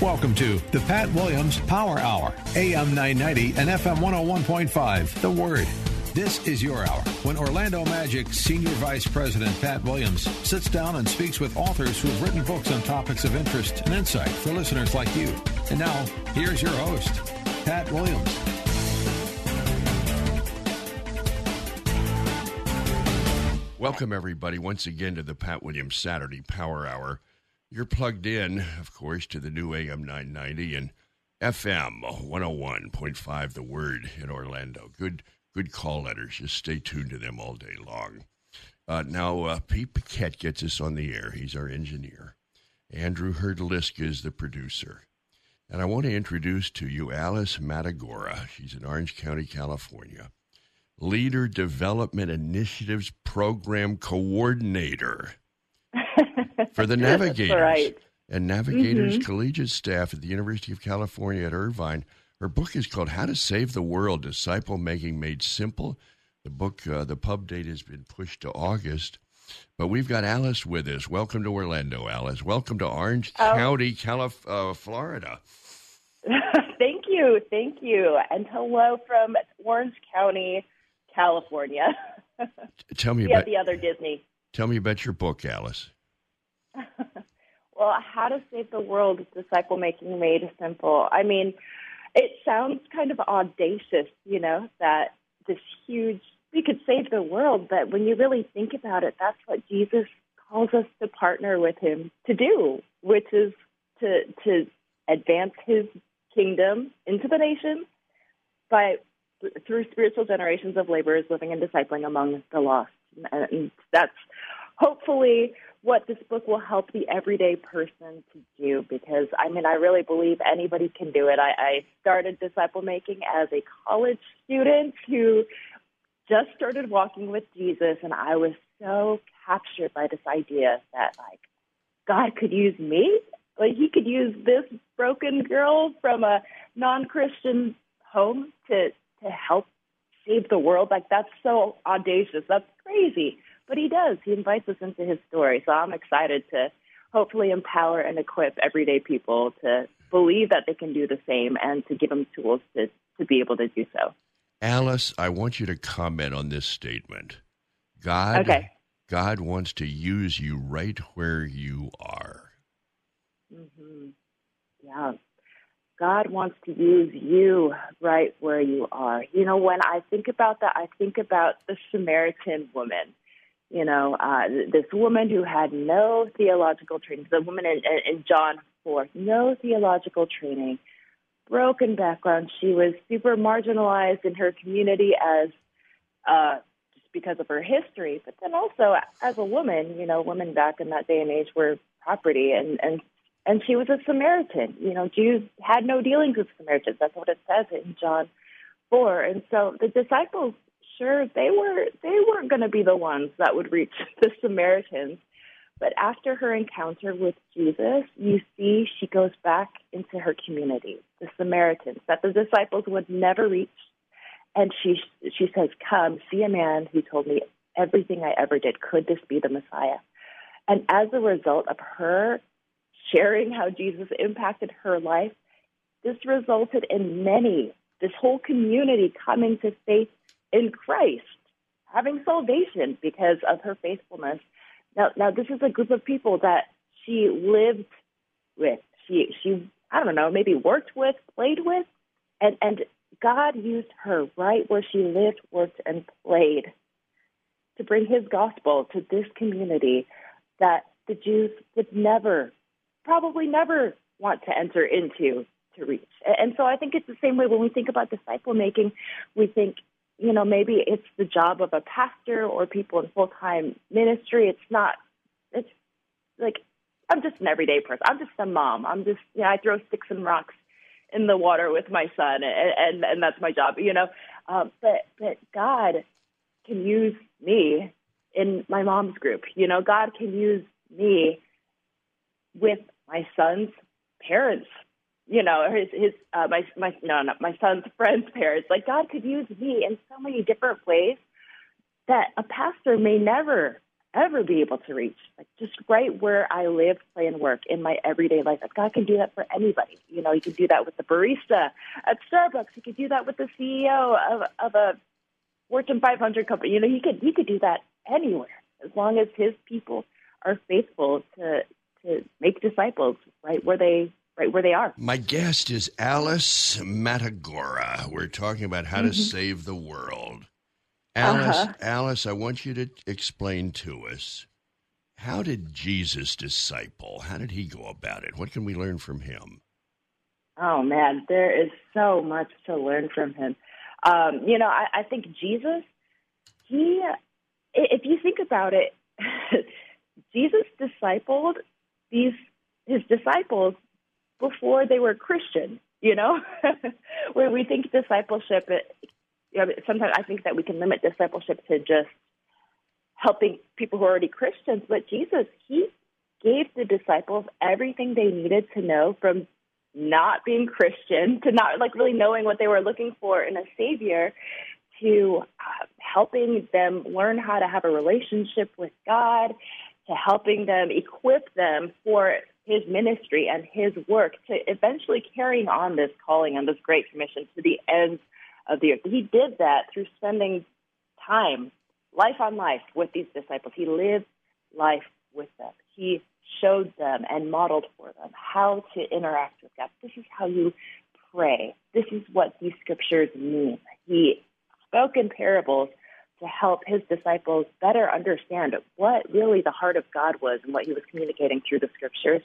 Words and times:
Welcome 0.00 0.34
to 0.36 0.58
the 0.72 0.80
Pat 0.80 1.12
Williams 1.12 1.60
Power 1.60 1.98
Hour, 1.98 2.32
AM 2.56 2.94
990 2.94 3.60
and 3.60 3.68
FM 3.68 3.96
101.5. 3.96 5.20
The 5.20 5.30
Word. 5.30 5.68
This 6.14 6.46
is 6.48 6.62
your 6.62 6.86
hour 6.86 7.02
when 7.22 7.36
Orlando 7.36 7.84
Magic 7.84 8.32
Senior 8.32 8.70
Vice 8.76 9.06
President 9.06 9.54
Pat 9.60 9.84
Williams 9.84 10.22
sits 10.48 10.70
down 10.70 10.96
and 10.96 11.06
speaks 11.06 11.38
with 11.38 11.54
authors 11.54 12.00
who 12.00 12.08
have 12.08 12.22
written 12.22 12.42
books 12.44 12.72
on 12.72 12.80
topics 12.80 13.24
of 13.24 13.36
interest 13.36 13.82
and 13.84 13.92
insight 13.92 14.30
for 14.30 14.54
listeners 14.54 14.94
like 14.94 15.14
you. 15.14 15.34
And 15.70 15.78
now, 15.78 16.06
here's 16.32 16.62
your 16.62 16.72
host, 16.72 17.20
Pat 17.66 17.92
Williams. 17.92 18.38
Welcome, 23.78 24.14
everybody, 24.14 24.58
once 24.58 24.86
again 24.86 25.16
to 25.16 25.22
the 25.22 25.34
Pat 25.34 25.62
Williams 25.62 25.94
Saturday 25.94 26.40
Power 26.40 26.86
Hour. 26.86 27.20
You're 27.72 27.84
plugged 27.84 28.26
in, 28.26 28.64
of 28.80 28.92
course, 28.92 29.26
to 29.28 29.38
the 29.38 29.48
new 29.48 29.74
AM 29.74 30.02
990 30.02 30.74
and 30.74 30.90
FM 31.40 32.02
101.5, 32.02 33.52
The 33.52 33.62
Word 33.62 34.10
in 34.20 34.28
Orlando. 34.28 34.90
Good, 34.98 35.22
good 35.54 35.70
call 35.70 36.02
letters. 36.02 36.38
Just 36.38 36.56
stay 36.56 36.80
tuned 36.80 37.10
to 37.10 37.18
them 37.18 37.38
all 37.38 37.54
day 37.54 37.76
long. 37.78 38.24
Uh, 38.88 39.04
now, 39.06 39.44
uh, 39.44 39.60
Pete 39.60 39.94
Paquette 39.94 40.40
gets 40.40 40.64
us 40.64 40.80
on 40.80 40.96
the 40.96 41.14
air. 41.14 41.30
He's 41.30 41.54
our 41.54 41.68
engineer. 41.68 42.34
Andrew 42.92 43.32
Herdliska 43.32 44.02
is 44.02 44.22
the 44.22 44.32
producer. 44.32 45.02
And 45.70 45.80
I 45.80 45.84
want 45.84 46.06
to 46.06 46.12
introduce 46.12 46.70
to 46.70 46.88
you 46.88 47.12
Alice 47.12 47.58
Matagora. 47.58 48.48
She's 48.48 48.74
in 48.74 48.84
Orange 48.84 49.16
County, 49.16 49.44
California. 49.44 50.32
Leader 50.98 51.46
Development 51.46 52.32
Initiatives 52.32 53.12
Program 53.24 53.96
Coordinator 53.96 55.34
for 56.72 56.86
the 56.86 56.96
Navigators 56.98 57.60
right. 57.60 57.96
and 58.28 58.46
Navigators 58.46 59.18
Mhm. 59.18 59.24
Collegiate 59.24 59.68
Staff 59.70 60.14
at 60.14 60.20
the 60.22 60.28
University 60.28 60.72
of 60.72 60.80
California 60.80 61.44
at 61.46 61.52
Irvine. 61.52 62.04
Her 62.40 62.48
book 62.48 62.74
is 62.74 62.86
called 62.86 63.10
How 63.10 63.26
to 63.26 63.34
Save 63.36 63.72
the 63.74 63.82
World 63.82 64.22
Disciple 64.22 64.78
Making 64.78 65.20
Made 65.20 65.42
Simple. 65.42 65.98
The 66.44 66.50
book, 66.50 66.86
uh, 66.86 67.04
the 67.04 67.16
pub 67.16 67.46
date 67.46 67.66
has 67.66 67.82
been 67.82 68.04
pushed 68.08 68.40
to 68.42 68.50
August. 68.52 69.18
But 69.76 69.88
we've 69.88 70.08
got 70.08 70.24
Alice 70.24 70.64
with 70.64 70.86
us. 70.88 71.08
Welcome 71.08 71.42
to 71.42 71.50
Orlando, 71.52 72.08
Alice. 72.08 72.42
Welcome 72.42 72.78
to 72.78 72.86
Orange 72.86 73.32
Oh. 73.38 73.52
County, 73.54 73.92
Calif- 73.92 74.46
uh, 74.48 74.72
Florida. 74.74 75.40
thank 76.78 77.04
you, 77.08 77.40
thank 77.50 77.78
you, 77.82 78.18
and 78.30 78.46
hello 78.50 78.98
from 79.06 79.36
Orange 79.64 79.94
County, 80.14 80.66
California. 81.14 81.88
Tell 82.96 83.14
me 83.14 83.24
about 83.24 83.44
the 83.44 83.56
other 83.56 83.76
Disney. 83.76 84.24
tell 84.52 84.66
me 84.66 84.76
about 84.76 85.04
your 85.04 85.12
book, 85.12 85.44
Alice. 85.44 85.90
Well, 87.80 87.96
how 87.98 88.28
to 88.28 88.42
save 88.52 88.70
the 88.70 88.80
world, 88.80 89.20
is 89.20 89.26
disciple 89.34 89.78
making 89.78 90.20
made 90.20 90.50
simple. 90.60 91.08
I 91.10 91.22
mean, 91.22 91.54
it 92.14 92.32
sounds 92.44 92.80
kind 92.94 93.10
of 93.10 93.18
audacious, 93.20 94.06
you 94.26 94.38
know, 94.38 94.68
that 94.80 95.14
this 95.46 95.56
huge 95.86 96.20
we 96.52 96.62
could 96.62 96.80
save 96.86 97.08
the 97.08 97.22
world, 97.22 97.68
but 97.70 97.90
when 97.90 98.02
you 98.02 98.16
really 98.16 98.46
think 98.52 98.74
about 98.74 99.02
it, 99.02 99.14
that's 99.18 99.38
what 99.46 99.66
Jesus 99.66 100.04
calls 100.48 100.68
us 100.74 100.84
to 101.00 101.08
partner 101.08 101.58
with 101.58 101.78
him 101.78 102.10
to 102.26 102.34
do, 102.34 102.82
which 103.00 103.32
is 103.32 103.54
to 104.00 104.24
to 104.44 104.66
advance 105.08 105.52
his 105.64 105.86
kingdom 106.34 106.90
into 107.06 107.28
the 107.28 107.38
nations 107.38 107.86
by 108.68 108.96
through 109.66 109.90
spiritual 109.90 110.26
generations 110.26 110.76
of 110.76 110.90
laborers 110.90 111.24
living 111.30 111.50
and 111.50 111.62
discipling 111.62 112.06
among 112.06 112.42
the 112.52 112.60
lost. 112.60 112.92
And 113.32 113.70
that's 113.90 114.12
hopefully 114.80 115.52
what 115.82 116.06
this 116.06 116.18
book 116.28 116.46
will 116.48 116.60
help 116.60 116.92
the 116.92 117.06
everyday 117.08 117.56
person 117.56 118.24
to 118.32 118.38
do 118.58 118.84
because 118.88 119.28
I 119.38 119.48
mean 119.48 119.66
I 119.66 119.74
really 119.74 120.02
believe 120.02 120.38
anybody 120.44 120.90
can 120.94 121.12
do 121.12 121.28
it. 121.28 121.38
I, 121.38 121.50
I 121.58 121.84
started 122.00 122.38
disciple 122.40 122.82
making 122.82 123.20
as 123.34 123.48
a 123.52 123.62
college 123.86 124.18
student 124.44 124.94
who 125.06 125.44
just 126.28 126.48
started 126.56 126.90
walking 126.90 127.30
with 127.30 127.44
Jesus 127.56 127.98
and 128.02 128.12
I 128.12 128.36
was 128.36 128.52
so 128.80 129.20
captured 129.46 129.92
by 129.94 130.06
this 130.10 130.20
idea 130.26 130.80
that 130.92 131.14
like 131.18 131.40
God 132.06 132.36
could 132.36 132.52
use 132.52 132.78
me. 132.78 133.20
Like 133.58 133.76
he 133.76 133.88
could 133.92 134.06
use 134.06 134.34
this 134.44 134.64
broken 134.96 135.42
girl 135.42 135.92
from 136.00 136.24
a 136.24 136.42
non 136.74 137.04
Christian 137.04 137.74
home 138.10 138.52
to 138.68 138.90
to 139.22 139.30
help 139.30 139.66
save 140.26 140.48
the 140.48 140.58
world. 140.58 140.88
Like 140.90 141.08
that's 141.10 141.28
so 141.42 141.76
audacious. 141.86 142.44
That's 142.48 142.64
crazy. 142.84 143.38
But 143.70 143.78
he 143.78 143.88
does. 143.88 144.18
He 144.24 144.32
invites 144.32 144.68
us 144.68 144.74
into 144.80 145.04
his 145.04 145.18
story. 145.28 145.62
So 145.64 145.70
I'm 145.70 145.92
excited 145.92 146.42
to 146.50 146.72
hopefully 147.12 147.52
empower 147.52 148.00
and 148.00 148.18
equip 148.18 148.58
everyday 148.60 148.98
people 148.98 149.52
to 149.62 149.86
believe 150.10 150.50
that 150.50 150.64
they 150.66 150.74
can 150.74 150.92
do 150.92 151.06
the 151.06 151.20
same 151.24 151.56
and 151.62 151.86
to 151.86 151.94
give 151.94 152.10
them 152.10 152.26
tools 152.34 152.60
to, 152.76 152.88
to 153.18 153.24
be 153.24 153.38
able 153.38 153.56
to 153.58 153.68
do 153.68 153.86
so. 153.92 154.12
Alice, 154.60 155.14
I 155.16 155.28
want 155.28 155.60
you 155.60 155.66
to 155.66 155.76
comment 155.76 156.34
on 156.34 156.48
this 156.48 156.66
statement. 156.66 157.38
God 158.02 158.40
Okay. 158.40 158.70
God 159.08 159.38
wants 159.38 159.72
to 159.74 159.86
use 159.86 160.40
you 160.40 160.56
right 160.56 160.98
where 161.14 161.44
you 161.44 161.90
are. 162.00 162.50
hmm 163.54 164.08
Yeah. 164.82 165.12
God 166.00 166.30
wants 166.30 166.56
to 166.64 166.72
use 166.72 167.14
you 167.14 167.74
right 168.00 168.34
where 168.40 168.60
you 168.60 168.88
are. 168.90 169.24
You 169.32 169.44
know, 169.44 169.58
when 169.58 169.80
I 169.82 170.02
think 170.10 170.28
about 170.28 170.60
that, 170.60 170.72
I 170.74 170.88
think 170.98 171.18
about 171.18 171.54
the 171.68 171.76
Samaritan 171.92 172.70
woman. 172.74 173.14
You 173.70 173.84
know, 173.84 174.16
uh, 174.18 174.48
this 174.72 174.86
woman 174.92 175.30
who 175.30 175.44
had 175.44 175.72
no 175.72 176.28
theological 176.36 176.98
training, 176.98 177.26
the 177.30 177.40
woman 177.40 177.64
in, 177.66 177.80
in 178.04 178.24
John 178.26 178.56
4, 178.84 179.08
no 179.14 179.54
theological 179.60 180.26
training, 180.26 180.78
broken 181.48 181.94
background. 181.94 182.50
She 182.60 182.68
was 182.68 182.94
super 183.08 183.36
marginalized 183.36 184.24
in 184.24 184.34
her 184.34 184.52
community 184.52 185.12
as 185.14 185.50
uh, 186.28 186.56
just 186.94 187.12
because 187.12 187.38
of 187.38 187.48
her 187.48 187.62
history, 187.62 188.20
but 188.24 188.34
then 188.42 188.54
also 188.54 188.94
as 189.22 189.38
a 189.38 189.44
woman, 189.44 189.98
you 189.98 190.06
know, 190.06 190.22
women 190.22 190.52
back 190.52 190.80
in 190.80 190.90
that 190.90 191.06
day 191.06 191.20
and 191.20 191.30
age 191.30 191.48
were 191.54 191.78
property 192.00 192.52
and, 192.52 192.80
and 192.82 193.00
and 193.46 193.62
she 193.66 193.74
was 193.74 193.88
a 193.88 193.98
Samaritan. 194.04 194.76
You 194.80 194.92
know, 194.92 195.08
Jews 195.08 195.42
had 195.62 195.84
no 195.84 196.02
dealings 196.02 196.36
with 196.36 196.46
Samaritans. 196.58 196.98
That's 197.00 197.16
what 197.16 197.28
it 197.28 197.38
says 197.48 197.66
in 197.72 197.96
John 198.00 198.28
four. 198.90 199.22
And 199.22 199.42
so 199.50 199.76
the 199.80 199.88
disciples, 199.88 200.54
sure, 201.00 201.26
they 201.34 201.50
were 201.50 201.86
they 202.02 202.16
weren't 202.28 202.50
going 202.50 202.60
to 202.60 202.68
be 202.68 202.82
the 202.82 202.96
ones 202.96 203.30
that 203.38 203.56
would 203.56 203.72
reach 203.72 203.92
the 204.20 204.30
Samaritans. 204.40 205.18
But 205.78 205.94
after 205.96 206.34
her 206.34 206.54
encounter 206.54 207.14
with 207.14 207.36
Jesus, 207.56 208.04
you 208.16 208.40
see 208.56 208.86
she 209.00 209.06
goes 209.06 209.30
back 209.42 209.70
into 209.92 210.18
her 210.18 210.36
community, 210.44 210.98
the 211.20 211.28
Samaritans 211.38 211.98
that 212.06 212.20
the 212.20 212.32
disciples 212.32 212.84
would 212.86 213.08
never 213.08 213.48
reach. 213.48 213.68
And 214.54 214.72
she 214.82 214.96
she 215.38 215.50
says, 215.54 215.70
"Come, 215.88 216.18
see 216.30 216.42
a 216.42 216.48
man 216.48 216.88
who 216.92 217.02
told 217.02 217.26
me 217.26 217.42
everything 217.76 218.22
I 218.22 218.34
ever 218.36 218.58
did. 218.58 218.80
Could 218.80 219.06
this 219.06 219.20
be 219.28 219.40
the 219.40 219.48
Messiah?" 219.48 219.98
And 220.68 220.84
as 220.88 221.08
a 221.12 221.20
result 221.20 221.68
of 221.68 221.78
her 221.98 222.40
sharing 223.14 223.50
how 223.50 223.70
Jesus 223.70 224.08
impacted 224.18 224.70
her 224.82 225.00
life, 225.00 225.32
this 226.04 226.16
resulted 226.24 226.84
in 226.90 227.24
many, 227.24 227.72
this 228.00 228.12
whole 228.20 228.38
community 228.38 229.12
coming 229.24 229.58
to 229.58 229.74
faith 229.86 230.08
in 230.52 230.70
Christ, 230.70 231.22
having 231.92 232.22
salvation 232.24 232.98
because 233.00 233.38
of 233.48 233.60
her 233.62 233.76
faithfulness. 233.80 234.38
Now, 234.96 235.10
now 235.16 235.30
this 235.30 235.46
is 235.48 235.60
a 235.62 235.68
group 235.68 235.90
of 235.90 236.04
people 236.04 236.38
that 236.38 236.64
she 237.04 237.28
lived 237.28 237.86
with. 238.58 238.80
She, 239.06 239.34
she, 239.42 239.68
I 239.90 240.04
don't 240.04 240.14
know, 240.14 240.30
maybe 240.30 240.54
worked 240.54 240.94
with, 240.94 241.16
played 241.34 241.60
with, 241.64 241.86
and 242.40 242.56
and 242.62 242.84
God 243.20 243.56
used 243.56 243.90
her 244.02 244.28
right 244.36 244.68
where 244.68 244.84
she 244.90 244.98
lived, 244.98 245.40
worked, 245.50 245.80
and 245.84 246.04
played 246.24 246.72
to 247.76 247.84
bring 247.84 248.06
His 248.06 248.26
gospel 248.30 248.88
to 248.92 249.04
this 249.10 249.26
community 249.36 250.06
that 250.58 250.86
the 251.08 251.14
Jews 251.14 251.50
would 251.74 251.92
never 251.92 252.52
probably 253.04 253.46
never 253.46 253.96
want 254.18 254.42
to 254.44 254.56
enter 254.56 254.84
into 254.84 255.46
to 255.76 255.84
reach. 255.84 256.06
And 256.24 256.54
so 256.56 256.64
I 256.64 256.76
think 256.76 256.94
it's 256.94 257.06
the 257.06 257.16
same 257.20 257.36
way 257.36 257.46
when 257.46 257.60
we 257.60 257.68
think 257.68 257.88
about 257.88 258.10
disciple 258.10 258.54
making, 258.54 258.92
we 259.34 259.46
think, 259.46 259.76
you 260.20 260.34
know, 260.34 260.44
maybe 260.44 260.84
it's 260.86 261.06
the 261.16 261.24
job 261.24 261.62
of 261.62 261.70
a 261.72 261.80
pastor 261.80 262.44
or 262.44 262.66
people 262.66 263.00
in 263.00 263.08
full 263.08 263.32
time 263.40 263.74
ministry. 263.90 264.48
It's 264.48 264.58
not 264.68 264.94
it's 265.52 265.68
like 266.38 266.56
I'm 267.08 267.22
just 267.22 267.40
an 267.40 267.48
everyday 267.48 267.80
person. 267.80 268.02
I'm 268.04 268.18
just 268.18 268.30
a 268.38 268.46
mom. 268.46 268.84
I'm 268.84 269.04
just 269.04 269.20
you 269.34 269.42
know 269.42 269.48
I 269.48 269.56
throw 269.56 269.78
sticks 269.88 270.08
and 270.10 270.22
rocks 270.22 270.54
in 271.12 271.26
the 271.26 271.36
water 271.36 271.72
with 271.72 271.90
my 271.90 272.06
son, 272.16 272.42
and 272.42 272.72
and, 272.76 273.04
and 273.04 273.22
that's 273.22 273.40
my 273.40 273.50
job, 273.50 273.78
you 273.78 273.94
know. 273.94 274.08
Um, 274.46 274.70
but 274.82 275.06
but 275.18 275.38
God 275.54 276.04
can 276.66 276.84
use 276.84 277.16
me 277.42 277.92
in 278.34 278.64
my 278.68 278.82
mom's 278.82 279.16
group. 279.16 279.42
You 279.54 279.68
know, 279.68 279.80
God 279.80 280.10
can 280.16 280.34
use 280.34 280.64
me 280.94 281.40
with 282.58 282.80
my 283.08 283.26
son's 283.36 283.70
parents. 284.20 284.66
You 285.30 285.44
know, 285.44 285.70
his 285.72 285.88
his 285.92 286.12
uh, 286.32 286.48
my 286.50 286.66
my 286.76 286.92
no 287.04 287.22
no 287.22 287.34
my 287.38 287.56
son's 287.60 287.84
friends' 287.96 288.26
parents. 288.34 288.66
Like 288.68 288.84
God 288.84 289.08
could 289.08 289.24
use 289.24 289.48
me 289.60 289.86
in 289.88 289.96
so 290.08 290.18
many 290.18 290.42
different 290.42 290.84
ways 290.88 291.18
that 292.08 292.30
a 292.36 292.42
pastor 292.42 292.98
may 292.98 293.16
never 293.16 293.80
ever 294.12 294.42
be 294.42 294.60
able 294.60 294.78
to 294.78 294.92
reach. 294.92 295.16
Like 295.38 295.46
just 295.60 295.74
right 295.88 296.20
where 296.20 296.52
I 296.52 296.66
live, 296.66 296.96
play, 297.14 297.28
and 297.28 297.38
work 297.38 297.60
in 297.68 297.80
my 297.80 297.98
everyday 298.02 298.42
life. 298.42 298.58
God 298.74 298.92
can 298.92 299.04
do 299.04 299.18
that 299.18 299.32
for 299.36 299.46
anybody. 299.54 299.98
You 300.08 300.20
know, 300.20 300.32
He 300.32 300.40
can 300.40 300.54
do 300.54 300.66
that 300.66 300.84
with 300.84 300.96
the 300.96 301.04
barista 301.04 301.70
at 302.04 302.18
Starbucks. 302.28 302.74
He 302.74 302.80
could 302.80 302.96
do 302.96 303.06
that 303.06 303.24
with 303.24 303.36
the 303.36 303.48
CEO 303.56 304.18
of 304.32 304.42
of 304.58 304.74
a 304.74 304.98
Fortune 305.68 306.00
500 306.00 306.48
company. 306.48 306.72
You 306.72 306.80
know, 306.80 306.88
He 306.88 307.00
could 307.00 307.20
He 307.22 307.32
could 307.32 307.46
do 307.46 307.60
that 307.60 307.82
anywhere 308.12 308.48
as 308.84 308.90
long 308.96 309.16
as 309.16 309.28
His 309.36 309.54
people 309.64 310.04
are 310.44 310.58
faithful 310.66 311.22
to 311.36 311.60
to 312.02 312.24
make 312.40 312.60
disciples 312.60 313.16
right 313.44 313.64
where 313.64 313.78
they 313.78 314.10
right 314.40 314.52
where 314.52 314.62
they 314.62 314.72
are. 314.72 314.94
My 314.96 315.18
guest 315.18 315.70
is 315.70 315.90
Alice 315.98 316.78
Matagora. 316.78 318.10
We're 318.10 318.26
talking 318.26 318.64
about 318.64 318.86
how 318.86 318.98
mm-hmm. 318.98 319.08
to 319.08 319.14
save 319.14 319.64
the 319.64 319.74
world. 319.74 320.46
Alice, 321.14 321.56
uh-huh. 321.56 321.72
Alice, 321.82 322.24
I 322.24 322.32
want 322.32 322.64
you 322.64 322.72
to 322.74 322.88
explain 323.06 323.72
to 323.72 324.06
us 324.06 324.46
how 325.18 325.42
did 325.42 325.74
Jesus 325.74 326.36
disciple? 326.36 327.20
How 327.20 327.36
did 327.36 327.50
he 327.50 327.64
go 327.64 327.84
about 327.84 328.24
it? 328.24 328.38
What 328.38 328.52
can 328.52 328.64
we 328.64 328.74
learn 328.74 328.96
from 328.96 329.20
him? 329.20 329.60
Oh 330.58 330.82
man, 330.82 331.26
there 331.28 331.62
is 331.62 331.70
so 331.92 332.22
much 332.22 332.50
to 332.66 332.76
learn 332.76 333.10
from 333.14 333.34
him. 333.34 333.56
Um, 334.02 334.40
you 334.46 334.58
know, 334.58 334.68
I, 334.68 334.86
I 335.00 335.02
think 335.02 335.26
Jesus, 335.38 335.82
he, 336.66 337.02
if 337.74 338.02
you 338.04 338.18
think 338.22 338.38
about 338.40 338.72
it, 338.72 338.96
Jesus 340.32 340.64
discipled 340.80 341.56
these 342.10 342.32
his 342.86 343.02
disciples 343.08 343.74
before 344.40 344.86
they 344.86 344.98
were 344.98 345.14
Christian. 345.14 345.80
You 346.00 346.14
know, 346.14 346.40
where 347.34 347.50
we 347.50 347.64
think 347.64 347.92
discipleship 347.92 348.68
you 349.52 349.66
know, 349.66 349.72
sometimes 349.86 350.12
I 350.16 350.22
think 350.22 350.44
that 350.44 350.56
we 350.56 350.62
can 350.62 350.78
limit 350.78 351.02
discipleship 351.02 351.66
to 351.68 351.78
just 351.78 352.08
helping 353.14 353.58
people 353.76 353.98
who 353.98 354.04
are 354.04 354.10
already 354.10 354.28
Christians, 354.28 354.82
but 354.88 355.08
Jesus, 355.08 355.46
he 355.68 355.88
gave 356.42 356.66
the 356.74 356.84
disciples 356.84 357.44
everything 357.60 358.14
they 358.14 358.24
needed 358.24 358.66
to 358.74 358.80
know 358.80 359.16
from 359.20 359.46
not 359.94 360.44
being 360.44 360.66
Christian 360.66 361.40
to 361.42 361.52
not 361.52 361.78
like 361.78 361.94
really 361.94 362.12
knowing 362.12 362.44
what 362.44 362.58
they 362.58 362.68
were 362.68 362.80
looking 362.80 363.14
for 363.20 363.42
in 363.42 363.56
a 363.56 363.64
savior 363.76 364.32
to 365.00 365.42
uh, 365.42 365.86
helping 365.98 366.68
them 366.72 367.04
learn 367.04 367.38
how 367.38 367.58
to 367.58 367.66
have 367.66 367.84
a 367.84 367.90
relationship 367.90 368.72
with 368.78 368.92
God, 369.06 369.52
to 370.06 370.14
helping 370.14 370.66
them 370.66 370.90
equip 370.90 371.52
them 371.54 371.92
for 372.04 372.36
his 372.70 372.82
ministry 372.88 373.48
and 373.52 373.66
his 373.70 373.92
work, 374.08 374.34
to 374.46 374.56
eventually 374.66 375.24
carrying 375.34 375.68
on 375.68 375.96
this 375.96 376.10
calling 376.24 376.56
and 376.56 376.66
this 376.66 376.76
great 376.82 377.10
commission 377.10 377.46
to 377.54 377.62
the 377.62 377.80
ends 377.88 378.20
of 378.68 378.80
the 378.80 378.92
earth. 378.92 379.00
He 379.04 379.22
did 379.22 379.58
that 379.58 379.86
through 379.92 380.06
spending 380.16 380.64
time, 381.26 381.72
life 382.16 382.40
on 382.40 382.56
life, 382.56 382.82
with 382.94 383.10
these 383.12 383.26
disciples. 383.34 383.74
He 383.76 383.86
lived 383.86 384.26
life 384.76 385.04
with 385.34 385.48
them. 385.58 385.72
He 385.94 386.22
showed 386.60 386.92
them 386.98 387.24
and 387.28 387.50
modeled 387.50 387.86
for 387.96 388.12
them 388.20 388.30
how 388.32 388.84
to 388.94 389.00
interact 389.10 389.62
with 389.62 389.72
God. 389.76 389.90
This 390.02 390.12
is 390.16 390.24
how 390.36 390.46
you 390.46 390.72
pray. 391.34 391.74
This 391.94 392.06
is 392.10 392.22
what 392.32 392.56
these 392.60 392.72
scriptures 392.80 393.28
mean. 393.34 393.78
He 394.06 394.42
spoke 394.88 395.16
in 395.16 395.28
parables 395.28 395.88
to 396.40 396.46
help 396.46 396.80
his 396.86 397.02
disciples 397.08 397.66
better 397.80 398.10
understand 398.10 398.74
what 398.96 399.30
really 399.32 399.60
the 399.60 399.70
heart 399.70 399.96
of 399.96 400.04
God 400.12 400.36
was 400.40 400.60
and 400.64 400.72
what 400.72 400.86
he 400.86 400.92
was 400.92 401.02
communicating 401.10 401.60
through 401.66 401.80
the 401.80 401.90
scriptures. 401.94 402.42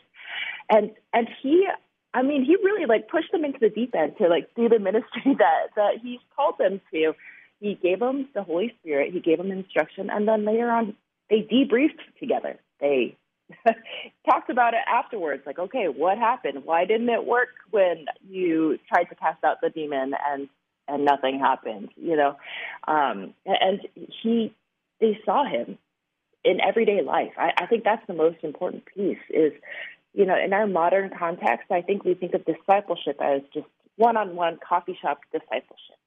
And 0.69 0.91
and 1.13 1.27
he 1.41 1.67
I 2.15 2.21
mean, 2.21 2.45
he 2.45 2.55
really 2.55 2.85
like 2.85 3.09
pushed 3.09 3.31
them 3.33 3.43
into 3.43 3.59
the 3.59 3.69
deep 3.69 3.93
end 3.93 4.13
to 4.19 4.29
like 4.29 4.49
do 4.55 4.69
the 4.69 4.79
ministry 4.79 5.21
that 5.37 5.75
that 5.75 5.99
he's 6.01 6.19
called 6.35 6.55
them 6.57 6.81
to. 6.91 7.13
He 7.59 7.75
gave 7.75 7.99
them 7.99 8.27
the 8.33 8.43
Holy 8.43 8.73
Spirit. 8.79 9.13
He 9.13 9.19
gave 9.19 9.37
them 9.37 9.51
instruction, 9.51 10.09
and 10.09 10.27
then 10.27 10.45
later 10.45 10.69
on, 10.69 10.95
they 11.29 11.41
debriefed 11.41 11.99
together. 12.19 12.57
They 12.79 13.17
talked 14.29 14.49
about 14.49 14.73
it 14.73 14.81
afterwards. 14.87 15.43
Like, 15.45 15.59
okay, 15.59 15.87
what 15.87 16.17
happened? 16.17 16.63
Why 16.63 16.85
didn't 16.85 17.09
it 17.09 17.25
work 17.25 17.49
when 17.71 18.05
you 18.27 18.79
tried 18.87 19.05
to 19.05 19.15
cast 19.15 19.43
out 19.43 19.61
the 19.61 19.69
demon 19.69 20.13
and 20.27 20.47
and 20.87 21.03
nothing 21.03 21.39
happened? 21.39 21.89
You 21.97 22.15
know, 22.15 22.37
um, 22.87 23.33
and 23.45 23.81
he 24.21 24.53
they 25.01 25.19
saw 25.25 25.45
him 25.45 25.77
in 26.45 26.61
everyday 26.61 27.01
life. 27.01 27.33
I, 27.37 27.51
I 27.57 27.65
think 27.65 27.83
that's 27.83 28.05
the 28.07 28.13
most 28.13 28.37
important 28.43 28.85
piece. 28.85 29.17
Is 29.29 29.51
you 30.15 30.25
know, 30.25 30.35
in 30.41 30.53
our 30.53 30.65
modern 30.65 31.11
context, 31.17 31.69
I 31.71 31.81
think 31.81 32.05
we 32.05 32.13
think 32.13 32.33
of 32.33 32.45
discipleship 32.45 33.17
as 33.21 33.41
just 33.53 33.67
one 33.97 34.15
on 34.15 34.35
one 34.35 34.57
coffee 34.67 34.97
shop 35.01 35.19
discipleship. 35.31 35.99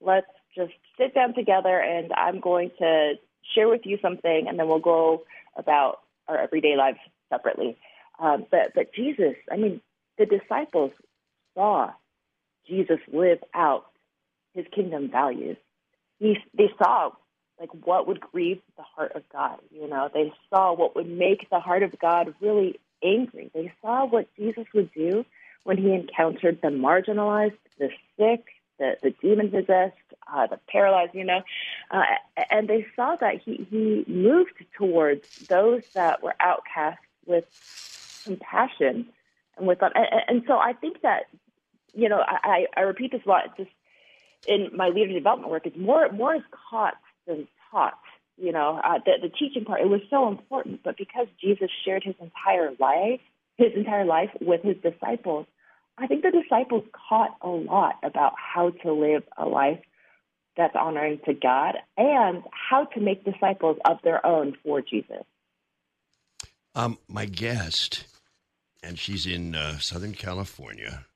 Let's 0.00 0.26
just 0.54 0.72
sit 0.98 1.14
down 1.14 1.34
together 1.34 1.80
and 1.80 2.12
I'm 2.12 2.40
going 2.40 2.70
to 2.78 3.14
share 3.54 3.68
with 3.68 3.82
you 3.84 3.98
something 4.02 4.46
and 4.48 4.58
then 4.58 4.68
we'll 4.68 4.80
go 4.80 5.22
about 5.56 6.00
our 6.28 6.38
everyday 6.38 6.76
lives 6.76 6.98
separately. 7.30 7.78
Um, 8.18 8.46
but, 8.50 8.72
but 8.74 8.94
Jesus, 8.94 9.34
I 9.50 9.56
mean, 9.56 9.80
the 10.18 10.26
disciples 10.26 10.92
saw 11.54 11.90
Jesus 12.68 12.98
live 13.12 13.38
out 13.54 13.86
his 14.54 14.66
kingdom 14.74 15.10
values. 15.10 15.56
He, 16.18 16.36
they 16.56 16.70
saw 16.78 17.10
like 17.58 17.70
what 17.84 18.06
would 18.08 18.20
grieve 18.20 18.60
the 18.76 18.82
heart 18.82 19.12
of 19.14 19.22
God. 19.32 19.58
You 19.70 19.88
know, 19.88 20.10
they 20.12 20.32
saw 20.50 20.74
what 20.74 20.96
would 20.96 21.08
make 21.08 21.48
the 21.50 21.60
heart 21.60 21.82
of 21.82 21.98
God 21.98 22.34
really 22.40 22.78
angry. 23.02 23.50
They 23.54 23.72
saw 23.82 24.06
what 24.06 24.28
Jesus 24.36 24.66
would 24.74 24.92
do 24.92 25.24
when 25.64 25.78
he 25.78 25.92
encountered 25.92 26.60
the 26.62 26.68
marginalized, 26.68 27.56
the 27.78 27.90
sick, 28.18 28.44
the, 28.78 28.96
the 29.02 29.10
demon 29.22 29.50
possessed, 29.50 29.96
uh, 30.32 30.46
the 30.46 30.58
paralyzed, 30.68 31.14
you 31.14 31.24
know, 31.24 31.42
uh, 31.90 32.02
and 32.50 32.68
they 32.68 32.86
saw 32.96 33.16
that 33.16 33.40
he, 33.44 33.66
he 33.70 34.04
moved 34.10 34.64
towards 34.76 35.22
those 35.48 35.82
that 35.94 36.22
were 36.22 36.34
outcast 36.40 36.98
with 37.26 37.44
compassion 38.24 39.06
and 39.56 39.66
with, 39.66 39.80
and, 39.82 39.92
and 40.28 40.42
so 40.46 40.58
I 40.58 40.72
think 40.72 41.02
that, 41.02 41.24
you 41.94 42.08
know, 42.08 42.22
I, 42.26 42.66
I 42.76 42.80
repeat 42.80 43.12
this 43.12 43.22
a 43.24 43.28
lot, 43.28 43.56
just 43.56 43.70
in 44.46 44.70
my 44.74 44.88
leader 44.88 45.12
development 45.12 45.50
work, 45.50 45.66
is 45.66 45.76
more, 45.76 46.10
more 46.10 46.34
is 46.34 46.42
caught 46.70 46.96
than 47.26 47.46
taught 47.70 47.98
you 48.36 48.52
know, 48.52 48.80
uh, 48.82 48.98
the, 49.04 49.12
the 49.22 49.28
teaching 49.28 49.64
part, 49.64 49.80
it 49.80 49.88
was 49.88 50.00
so 50.10 50.28
important. 50.28 50.82
But 50.82 50.96
because 50.96 51.26
Jesus 51.40 51.70
shared 51.84 52.02
his 52.04 52.14
entire 52.20 52.70
life, 52.78 53.20
his 53.56 53.72
entire 53.76 54.04
life 54.04 54.30
with 54.40 54.62
his 54.62 54.76
disciples, 54.82 55.46
I 55.96 56.06
think 56.06 56.22
the 56.22 56.30
disciples 56.30 56.84
caught 57.08 57.36
a 57.40 57.48
lot 57.48 57.94
about 58.02 58.32
how 58.36 58.70
to 58.70 58.92
live 58.92 59.22
a 59.36 59.46
life 59.46 59.78
that's 60.56 60.74
honoring 60.74 61.20
to 61.26 61.34
God 61.34 61.76
and 61.96 62.42
how 62.50 62.84
to 62.86 63.00
make 63.00 63.24
disciples 63.24 63.78
of 63.84 63.98
their 64.02 64.24
own 64.24 64.56
for 64.64 64.80
Jesus. 64.80 65.24
Um, 66.74 66.98
my 67.06 67.26
guest, 67.26 68.06
and 68.82 68.98
she's 68.98 69.26
in 69.26 69.54
uh, 69.54 69.78
Southern 69.78 70.14
California, 70.14 71.06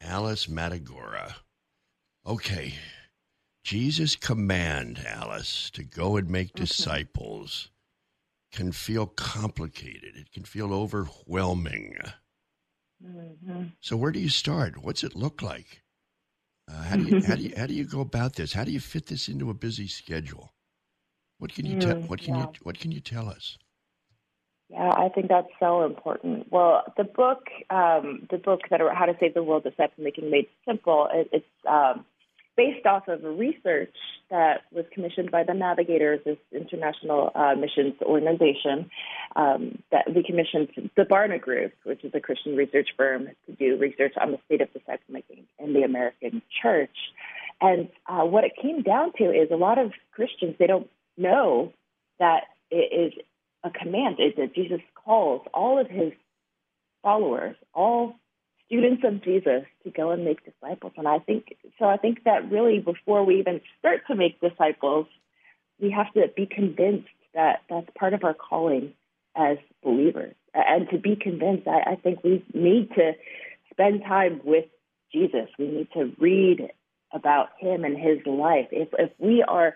Alice 0.00 0.46
Matagora. 0.46 1.34
Okay, 2.26 2.74
Jesus' 3.68 4.16
command, 4.16 5.04
Alice, 5.06 5.70
to 5.74 5.84
go 5.84 6.16
and 6.16 6.30
make 6.30 6.52
okay. 6.52 6.64
disciples 6.64 7.68
can 8.50 8.72
feel 8.72 9.04
complicated. 9.04 10.16
It 10.16 10.32
can 10.32 10.44
feel 10.44 10.72
overwhelming. 10.72 11.98
Mm-hmm. 13.04 13.64
So, 13.82 13.94
where 13.94 14.10
do 14.10 14.20
you 14.20 14.30
start? 14.30 14.82
What's 14.82 15.04
it 15.04 15.14
look 15.14 15.42
like? 15.42 15.82
Uh, 16.66 16.82
how, 16.82 16.96
do 16.96 17.02
you, 17.02 17.22
how 17.22 17.34
do 17.34 17.42
you 17.42 17.52
how 17.58 17.66
do 17.66 17.74
you 17.74 17.84
go 17.84 18.00
about 18.00 18.36
this? 18.36 18.54
How 18.54 18.64
do 18.64 18.70
you 18.70 18.80
fit 18.80 19.04
this 19.04 19.28
into 19.28 19.50
a 19.50 19.54
busy 19.54 19.86
schedule? 19.86 20.54
What 21.36 21.52
can 21.52 21.66
you 21.66 21.76
mm, 21.76 21.80
tell? 21.80 21.96
What 21.96 22.22
can 22.22 22.36
yeah. 22.36 22.44
you 22.44 22.52
What 22.62 22.80
can 22.80 22.90
you 22.90 23.00
tell 23.00 23.28
us? 23.28 23.58
Yeah, 24.70 24.92
I 24.96 25.10
think 25.14 25.28
that's 25.28 25.52
so 25.60 25.84
important. 25.84 26.50
Well, 26.50 26.84
the 26.96 27.04
book, 27.04 27.44
um, 27.68 28.28
the 28.30 28.38
book 28.38 28.60
that 28.70 28.80
How 28.94 29.04
to 29.04 29.16
Save 29.20 29.34
the 29.34 29.42
World: 29.42 29.64
The 29.64 29.70
Disciple 29.70 30.04
Making 30.04 30.30
Made 30.30 30.46
Simple. 30.66 31.06
It, 31.12 31.28
it's 31.32 31.46
um, 31.68 32.06
based 32.58 32.84
off 32.86 33.06
of 33.06 33.22
research 33.22 33.94
that 34.30 34.62
was 34.72 34.84
commissioned 34.92 35.30
by 35.30 35.44
the 35.44 35.54
Navigators, 35.54 36.18
this 36.24 36.36
international 36.52 37.30
uh, 37.36 37.54
missions 37.54 37.94
organization, 38.02 38.90
um, 39.36 39.78
that 39.92 40.12
we 40.12 40.24
commissioned 40.24 40.68
the 40.96 41.04
Barna 41.04 41.40
Group, 41.40 41.72
which 41.84 42.04
is 42.04 42.10
a 42.14 42.20
Christian 42.20 42.56
research 42.56 42.88
firm, 42.96 43.28
to 43.46 43.52
do 43.52 43.78
research 43.78 44.14
on 44.20 44.32
the 44.32 44.38
state 44.46 44.60
of 44.60 44.72
disciple 44.72 45.06
making 45.08 45.44
in 45.60 45.72
the 45.72 45.82
American 45.82 46.42
church. 46.60 46.96
And 47.60 47.88
uh, 48.08 48.24
what 48.24 48.42
it 48.42 48.52
came 48.60 48.82
down 48.82 49.12
to 49.18 49.24
is 49.26 49.50
a 49.52 49.56
lot 49.56 49.78
of 49.78 49.92
Christians, 50.10 50.56
they 50.58 50.66
don't 50.66 50.90
know 51.16 51.72
that 52.18 52.42
it 52.72 53.14
is 53.14 53.24
a 53.62 53.70
command. 53.70 54.16
It, 54.18 54.36
that 54.36 54.54
Jesus 54.54 54.80
calls 54.96 55.42
all 55.54 55.80
of 55.80 55.88
his 55.88 56.12
followers, 57.04 57.54
all 57.72 58.16
students 58.68 59.02
of 59.04 59.24
Jesus, 59.24 59.64
to 59.82 59.90
go 59.90 60.10
and 60.10 60.24
make 60.24 60.44
disciples. 60.44 60.92
And 60.96 61.08
I 61.08 61.18
think 61.18 61.56
so. 61.78 61.86
I 61.86 61.96
think 61.96 62.24
that 62.24 62.50
really, 62.50 62.78
before 62.78 63.24
we 63.24 63.40
even 63.40 63.60
start 63.80 64.02
to 64.06 64.14
make 64.14 64.40
disciples, 64.40 65.06
we 65.80 65.90
have 65.90 66.12
to 66.12 66.28
be 66.36 66.46
convinced 66.46 67.08
that 67.34 67.62
that's 67.68 67.88
part 67.98 68.14
of 68.14 68.24
our 68.24 68.34
calling 68.34 68.92
as 69.36 69.56
believers. 69.82 70.34
And 70.54 70.88
to 70.90 70.98
be 70.98 71.16
convinced, 71.16 71.66
I, 71.66 71.92
I 71.92 71.96
think 71.96 72.22
we 72.22 72.44
need 72.52 72.90
to 72.94 73.12
spend 73.70 74.02
time 74.02 74.40
with 74.44 74.66
Jesus. 75.12 75.48
We 75.58 75.66
need 75.68 75.88
to 75.94 76.12
read 76.18 76.70
about 77.12 77.48
him 77.58 77.84
and 77.84 77.96
his 77.96 78.18
life. 78.26 78.68
If 78.70 78.88
if 78.98 79.10
we 79.18 79.42
are 79.42 79.74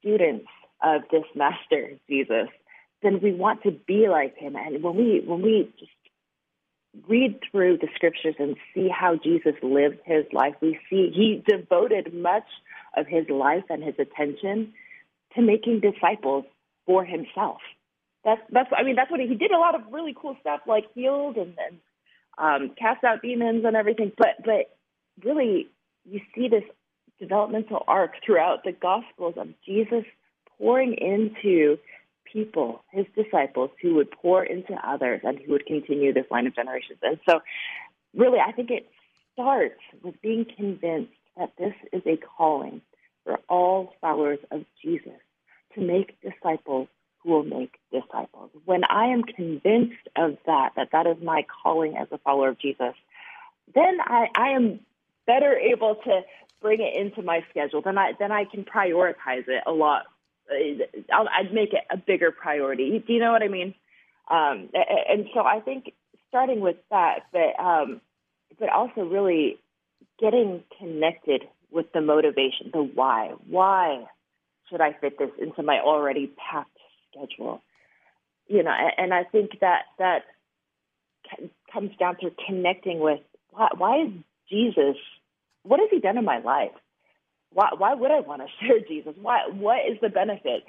students 0.00 0.46
of 0.82 1.02
this 1.10 1.24
master 1.34 1.92
Jesus, 2.08 2.48
then 3.02 3.20
we 3.22 3.32
want 3.32 3.62
to 3.62 3.70
be 3.70 4.08
like 4.08 4.36
him. 4.36 4.56
And 4.56 4.82
when 4.82 4.96
we 4.96 5.22
when 5.24 5.42
we 5.42 5.72
read 7.10 7.40
through 7.50 7.76
the 7.78 7.88
scriptures 7.94 8.36
and 8.38 8.56
see 8.72 8.88
how 8.88 9.16
Jesus 9.16 9.54
lived 9.62 9.98
his 10.04 10.24
life, 10.32 10.54
we 10.62 10.78
see 10.88 11.10
he 11.14 11.42
devoted 11.46 12.14
much 12.14 12.46
of 12.96 13.06
his 13.06 13.28
life 13.28 13.64
and 13.68 13.82
his 13.82 13.94
attention 13.98 14.72
to 15.34 15.42
making 15.42 15.80
disciples 15.80 16.44
for 16.86 17.04
himself. 17.04 17.58
That's 18.24 18.40
that's 18.50 18.70
I 18.76 18.84
mean 18.84 18.96
that's 18.96 19.10
what 19.10 19.20
he, 19.20 19.26
he 19.26 19.34
did 19.34 19.50
a 19.50 19.58
lot 19.58 19.74
of 19.74 19.92
really 19.92 20.14
cool 20.18 20.36
stuff 20.40 20.60
like 20.66 20.84
healed 20.94 21.36
and, 21.36 21.54
and 21.58 21.78
um, 22.38 22.74
cast 22.78 23.02
out 23.04 23.22
demons 23.22 23.64
and 23.66 23.76
everything. 23.76 24.12
But 24.16 24.44
but 24.44 24.76
really 25.24 25.68
you 26.08 26.20
see 26.34 26.48
this 26.48 26.64
developmental 27.18 27.84
arc 27.86 28.12
throughout 28.24 28.64
the 28.64 28.72
Gospels 28.72 29.34
of 29.36 29.48
Jesus 29.66 30.04
pouring 30.58 30.94
into 30.94 31.78
people, 32.32 32.82
his 32.90 33.06
disciples, 33.16 33.70
who 33.80 33.94
would 33.94 34.10
pour 34.10 34.44
into 34.44 34.74
others 34.86 35.20
and 35.24 35.38
who 35.38 35.52
would 35.52 35.66
continue 35.66 36.12
this 36.12 36.26
line 36.30 36.46
of 36.46 36.54
generations. 36.54 36.98
And 37.02 37.18
so, 37.28 37.40
really, 38.14 38.38
I 38.38 38.52
think 38.52 38.70
it 38.70 38.88
starts 39.32 39.80
with 40.02 40.20
being 40.22 40.44
convinced 40.56 41.12
that 41.36 41.52
this 41.58 41.74
is 41.92 42.02
a 42.06 42.16
calling 42.16 42.80
for 43.24 43.38
all 43.48 43.94
followers 44.00 44.38
of 44.50 44.64
Jesus 44.82 45.20
to 45.74 45.80
make 45.80 46.20
disciples 46.20 46.88
who 47.22 47.30
will 47.30 47.44
make 47.44 47.74
disciples. 47.92 48.50
When 48.64 48.82
I 48.84 49.06
am 49.06 49.22
convinced 49.22 50.08
of 50.16 50.36
that, 50.46 50.70
that 50.76 50.88
that 50.92 51.06
is 51.06 51.16
my 51.22 51.44
calling 51.62 51.96
as 51.96 52.08
a 52.10 52.18
follower 52.18 52.48
of 52.48 52.58
Jesus, 52.58 52.94
then 53.74 53.98
I, 54.00 54.26
I 54.34 54.48
am 54.50 54.80
better 55.26 55.56
able 55.56 55.96
to 55.96 56.22
bring 56.60 56.80
it 56.80 56.94
into 56.94 57.22
my 57.22 57.44
schedule. 57.50 57.82
Then 57.82 57.98
I 57.98 58.12
then 58.18 58.32
I 58.32 58.44
can 58.44 58.64
prioritize 58.64 59.48
it 59.48 59.62
a 59.66 59.72
lot. 59.72 60.06
I'll, 61.12 61.28
I'd 61.28 61.52
make 61.52 61.72
it 61.72 61.84
a 61.90 61.96
bigger 61.96 62.30
priority. 62.30 63.02
Do 63.06 63.12
you 63.12 63.20
know 63.20 63.32
what 63.32 63.42
I 63.42 63.48
mean? 63.48 63.74
Um, 64.30 64.68
and 64.74 65.26
so 65.34 65.40
I 65.40 65.60
think 65.60 65.92
starting 66.28 66.60
with 66.60 66.76
that, 66.90 67.20
but 67.32 67.60
um, 67.62 68.00
but 68.58 68.68
also 68.68 69.02
really 69.02 69.58
getting 70.20 70.62
connected 70.78 71.42
with 71.70 71.86
the 71.92 72.00
motivation, 72.00 72.70
the 72.72 72.82
why. 72.82 73.34
Why 73.48 74.04
should 74.68 74.80
I 74.80 74.92
fit 74.92 75.18
this 75.18 75.30
into 75.40 75.62
my 75.62 75.80
already 75.80 76.30
packed 76.50 76.76
schedule? 77.10 77.62
You 78.46 78.62
know, 78.62 78.72
and 78.98 79.14
I 79.14 79.24
think 79.24 79.60
that 79.60 79.82
that 79.98 80.22
comes 81.72 81.90
down 81.98 82.16
to 82.20 82.30
connecting 82.46 83.00
with 83.00 83.20
why, 83.50 83.68
why 83.76 84.02
is 84.02 84.12
Jesus 84.48 84.96
what 85.62 85.80
has 85.80 85.88
he 85.90 86.00
done 86.00 86.16
in 86.16 86.24
my 86.24 86.38
life? 86.38 86.72
Why, 87.52 87.70
why 87.76 87.94
would 87.94 88.10
I 88.10 88.20
want 88.20 88.42
to 88.42 88.48
share 88.66 88.80
Jesus? 88.86 89.14
Why, 89.20 89.48
what 89.50 89.78
is 89.90 89.98
the 90.00 90.08
benefit 90.08 90.64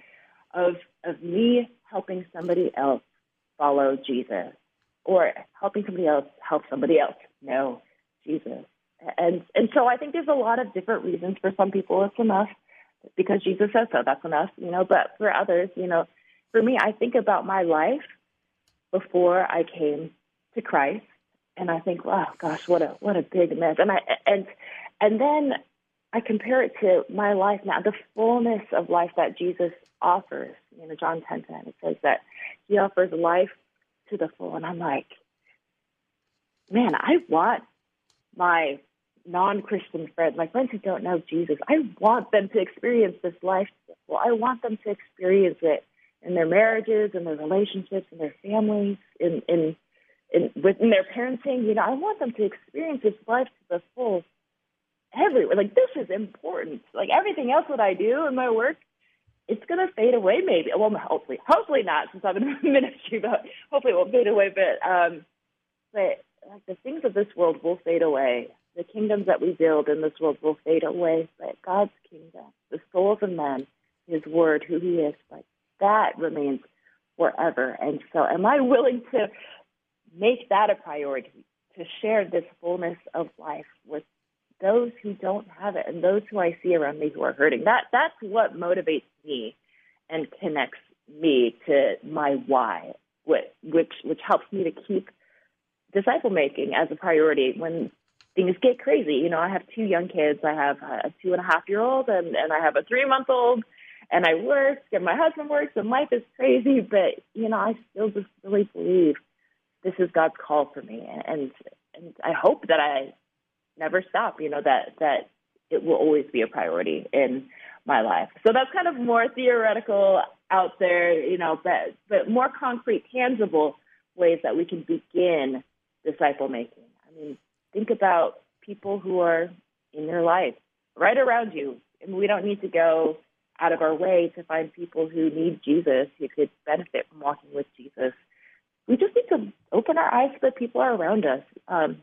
of, 0.53 0.75
of 1.03 1.21
me 1.21 1.69
helping 1.89 2.25
somebody 2.33 2.71
else 2.75 3.01
follow 3.57 3.97
Jesus 4.05 4.53
or 5.03 5.33
helping 5.59 5.83
somebody 5.85 6.07
else 6.07 6.25
help 6.47 6.63
somebody 6.69 6.99
else 6.99 7.15
know 7.41 7.81
Jesus? 8.25 8.65
And, 9.17 9.43
and 9.55 9.69
so 9.73 9.87
I 9.87 9.97
think 9.97 10.13
there's 10.13 10.27
a 10.27 10.33
lot 10.33 10.59
of 10.59 10.73
different 10.73 11.05
reasons. 11.05 11.37
For 11.41 11.51
some 11.57 11.71
people, 11.71 12.03
it's 12.03 12.19
enough 12.19 12.49
because 13.15 13.43
Jesus 13.43 13.69
says 13.73 13.87
so. 13.91 13.99
That's 14.05 14.23
enough, 14.23 14.49
you 14.57 14.69
know. 14.69 14.85
But 14.85 15.15
for 15.17 15.33
others, 15.33 15.69
you 15.75 15.87
know, 15.87 16.07
for 16.51 16.61
me, 16.61 16.77
I 16.79 16.91
think 16.91 17.15
about 17.15 17.45
my 17.45 17.63
life 17.63 18.03
before 18.91 19.41
I 19.41 19.63
came 19.63 20.11
to 20.55 20.61
Christ, 20.61 21.05
and 21.57 21.71
I 21.71 21.79
think, 21.79 22.05
wow, 22.05 22.27
gosh, 22.37 22.67
what 22.67 22.81
a 22.81 22.95
what 22.99 23.17
a 23.17 23.21
big 23.21 23.57
mess. 23.57 23.77
And 23.79 23.91
I 23.91 23.99
and 24.25 24.45
and 24.99 25.19
then 25.19 25.53
I 26.13 26.19
compare 26.19 26.61
it 26.61 26.73
to 26.81 27.03
my 27.09 27.33
life 27.33 27.61
now, 27.63 27.81
the 27.81 27.93
fullness 28.15 28.63
of 28.73 28.89
life 28.89 29.11
that 29.15 29.37
Jesus 29.37 29.71
offers. 30.01 30.55
You 30.79 30.87
know, 30.87 30.95
John 30.95 31.21
10 31.27 31.43
10, 31.43 31.67
it 31.67 31.75
says 31.83 31.95
that 32.03 32.21
he 32.67 32.77
offers 32.77 33.11
life 33.13 33.49
to 34.09 34.17
the 34.17 34.29
full. 34.37 34.55
And 34.55 34.65
I'm 34.65 34.79
like, 34.79 35.07
man, 36.69 36.95
I 36.95 37.17
want 37.29 37.63
my 38.35 38.79
non 39.25 39.61
Christian 39.61 40.09
friends, 40.15 40.35
my 40.37 40.47
friends 40.47 40.69
who 40.71 40.79
don't 40.79 41.03
know 41.03 41.21
Jesus, 41.29 41.57
I 41.67 41.75
want 41.99 42.31
them 42.31 42.49
to 42.49 42.59
experience 42.59 43.17
this 43.23 43.35
life. 43.41 43.67
Well, 44.07 44.21
I 44.23 44.31
want 44.33 44.61
them 44.61 44.77
to 44.83 44.89
experience 44.89 45.59
it 45.61 45.85
in 46.21 46.35
their 46.35 46.47
marriages, 46.47 47.11
in 47.13 47.23
their 47.23 47.35
relationships, 47.35 48.07
in 48.11 48.17
their 48.17 48.35
families, 48.43 48.97
in, 49.19 49.41
in, 49.47 49.75
in 50.33 50.51
within 50.61 50.89
their 50.89 51.05
parenting. 51.15 51.65
You 51.65 51.75
know, 51.75 51.83
I 51.83 51.91
want 51.91 52.19
them 52.19 52.31
to 52.33 52.43
experience 52.43 53.01
this 53.03 53.13
life 53.27 53.47
to 53.47 53.77
the 53.77 53.81
full 53.95 54.23
everywhere. 55.15 55.55
Like 55.55 55.75
this 55.75 55.89
is 55.95 56.09
important. 56.09 56.81
Like 56.93 57.09
everything 57.09 57.51
else 57.51 57.65
that 57.69 57.79
I 57.79 57.93
do 57.93 58.27
in 58.27 58.35
my 58.35 58.49
work, 58.49 58.77
it's 59.47 59.63
gonna 59.67 59.87
fade 59.95 60.13
away. 60.13 60.41
Maybe. 60.45 60.71
Well, 60.75 60.91
hopefully, 60.95 61.39
hopefully 61.45 61.83
not, 61.83 62.07
since 62.11 62.23
I'm 62.25 62.37
in 62.37 62.57
ministry. 62.63 63.19
But 63.19 63.43
hopefully, 63.71 63.93
it 63.93 63.97
won't 63.97 64.11
fade 64.11 64.27
away. 64.27 64.53
But 64.53 64.87
um, 64.87 65.25
but 65.93 66.23
like 66.49 66.65
the 66.67 66.75
things 66.83 67.01
of 67.03 67.13
this 67.13 67.27
world 67.35 67.63
will 67.63 67.79
fade 67.83 68.01
away. 68.01 68.49
The 68.75 68.83
kingdoms 68.83 69.25
that 69.25 69.41
we 69.41 69.51
build 69.51 69.89
in 69.89 70.01
this 70.01 70.13
world 70.19 70.37
will 70.41 70.57
fade 70.63 70.83
away. 70.83 71.27
But 71.37 71.61
God's 71.61 71.91
kingdom, 72.09 72.45
the 72.69 72.79
souls 72.91 73.19
of 73.21 73.29
men, 73.29 73.67
His 74.07 74.25
word, 74.25 74.63
who 74.67 74.79
He 74.79 74.95
is, 74.95 75.15
like 75.29 75.45
that 75.79 76.17
remains 76.17 76.61
forever. 77.17 77.77
And 77.79 77.99
so, 78.13 78.25
am 78.25 78.45
I 78.45 78.61
willing 78.61 79.03
to 79.11 79.27
make 80.17 80.49
that 80.49 80.69
a 80.69 80.75
priority? 80.75 81.45
To 81.77 81.85
share 82.01 82.25
this 82.25 82.43
fullness 82.59 82.97
of 83.13 83.29
life 83.37 83.65
with 83.87 84.03
those 84.61 84.91
who 85.01 85.13
don't 85.13 85.47
have 85.59 85.75
it 85.75 85.85
and 85.87 86.03
those 86.03 86.21
who 86.29 86.39
I 86.39 86.57
see 86.63 86.75
around 86.75 86.99
me 86.99 87.11
who 87.13 87.23
are 87.23 87.33
hurting. 87.33 87.63
That 87.65 87.85
that's 87.91 88.13
what 88.21 88.57
motivates 88.57 89.03
me 89.25 89.55
and 90.09 90.27
connects 90.39 90.79
me 91.19 91.57
to 91.65 91.95
my 92.03 92.35
why, 92.47 92.93
which 93.25 93.45
which 93.63 93.93
which 94.03 94.19
helps 94.25 94.45
me 94.51 94.63
to 94.63 94.71
keep 94.71 95.09
disciple 95.93 96.29
making 96.29 96.73
as 96.75 96.87
a 96.91 96.95
priority 96.95 97.53
when 97.57 97.91
things 98.35 98.55
get 98.61 98.79
crazy. 98.79 99.15
You 99.15 99.29
know, 99.29 99.39
I 99.39 99.49
have 99.49 99.63
two 99.75 99.83
young 99.83 100.07
kids. 100.07 100.39
I 100.43 100.53
have 100.53 100.77
a 100.81 101.13
two 101.21 101.33
and 101.33 101.41
a 101.41 101.45
half 101.45 101.63
year 101.67 101.81
old 101.81 102.07
and, 102.07 102.27
and 102.27 102.53
I 102.53 102.59
have 102.59 102.75
a 102.75 102.83
three 102.83 103.05
month 103.05 103.29
old 103.29 103.63
and 104.11 104.25
I 104.25 104.35
work 104.35 104.79
and 104.91 105.03
my 105.03 105.15
husband 105.15 105.49
works 105.49 105.73
and 105.75 105.89
life 105.89 106.09
is 106.11 106.23
crazy, 106.35 106.79
but 106.81 107.23
you 107.33 107.49
know, 107.49 107.57
I 107.57 107.73
still 107.91 108.09
just 108.09 108.27
really 108.43 108.69
believe 108.73 109.15
this 109.83 109.93
is 109.99 110.11
God's 110.11 110.35
call 110.37 110.71
for 110.73 110.81
me 110.81 111.07
and 111.07 111.51
and 111.93 112.13
I 112.23 112.31
hope 112.31 112.67
that 112.67 112.79
I 112.79 113.13
never 113.77 114.03
stop. 114.09 114.39
You 114.39 114.49
know 114.49 114.61
that 114.63 114.93
that 114.99 115.29
it 115.69 115.83
will 115.83 115.95
always 115.95 116.25
be 116.31 116.41
a 116.41 116.47
priority 116.47 117.07
in 117.13 117.47
my 117.85 118.01
life. 118.01 118.29
So 118.45 118.53
that's 118.53 118.69
kind 118.73 118.87
of 118.87 118.95
more 118.95 119.27
theoretical 119.33 120.21
out 120.49 120.79
there, 120.79 121.13
you 121.19 121.37
know, 121.37 121.59
but 121.63 121.95
but 122.09 122.29
more 122.29 122.49
concrete, 122.49 123.05
tangible 123.13 123.75
ways 124.15 124.39
that 124.43 124.55
we 124.55 124.65
can 124.65 124.81
begin 124.81 125.63
disciple 126.05 126.49
making. 126.49 126.83
I 127.07 127.19
mean, 127.19 127.37
think 127.73 127.89
about 127.89 128.41
people 128.61 128.99
who 128.99 129.19
are 129.19 129.49
in 129.93 130.05
your 130.05 130.21
life, 130.21 130.55
right 130.95 131.17
around 131.17 131.53
you. 131.53 131.77
and 132.01 132.15
we 132.15 132.27
don't 132.27 132.45
need 132.45 132.61
to 132.61 132.67
go 132.67 133.17
out 133.59 133.71
of 133.71 133.81
our 133.81 133.93
way 133.93 134.31
to 134.35 134.43
find 134.43 134.73
people 134.73 135.07
who 135.07 135.29
need 135.29 135.61
Jesus, 135.63 136.07
who 136.17 136.27
could 136.27 136.49
benefit 136.65 137.07
from 137.09 137.19
walking 137.19 137.51
with 137.53 137.67
Jesus. 137.77 138.13
We 138.87 138.97
just 138.97 139.15
need 139.15 139.27
to 139.29 139.53
open 139.71 139.97
our 139.97 140.13
eyes 140.13 140.31
to 140.33 140.39
the 140.41 140.51
people 140.51 140.81
around 140.81 141.25
us. 141.25 141.43
Um, 141.67 141.97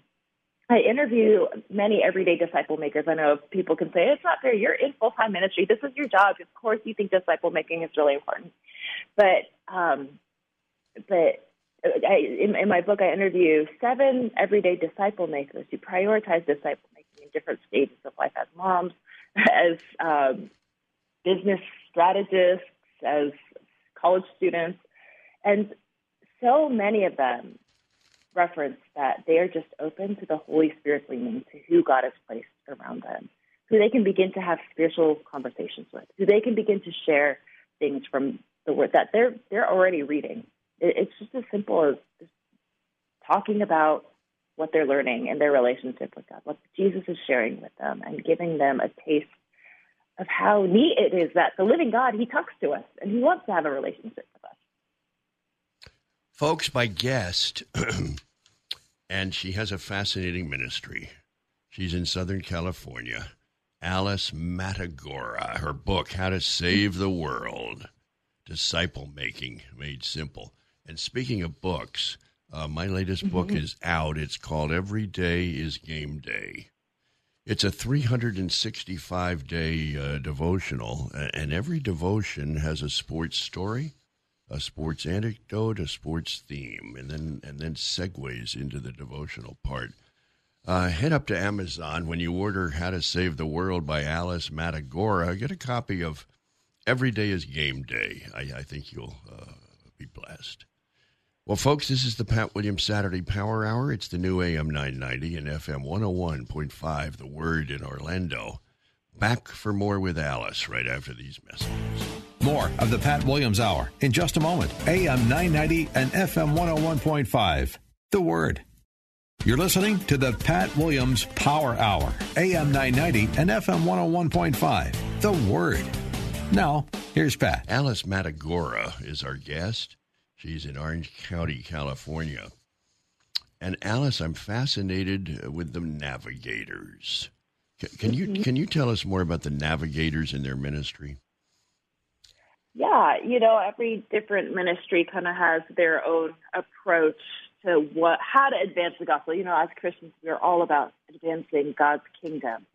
I 0.71 0.81
interview 0.81 1.47
many 1.71 2.03
everyday 2.03 2.37
disciple 2.37 2.77
makers. 2.77 3.07
I 3.09 3.15
know 3.15 3.39
people 3.51 3.75
can 3.75 3.91
say 3.93 4.09
it's 4.09 4.23
not 4.23 4.39
fair. 4.43 4.55
You're 4.55 4.75
in 4.75 4.93
full 5.01 5.13
time 5.13 5.33
ministry. 5.33 5.65
This 5.67 5.79
is 5.83 5.97
your 5.97 6.09
job. 6.09 6.37
Of 6.41 6.53
course, 6.55 6.81
you 6.85 6.93
think 6.93 7.11
disciple 7.11 7.51
making 7.51 7.83
is 7.83 7.91
really 7.97 8.15
important, 8.15 8.53
but 9.17 9.49
um, 9.67 10.09
but 11.09 11.49
I, 11.85 12.17
in, 12.19 12.55
in 12.55 12.69
my 12.69 12.83
book, 12.83 13.01
I 13.01 13.13
interview 13.13 13.67
seven 13.81 14.31
everyday 14.37 14.77
disciple 14.77 15.27
makers 15.27 15.65
who 15.71 15.79
prioritize 15.79 16.45
disciple 16.45 16.89
making 16.95 17.25
in 17.25 17.29
different 17.33 17.61
stages 17.69 17.97
of 18.05 18.13
life 18.19 18.33
as 18.37 18.49
moms, 18.55 18.93
as 19.37 19.79
um, 20.01 20.51
business 21.25 21.61
strategists, 21.91 22.67
as 23.07 23.31
college 23.95 24.25
students, 24.37 24.79
and 25.45 25.75
so 26.43 26.69
many 26.69 27.05
of 27.05 27.17
them 27.17 27.59
reference 28.35 28.79
that 28.97 29.25
they 29.27 29.39
are 29.39 29.49
just 29.49 29.67
open 29.81 30.17
to 30.17 30.27
the 30.27 30.37
Holy 30.37 30.73
Spirit's 30.81 31.09
leading 31.09 31.45
to 31.53 31.59
who 31.69 31.83
God 31.83 32.05
has 32.05 32.13
placed 32.27 32.47
around 32.69 33.03
them, 33.03 33.29
who 33.69 33.79
they 33.79 33.89
can 33.89 34.05
begin 34.05 34.33
to 34.35 34.41
have 34.41 34.59
spiritual 34.71 35.19
conversations 35.31 35.87
with, 35.93 36.05
who 36.17 36.27
they 36.27 36.41
can 36.41 36.55
begin 36.55 36.81
to 36.81 36.91
share 37.07 37.39
things 37.79 38.03
from 38.11 38.39
the 38.67 38.73
word 38.73 38.91
that 38.93 39.11
they're 39.13 39.35
they're 39.51 39.69
already 39.69 40.03
reading. 40.03 40.47
It, 40.81 40.95
it's 40.97 41.13
just 41.19 41.35
as 41.35 41.45
simple 41.51 41.85
as 41.85 41.97
just 42.21 42.31
talking 43.27 43.63
about 43.63 44.05
what 44.57 44.71
they're 44.73 44.87
learning 44.87 45.29
and 45.31 45.41
their 45.41 45.53
relationship 45.53 46.15
with 46.17 46.29
God, 46.29 46.41
what 46.45 46.59
Jesus 46.77 47.03
is 47.07 47.17
sharing 47.27 47.61
with 47.61 47.73
them, 47.79 48.03
and 48.05 48.25
giving 48.25 48.59
them 48.59 48.81
a 48.81 48.89
taste 49.07 49.27
of 50.19 50.27
how 50.27 50.65
neat 50.65 50.97
it 50.99 51.15
is 51.15 51.31
that 51.35 51.53
the 51.57 51.65
living 51.65 51.91
God, 51.91 52.15
He 52.15 52.27
talks 52.27 52.53
to 52.61 52.73
us 52.73 52.85
and 53.01 53.11
He 53.11 53.19
wants 53.19 53.47
to 53.47 53.53
have 53.53 53.67
a 53.67 53.71
relationship 53.71 54.27
with 54.35 54.45
us. 54.45 54.57
Folks, 56.39 56.73
my 56.73 56.87
guest, 56.87 57.65
and 59.11 59.35
she 59.35 59.51
has 59.51 59.73
a 59.73 59.77
fascinating 59.77 60.49
ministry. 60.49 61.11
She's 61.69 61.93
in 61.93 62.07
Southern 62.07 62.43
California. 62.43 63.33
Alice 63.83 64.31
Matagora, 64.31 65.59
her 65.59 65.73
book, 65.73 66.13
How 66.13 66.29
to 66.29 66.41
Save 66.41 66.97
the 66.97 67.11
World 67.11 67.89
Disciple 68.47 69.11
Making 69.13 69.63
Made 69.77 70.05
Simple. 70.05 70.55
And 70.87 70.97
speaking 71.01 71.43
of 71.43 71.61
books, 71.61 72.19
uh, 72.53 72.69
my 72.69 72.87
latest 72.87 73.25
mm-hmm. 73.25 73.35
book 73.37 73.51
is 73.51 73.75
out. 73.83 74.17
It's 74.17 74.37
called 74.37 74.71
Every 74.71 75.09
Day 75.09 75.49
is 75.49 75.77
Game 75.77 76.21
Day. 76.21 76.69
It's 77.47 77.65
a 77.65 77.73
365 77.73 79.45
day 79.49 79.97
uh, 79.97 80.19
devotional, 80.19 81.11
and 81.35 81.53
every 81.53 81.81
devotion 81.81 82.59
has 82.59 82.81
a 82.81 82.89
sports 82.89 83.39
story, 83.39 83.95
a 84.51 84.61
sports 84.61 85.07
anecdote, 85.07 85.79
a 85.79 85.87
sports 85.89 86.43
theme, 86.47 86.97
and 86.99 87.11
then 87.11 87.41
and 87.45 87.59
then 87.59 87.75
segues 87.75 88.57
into 88.57 88.81
the 88.81 88.93
devotional 88.93 89.57
part. 89.63 89.93
Uh, 90.67 90.89
head 90.89 91.13
up 91.13 91.27
to 91.27 91.39
Amazon 91.39 92.07
when 92.07 92.21
you 92.21 92.33
order 92.33 92.71
How 92.71 92.91
to 92.91 93.01
Save 93.01 93.37
the 93.37 93.47
World 93.47 93.87
by 93.87 94.03
Alice 94.05 94.51
Matagora. 94.51 95.39
Get 95.39 95.51
a 95.51 95.57
copy 95.57 96.03
of 96.03 96.27
Every 96.87 97.11
Day 97.11 97.31
is 97.31 97.45
Game 97.45 97.83
Day. 97.83 98.27
I, 98.35 98.41
I 98.57 98.63
think 98.63 98.93
you'll 98.93 99.17
uh, 99.31 99.53
be 99.97 100.07
blessed. 100.07 100.65
Well, 101.47 101.57
folks, 101.57 101.89
this 101.89 102.05
is 102.05 102.17
the 102.17 102.27
Pat 102.27 102.55
Williams 102.55 102.83
Saturday 102.83 103.23
Power 103.23 103.65
Hour. 103.65 103.91
It's 103.91 104.09
the 104.09 104.19
new 104.19 104.43
AM 104.43 104.69
990 104.69 105.37
and 105.37 105.47
FM 105.47 105.83
101.5, 105.87 107.17
The 107.17 107.27
Word 107.27 107.71
in 107.71 107.83
Orlando. 107.83 108.61
Back 109.19 109.49
for 109.49 109.73
more 109.73 109.99
with 109.99 110.19
Alice 110.19 110.69
right 110.69 110.87
after 110.87 111.15
these 111.15 111.41
messages. 111.51 112.28
More 112.41 112.71
of 112.79 112.91
the 112.91 112.99
Pat 112.99 113.25
Williams 113.25 113.61
Hour 113.61 113.91
in 114.01 114.13
just 114.13 114.37
a 114.37 114.41
moment. 114.41 114.73
AM 114.87 115.29
990 115.29 115.89
and 115.95 116.11
FM 116.13 116.57
101.5, 116.57 117.77
The 118.11 118.21
Word. 118.21 118.63
You're 119.45 119.57
listening 119.57 119.99
to 120.07 120.17
the 120.17 120.33
Pat 120.33 120.77
Williams 120.77 121.25
Power 121.37 121.75
Hour, 121.77 122.13
AM 122.37 122.73
990 122.73 123.41
and 123.41 123.51
FM 123.51 123.83
101.5, 123.83 125.21
The 125.21 125.33
Word. 125.51 125.85
Now, 126.53 126.87
here's 127.15 127.37
Pat. 127.37 127.65
Alice 127.69 128.03
Matagora 128.03 129.05
is 129.07 129.23
our 129.23 129.37
guest. 129.37 129.97
She's 130.35 130.65
in 130.65 130.77
Orange 130.77 131.13
County, 131.29 131.63
California. 131.63 132.51
And 133.61 133.77
Alice, 133.83 134.21
I'm 134.21 134.35
fascinated 134.35 135.53
with 135.53 135.73
the 135.73 135.81
navigators. 135.81 137.31
Can, 137.81 137.89
can 137.91 138.15
you 138.15 138.27
mm-hmm. 138.27 138.43
can 138.43 138.57
you 138.57 138.67
tell 138.67 138.91
us 138.91 139.05
more 139.05 139.21
about 139.21 139.43
the 139.43 139.51
navigators 139.51 140.33
and 140.33 140.45
their 140.45 140.57
ministry? 140.57 141.17
Yeah, 142.79 143.17
you 143.25 143.41
know, 143.41 143.59
every 143.59 144.07
different 144.09 144.55
ministry 144.55 145.05
kind 145.05 145.27
of 145.27 145.35
has 145.35 145.63
their 145.77 146.05
own 146.07 146.35
approach 146.55 147.17
to 147.67 147.81
what 147.93 148.21
how 148.21 148.51
to 148.51 148.57
advance 148.57 148.95
the 149.01 149.05
gospel. 149.05 149.35
You 149.35 149.43
know, 149.43 149.61
as 149.61 149.69
Christians, 149.81 150.13
we're 150.23 150.37
all 150.37 150.63
about 150.63 150.93
advancing 151.13 151.75
God's 151.77 152.05
kingdom 152.23 152.67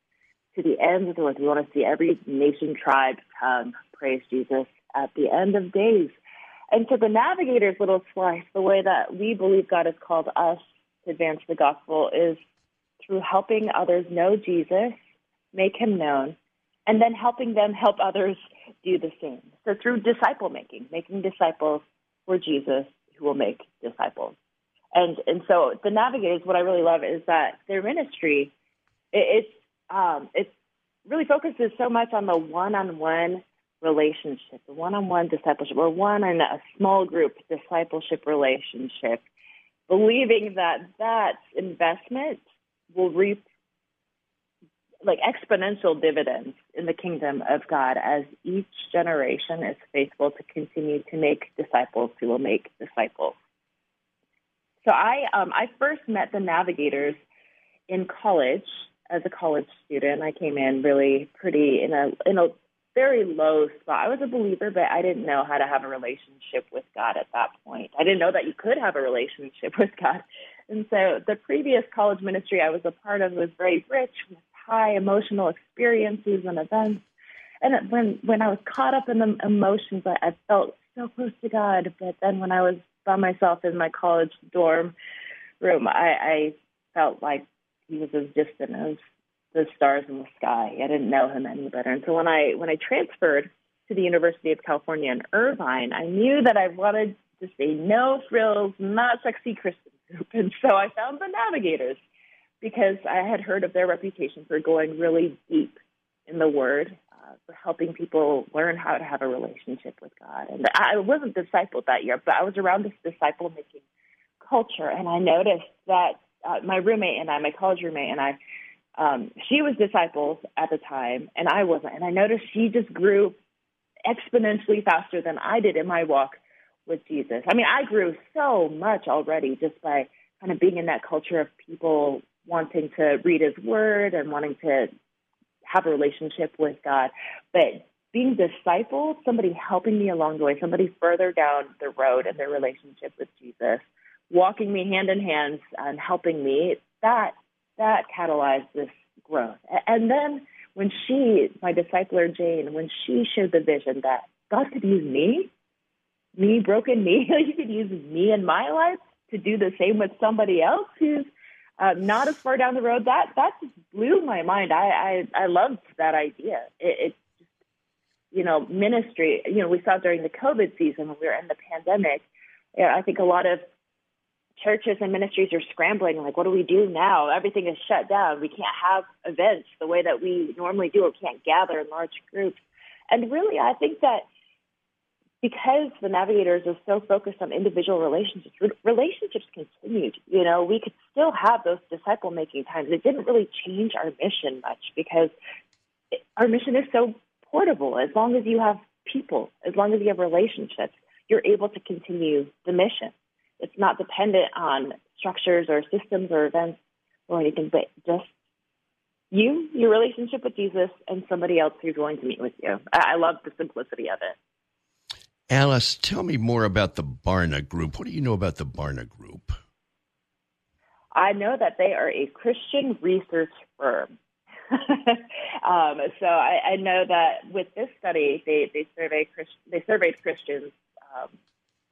to 0.55 0.61
the 0.61 0.75
ends 0.77 1.09
of 1.09 1.15
the 1.15 1.21
earth. 1.21 1.37
We 1.39 1.47
want 1.47 1.65
to 1.65 1.73
see 1.73 1.85
every 1.85 2.19
nation, 2.27 2.75
tribe, 2.75 3.15
tongue 3.39 3.71
praise 3.93 4.21
Jesus 4.29 4.65
at 4.93 5.11
the 5.15 5.31
end 5.31 5.55
of 5.55 5.71
days. 5.71 6.09
And 6.69 6.85
so 6.89 6.97
the 6.97 7.07
navigator's 7.07 7.77
little 7.79 8.03
slice, 8.13 8.43
the 8.53 8.61
way 8.61 8.81
that 8.81 9.15
we 9.15 9.35
believe 9.35 9.69
God 9.69 9.85
has 9.85 9.95
called 10.05 10.27
us 10.35 10.59
to 11.05 11.11
advance 11.11 11.39
the 11.47 11.55
gospel 11.55 12.09
is 12.13 12.37
through 13.07 13.21
helping 13.21 13.69
others 13.73 14.05
know 14.09 14.35
Jesus, 14.35 14.91
make 15.53 15.77
him 15.77 15.97
known, 15.97 16.35
and 16.85 17.01
then 17.01 17.13
helping 17.13 17.53
them 17.53 17.71
help 17.71 17.95
others 18.03 18.35
do 18.83 18.97
the 18.99 19.11
same. 19.21 19.41
So 19.65 19.75
through 19.81 20.01
disciple 20.01 20.49
making, 20.49 20.87
making 20.91 21.21
disciples 21.21 21.81
for 22.25 22.37
Jesus 22.37 22.85
who 23.17 23.25
will 23.25 23.33
make 23.33 23.61
disciples. 23.81 24.35
And 24.93 25.17
and 25.25 25.41
so 25.47 25.73
the 25.83 25.89
navigators, 25.89 26.41
what 26.43 26.55
I 26.55 26.59
really 26.59 26.83
love 26.83 27.03
is 27.03 27.21
that 27.27 27.59
their 27.67 27.81
ministry, 27.81 28.51
it, 29.11 29.45
it's 29.45 29.53
um, 29.89 30.29
it 30.33 30.53
really 31.07 31.25
focuses 31.25 31.71
so 31.77 31.89
much 31.89 32.13
on 32.13 32.25
the 32.25 32.37
one-on-one 32.37 33.43
relationship, 33.81 34.61
the 34.67 34.73
one-on-one 34.73 35.27
discipleship, 35.27 35.77
or 35.77 35.89
one 35.89 36.23
in 36.23 36.39
a 36.39 36.61
small 36.77 37.05
group 37.05 37.35
discipleship 37.49 38.25
relationship, 38.25 39.21
believing 39.89 40.53
that 40.55 40.77
that 40.99 41.33
investment 41.55 42.39
will 42.95 43.09
reap 43.11 43.43
like 45.05 45.19
exponential 45.19 45.99
dividends 45.99 46.55
in 46.73 46.85
the 46.85 46.93
kingdom 46.93 47.43
of 47.49 47.61
God 47.67 47.97
as 48.03 48.23
each 48.43 48.67
generation 48.91 49.63
is 49.63 49.75
faithful 49.91 50.31
to 50.31 50.43
continue 50.43 51.03
to 51.11 51.17
make 51.17 51.51
disciples 51.57 52.11
who 52.19 52.27
will 52.27 52.39
make 52.39 52.71
disciples. 52.79 53.35
So 54.85 54.91
I 54.91 55.25
um, 55.33 55.51
I 55.53 55.69
first 55.79 56.01
met 56.07 56.31
the 56.31 56.39
navigators 56.39 57.15
in 57.87 58.07
college 58.21 58.67
as 59.09 59.21
a 59.25 59.29
college 59.29 59.67
student. 59.85 60.21
I 60.21 60.31
came 60.31 60.57
in 60.57 60.81
really 60.81 61.29
pretty 61.39 61.81
in 61.83 61.93
a 61.93 62.11
in 62.29 62.37
a 62.37 62.47
very 62.95 63.23
low 63.23 63.67
spot. 63.81 64.05
I 64.05 64.09
was 64.09 64.19
a 64.21 64.27
believer, 64.27 64.69
but 64.69 64.83
I 64.83 65.01
didn't 65.01 65.25
know 65.25 65.43
how 65.47 65.57
to 65.57 65.65
have 65.65 65.83
a 65.83 65.87
relationship 65.87 66.65
with 66.71 66.83
God 66.93 67.17
at 67.17 67.27
that 67.33 67.49
point. 67.65 67.91
I 67.99 68.03
didn't 68.03 68.19
know 68.19 68.31
that 68.31 68.45
you 68.45 68.53
could 68.55 68.77
have 68.77 68.95
a 68.95 69.01
relationship 69.01 69.73
with 69.79 69.89
God. 69.99 70.23
And 70.69 70.85
so 70.89 71.19
the 71.25 71.35
previous 71.35 71.83
college 71.93 72.21
ministry 72.21 72.61
I 72.61 72.69
was 72.69 72.81
a 72.85 72.91
part 72.91 73.21
of 73.21 73.33
was 73.33 73.49
very 73.57 73.85
rich 73.89 74.13
with 74.29 74.39
high 74.65 74.95
emotional 74.95 75.49
experiences 75.49 76.45
and 76.45 76.57
events. 76.57 77.01
And 77.61 77.91
when 77.91 78.19
when 78.23 78.41
I 78.41 78.49
was 78.49 78.59
caught 78.65 78.93
up 78.93 79.09
in 79.09 79.19
the 79.19 79.37
emotions, 79.43 80.03
I, 80.05 80.17
I 80.21 80.35
felt 80.47 80.75
so 80.95 81.07
close 81.09 81.31
to 81.41 81.49
God. 81.49 81.93
But 81.99 82.15
then 82.21 82.39
when 82.39 82.51
I 82.51 82.61
was 82.61 82.75
by 83.05 83.15
myself 83.15 83.63
in 83.63 83.77
my 83.77 83.89
college 83.89 84.31
dorm 84.51 84.95
room, 85.59 85.87
I, 85.87 86.15
I 86.21 86.53
felt 86.93 87.21
like 87.21 87.45
he 87.87 87.97
was 87.97 88.09
as 88.13 88.27
distant 88.35 88.75
as 88.75 88.97
the 89.53 89.65
stars 89.75 90.05
in 90.07 90.19
the 90.19 90.25
sky. 90.37 90.75
I 90.75 90.87
didn't 90.87 91.09
know 91.09 91.29
him 91.29 91.45
any 91.45 91.69
better. 91.69 91.91
And 91.91 92.03
so 92.05 92.13
when 92.13 92.27
I 92.27 92.53
when 92.55 92.69
I 92.69 92.75
transferred 92.75 93.49
to 93.87 93.95
the 93.95 94.01
University 94.01 94.51
of 94.51 94.63
California 94.63 95.11
in 95.11 95.21
Irvine, 95.31 95.93
I 95.93 96.05
knew 96.05 96.41
that 96.41 96.57
I 96.57 96.69
wanted 96.69 97.15
to 97.41 97.47
say 97.57 97.73
no 97.73 98.21
frills, 98.29 98.73
not 98.79 99.19
sexy 99.23 99.55
Christian 99.55 99.91
group. 100.09 100.27
And 100.33 100.53
so 100.61 100.69
I 100.69 100.89
found 100.95 101.19
the 101.19 101.27
Navigators 101.27 101.97
because 102.63 102.95
I 103.07 103.27
had 103.27 103.41
heard 103.41 103.65
of 103.65 103.73
their 103.73 103.85
reputation 103.85 104.45
for 104.47 104.57
going 104.59 104.97
really 104.97 105.37
deep 105.51 105.77
in 106.25 106.39
the 106.39 106.47
Word, 106.47 106.97
uh, 107.11 107.33
for 107.45 107.53
helping 107.61 107.93
people 107.93 108.45
learn 108.53 108.77
how 108.77 108.97
to 108.97 109.03
have 109.03 109.21
a 109.21 109.27
relationship 109.27 109.99
with 110.01 110.13
God. 110.17 110.47
And 110.49 110.65
I 110.73 110.97
wasn't 110.97 111.35
discipled 111.35 111.85
that 111.87 112.05
year, 112.05 112.19
but 112.25 112.35
I 112.39 112.43
was 112.43 112.53
around 112.55 112.85
this 112.85 112.93
disciple 113.03 113.49
making 113.49 113.81
culture, 114.49 114.89
and 114.89 115.09
I 115.09 115.19
noticed 115.19 115.69
that 115.87 116.13
uh, 116.47 116.59
my 116.63 116.77
roommate 116.77 117.19
and 117.19 117.29
I, 117.29 117.37
my 117.39 117.51
college 117.51 117.79
roommate 117.83 118.09
and 118.09 118.21
I, 118.21 118.37
um, 118.97 119.31
she 119.49 119.61
was 119.61 119.75
disciples 119.77 120.37
at 120.55 120.69
the 120.69 120.77
time, 120.77 121.29
and 121.35 121.49
I 121.49 121.65
wasn't. 121.65 121.95
And 121.95 122.03
I 122.05 122.11
noticed 122.11 122.43
she 122.53 122.69
just 122.69 122.93
grew 122.93 123.35
exponentially 124.07 124.85
faster 124.85 125.21
than 125.21 125.37
I 125.37 125.59
did 125.59 125.75
in 125.75 125.85
my 125.85 126.05
walk 126.05 126.31
with 126.87 127.05
Jesus. 127.09 127.43
I 127.45 127.55
mean, 127.55 127.65
I 127.65 127.83
grew 127.83 128.15
so 128.33 128.69
much 128.69 129.07
already 129.09 129.57
just 129.57 129.81
by 129.81 130.07
kind 130.39 130.53
of 130.53 130.59
being 130.59 130.77
in 130.77 130.85
that 130.85 131.01
culture 131.03 131.41
of 131.41 131.47
people 131.65 132.21
wanting 132.45 132.89
to 132.97 133.17
read 133.23 133.41
His 133.41 133.57
Word 133.63 134.13
and 134.13 134.31
wanting 134.31 134.55
to 134.61 134.87
have 135.63 135.85
a 135.85 135.89
relationship 135.89 136.53
with 136.57 136.77
God. 136.83 137.09
But 137.51 137.87
being 138.11 138.37
discipled, 138.37 139.17
somebody 139.25 139.53
helping 139.53 139.97
me 139.97 140.09
along 140.09 140.37
the 140.37 140.45
way, 140.45 140.59
somebody 140.59 140.95
further 141.01 141.31
down 141.31 141.65
the 141.79 141.89
road 141.89 142.27
in 142.27 142.37
their 142.37 142.49
relationship 142.49 143.13
with 143.17 143.29
Jesus, 143.41 143.79
walking 144.29 144.71
me 144.71 144.89
hand 144.89 145.09
in 145.09 145.19
hand 145.19 145.59
and 145.77 145.99
helping 145.99 146.43
me, 146.43 146.75
that 147.01 147.31
that 147.77 148.03
catalyzed 148.15 148.67
this 148.75 148.89
growth. 149.23 149.57
And 149.87 150.11
then 150.11 150.45
when 150.75 150.91
she, 151.07 151.49
my 151.61 151.73
discipler 151.73 152.35
Jane, 152.35 152.73
when 152.73 152.89
she 153.05 153.25
shared 153.33 153.51
the 153.51 153.59
vision 153.59 154.01
that 154.03 154.21
God 154.51 154.71
could 154.71 154.83
use 154.83 155.03
me, 155.03 155.49
me, 156.37 156.59
broken 156.59 157.03
me, 157.03 157.27
you 157.47 157.53
could 157.53 157.69
use 157.69 157.89
me 157.89 158.31
in 158.31 158.45
my 158.45 158.69
life 158.69 158.99
to 159.31 159.37
do 159.37 159.57
the 159.57 159.71
same 159.79 159.97
with 159.97 160.11
somebody 160.19 160.61
else 160.61 160.87
who's 160.99 161.25
uh, 161.79 161.93
not 161.97 162.27
as 162.27 162.35
far 162.35 162.57
down 162.57 162.75
the 162.75 162.81
road. 162.81 163.05
That 163.05 163.31
that 163.35 163.51
just 163.61 163.73
blew 163.93 164.21
my 164.21 164.43
mind. 164.43 164.71
I 164.71 165.27
I, 165.35 165.43
I 165.43 165.45
loved 165.47 165.79
that 165.97 166.15
idea. 166.15 166.63
It, 166.79 167.07
it 167.07 167.15
you 168.31 168.43
know, 168.43 168.65
ministry. 168.67 169.41
You 169.45 169.59
know, 169.59 169.69
we 169.69 169.81
saw 169.83 169.97
during 169.97 170.23
the 170.23 170.29
COVID 170.29 170.77
season 170.77 171.07
when 171.07 171.17
we 171.19 171.27
were 171.27 171.33
in 171.33 171.47
the 171.47 171.55
pandemic. 171.71 172.21
I 172.77 173.01
think 173.03 173.19
a 173.19 173.23
lot 173.23 173.45
of 173.45 173.59
churches 174.63 174.97
and 175.01 175.11
ministries 175.11 175.51
are 175.51 175.61
scrambling 175.71 176.17
like 176.17 176.37
what 176.37 176.43
do 176.43 176.51
we 176.51 176.63
do 176.63 176.87
now 176.87 177.29
everything 177.29 177.67
is 177.67 177.77
shut 177.87 178.07
down 178.07 178.39
we 178.39 178.47
can't 178.47 178.61
have 178.81 179.03
events 179.25 179.67
the 179.79 179.87
way 179.87 180.03
that 180.03 180.21
we 180.21 180.53
normally 180.57 180.89
do 180.89 181.03
or 181.03 181.11
can't 181.11 181.43
gather 181.43 181.79
in 181.79 181.89
large 181.89 182.13
groups 182.31 182.59
and 183.09 183.31
really 183.31 183.59
i 183.59 183.73
think 183.73 183.99
that 184.01 184.21
because 185.43 185.91
the 186.01 186.07
navigators 186.07 186.65
are 186.65 186.77
so 186.85 187.05
focused 187.05 187.41
on 187.41 187.51
individual 187.51 187.99
relationships, 187.99 188.55
relationships 188.81 189.45
continued. 189.53 190.15
You 190.25 190.45
know, 190.45 190.63
we 190.63 190.79
could 190.79 190.93
still 191.11 191.33
have 191.33 191.65
those 191.65 191.79
disciple 191.91 192.31
making 192.31 192.63
times. 192.63 192.87
It 192.89 193.03
didn't 193.03 193.25
really 193.25 193.49
change 193.65 193.91
our 193.93 194.05
mission 194.05 194.61
much 194.61 194.79
because 194.95 195.29
our 196.37 196.47
mission 196.47 196.77
is 196.77 196.85
so 196.93 197.13
portable. 197.51 197.99
As 197.99 198.07
long 198.15 198.37
as 198.37 198.45
you 198.45 198.61
have 198.61 198.77
people, 199.03 199.51
as 199.67 199.75
long 199.75 199.93
as 199.93 199.99
you 199.99 200.07
have 200.07 200.17
relationships, 200.17 200.93
you're 201.27 201.43
able 201.43 201.67
to 201.67 201.79
continue 201.81 202.47
the 202.65 202.71
mission. 202.71 203.11
It's 203.59 203.77
not 203.77 203.97
dependent 203.97 204.47
on 204.55 204.93
structures 205.19 205.67
or 205.67 205.83
systems 205.91 206.31
or 206.31 206.45
events 206.45 206.79
or 207.27 207.41
anything, 207.41 207.67
but 207.69 207.91
just 208.05 208.29
you, 209.29 209.67
your 209.73 209.89
relationship 209.89 210.41
with 210.45 210.55
Jesus, 210.55 210.89
and 211.05 211.25
somebody 211.27 211.59
else 211.59 211.73
who's 211.81 211.95
willing 211.97 212.19
to 212.19 212.25
meet 212.25 212.39
with 212.39 212.53
you. 212.61 212.79
I 212.93 213.17
love 213.17 213.37
the 213.43 213.51
simplicity 213.57 214.09
of 214.09 214.19
it. 214.21 214.37
Alice, 215.53 215.99
tell 216.01 216.23
me 216.23 216.35
more 216.35 216.63
about 216.63 216.95
the 216.95 217.03
Barna 217.03 217.61
Group. 217.69 217.99
What 217.99 218.07
do 218.07 218.11
you 218.11 218.21
know 218.21 218.33
about 218.33 218.55
the 218.55 218.65
Barna 218.65 219.07
Group? 219.07 219.51
I 221.13 221.33
know 221.33 221.55
that 221.55 221.77
they 221.77 221.93
are 221.93 222.09
a 222.09 222.25
Christian 222.25 222.97
research 223.01 223.51
firm. 223.77 224.17
um, 224.71 225.99
so 226.19 226.25
I, 226.25 226.71
I, 226.71 226.75
know 226.77 227.05
that 227.07 227.51
with 227.51 227.67
this 227.75 227.87
study, 227.99 228.41
they 228.47 228.71
they 228.73 228.87
surveyed 228.97 229.27
they 229.69 229.83
surveyed 229.85 230.23
Christians. 230.23 230.71
Um, 231.15 231.29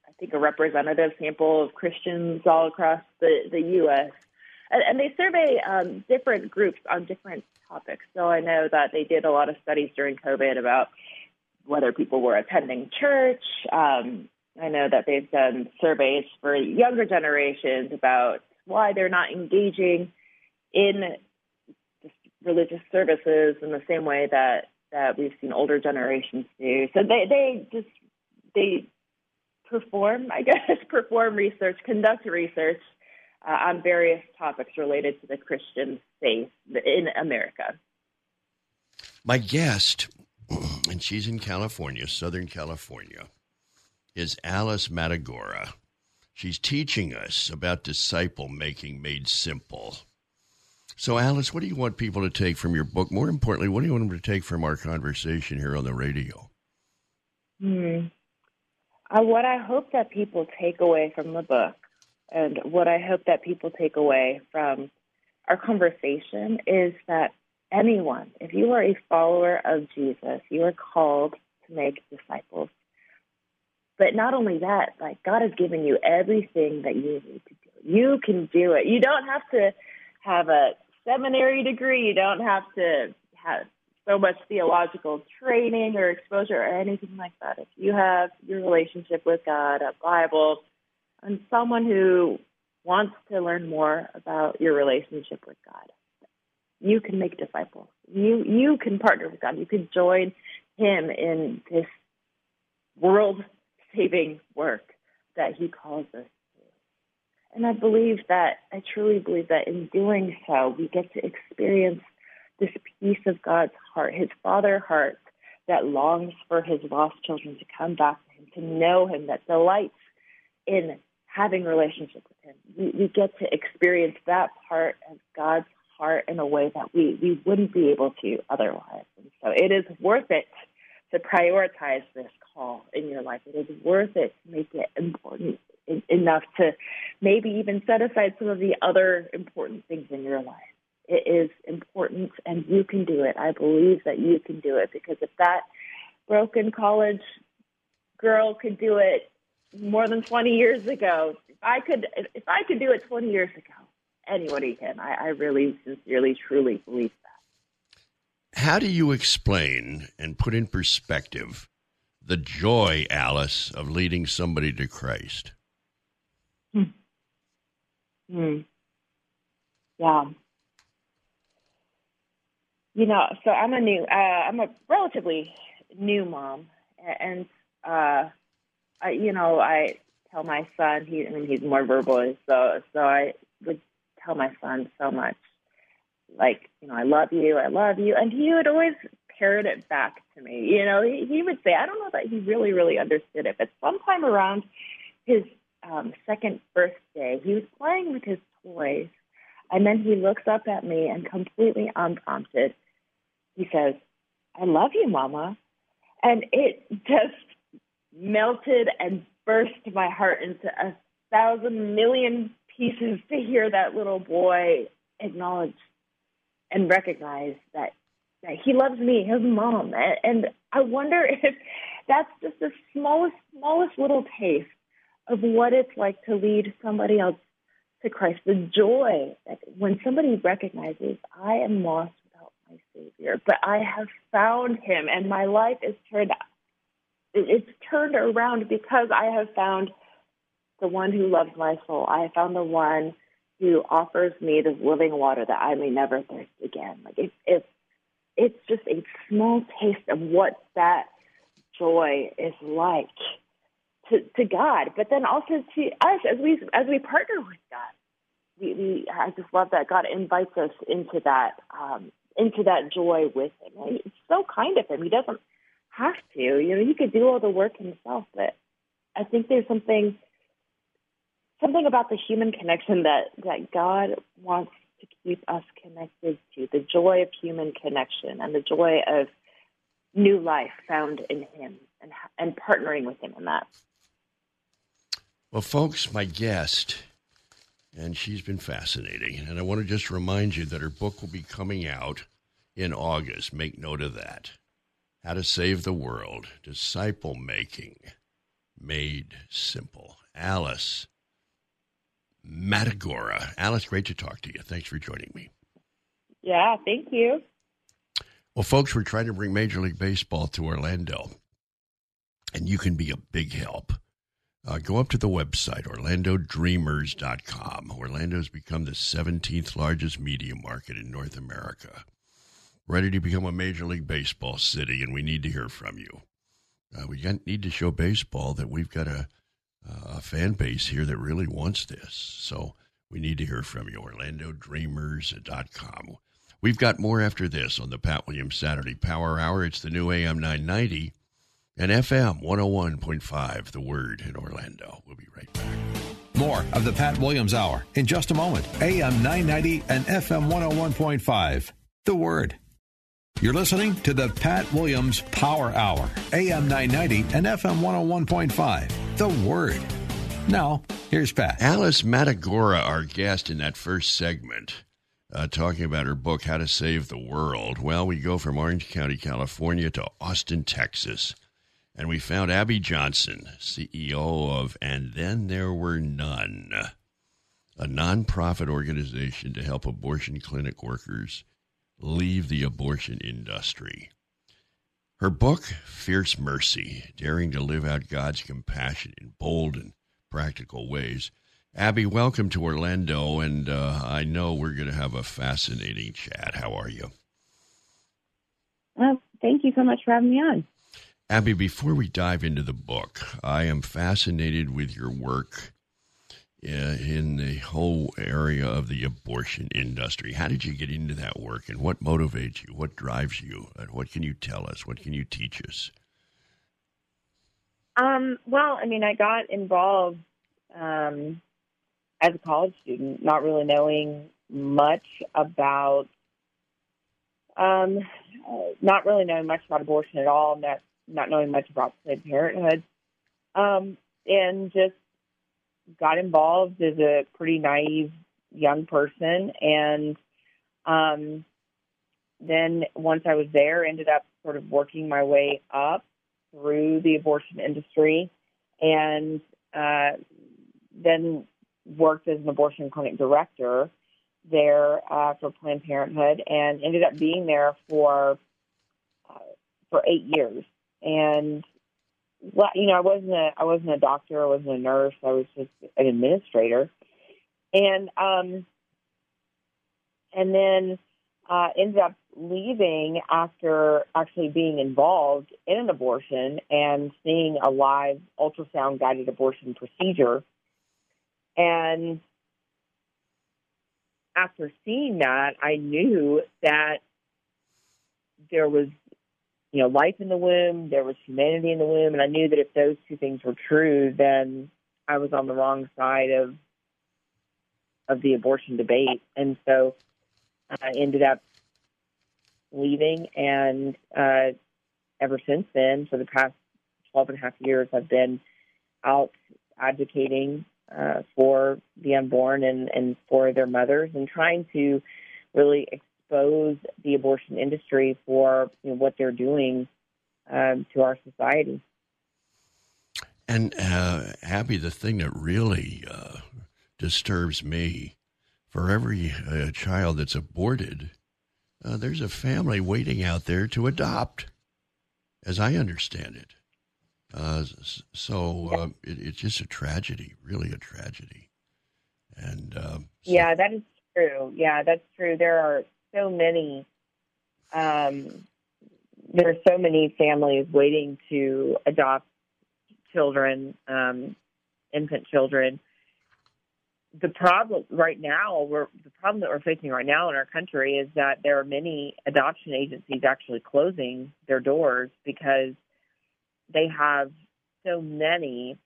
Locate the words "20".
150.24-150.50, 153.08-153.30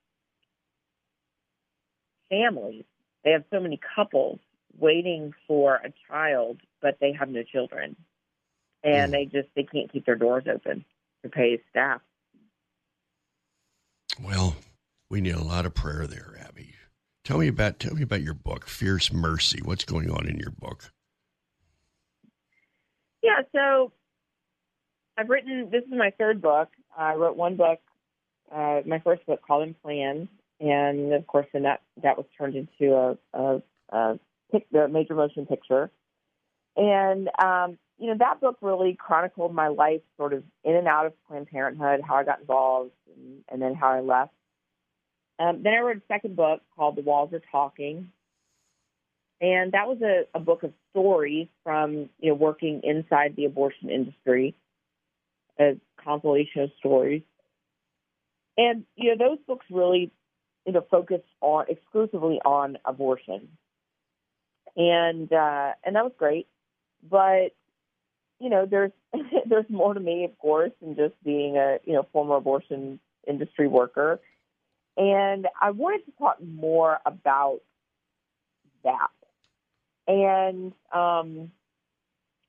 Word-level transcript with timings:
families. 2.29 2.83
They 3.23 3.31
have 3.31 3.43
so 3.51 3.59
many 3.59 3.79
couples 3.95 4.39
waiting 4.77 5.33
for 5.47 5.75
a 5.75 5.93
child, 6.07 6.61
but 6.81 6.97
they 6.99 7.13
have 7.13 7.29
no 7.29 7.43
children, 7.43 7.95
and 8.83 9.11
mm. 9.11 9.15
they 9.15 9.25
just 9.25 9.49
they 9.55 9.63
can't 9.63 9.91
keep 9.91 10.05
their 10.05 10.15
doors 10.15 10.45
open 10.53 10.85
to 11.23 11.29
pay 11.29 11.61
staff. 11.69 12.01
Well, 14.23 14.55
we 15.09 15.21
need 15.21 15.35
a 15.35 15.43
lot 15.43 15.65
of 15.65 15.73
prayer 15.73 16.07
there, 16.07 16.39
Abby. 16.39 16.73
Tell 17.23 17.39
me 17.39 17.47
about 17.47 17.79
tell 17.79 17.95
me 17.95 18.03
about 18.03 18.21
your 18.21 18.33
book, 18.33 18.67
Fierce 18.67 19.11
Mercy. 19.11 19.61
What's 19.63 19.85
going 19.85 20.11
on 20.11 20.27
in 20.27 20.37
your 20.37 20.51
book? 20.51 20.91
Yeah, 23.23 23.41
so 23.53 23.91
I've 25.17 25.29
written. 25.29 25.69
This 25.71 25.83
is 25.83 25.91
my 25.91 26.11
third 26.17 26.41
book. 26.41 26.69
I 26.95 27.15
wrote 27.15 27.35
one 27.35 27.55
book, 27.55 27.79
uh, 28.51 28.81
my 28.85 28.99
first 28.99 29.25
book 29.25 29.41
called 29.45 29.67
Unplanned, 29.67 30.27
and 30.59 31.13
of 31.13 31.25
course, 31.27 31.47
then 31.51 31.63
that 31.63 31.81
that 32.03 32.17
was 32.17 32.25
turned 32.37 32.55
into 32.55 32.93
a, 32.93 33.17
a, 33.33 33.61
a 33.89 34.19
the 34.71 34.87
major 34.87 35.15
motion 35.15 35.45
picture. 35.45 35.89
And 36.75 37.29
um, 37.41 37.77
you 37.97 38.07
know, 38.07 38.17
that 38.19 38.41
book 38.41 38.57
really 38.61 38.95
chronicled 38.99 39.53
my 39.53 39.69
life, 39.69 40.01
sort 40.17 40.33
of 40.33 40.43
in 40.63 40.75
and 40.75 40.87
out 40.87 41.05
of 41.05 41.13
Planned 41.27 41.47
Parenthood, 41.47 42.01
how 42.05 42.15
I 42.15 42.23
got 42.23 42.41
involved, 42.41 42.91
and, 43.15 43.43
and 43.49 43.61
then 43.61 43.73
how 43.73 43.89
I 43.91 44.01
left. 44.01 44.33
Um, 45.39 45.63
then 45.63 45.73
I 45.73 45.79
wrote 45.79 45.97
a 45.97 46.01
second 46.07 46.35
book 46.35 46.61
called 46.75 46.95
The 46.95 47.01
Walls 47.01 47.33
Are 47.33 47.41
Talking, 47.51 48.11
and 49.41 49.71
that 49.73 49.87
was 49.87 50.01
a, 50.01 50.23
a 50.33 50.39
book 50.39 50.63
of 50.63 50.73
stories 50.91 51.47
from 51.63 52.09
you 52.19 52.29
know 52.29 52.35
working 52.35 52.81
inside 52.83 53.35
the 53.35 53.45
abortion 53.45 53.89
industry, 53.89 54.55
a 55.59 55.77
compilation 56.03 56.63
of 56.63 56.71
stories. 56.79 57.23
And 58.57 58.85
you 58.95 59.15
know, 59.15 59.29
those 59.29 59.39
books 59.47 59.65
really 59.69 60.11
you 60.65 60.73
know 60.73 60.85
focus 60.89 61.21
on 61.41 61.65
exclusively 61.69 62.39
on 62.43 62.77
abortion 62.85 63.49
and 64.75 65.31
uh, 65.31 65.73
and 65.83 65.95
that 65.95 66.03
was 66.03 66.13
great. 66.17 66.47
But 67.09 67.53
you 68.39 68.49
know, 68.49 68.65
there's 68.65 68.91
there's 69.45 69.69
more 69.69 69.93
to 69.93 69.99
me, 69.99 70.25
of 70.25 70.37
course, 70.37 70.71
than 70.81 70.95
just 70.95 71.13
being 71.23 71.57
a 71.57 71.79
you 71.85 71.93
know 71.93 72.07
former 72.11 72.35
abortion 72.35 72.99
industry 73.27 73.67
worker. 73.67 74.19
And 74.97 75.47
I 75.61 75.71
wanted 75.71 76.05
to 76.05 76.11
talk 76.17 76.37
more 76.41 76.99
about 77.05 77.59
that. 78.83 79.09
And 80.07 80.71
um, 80.93 81.51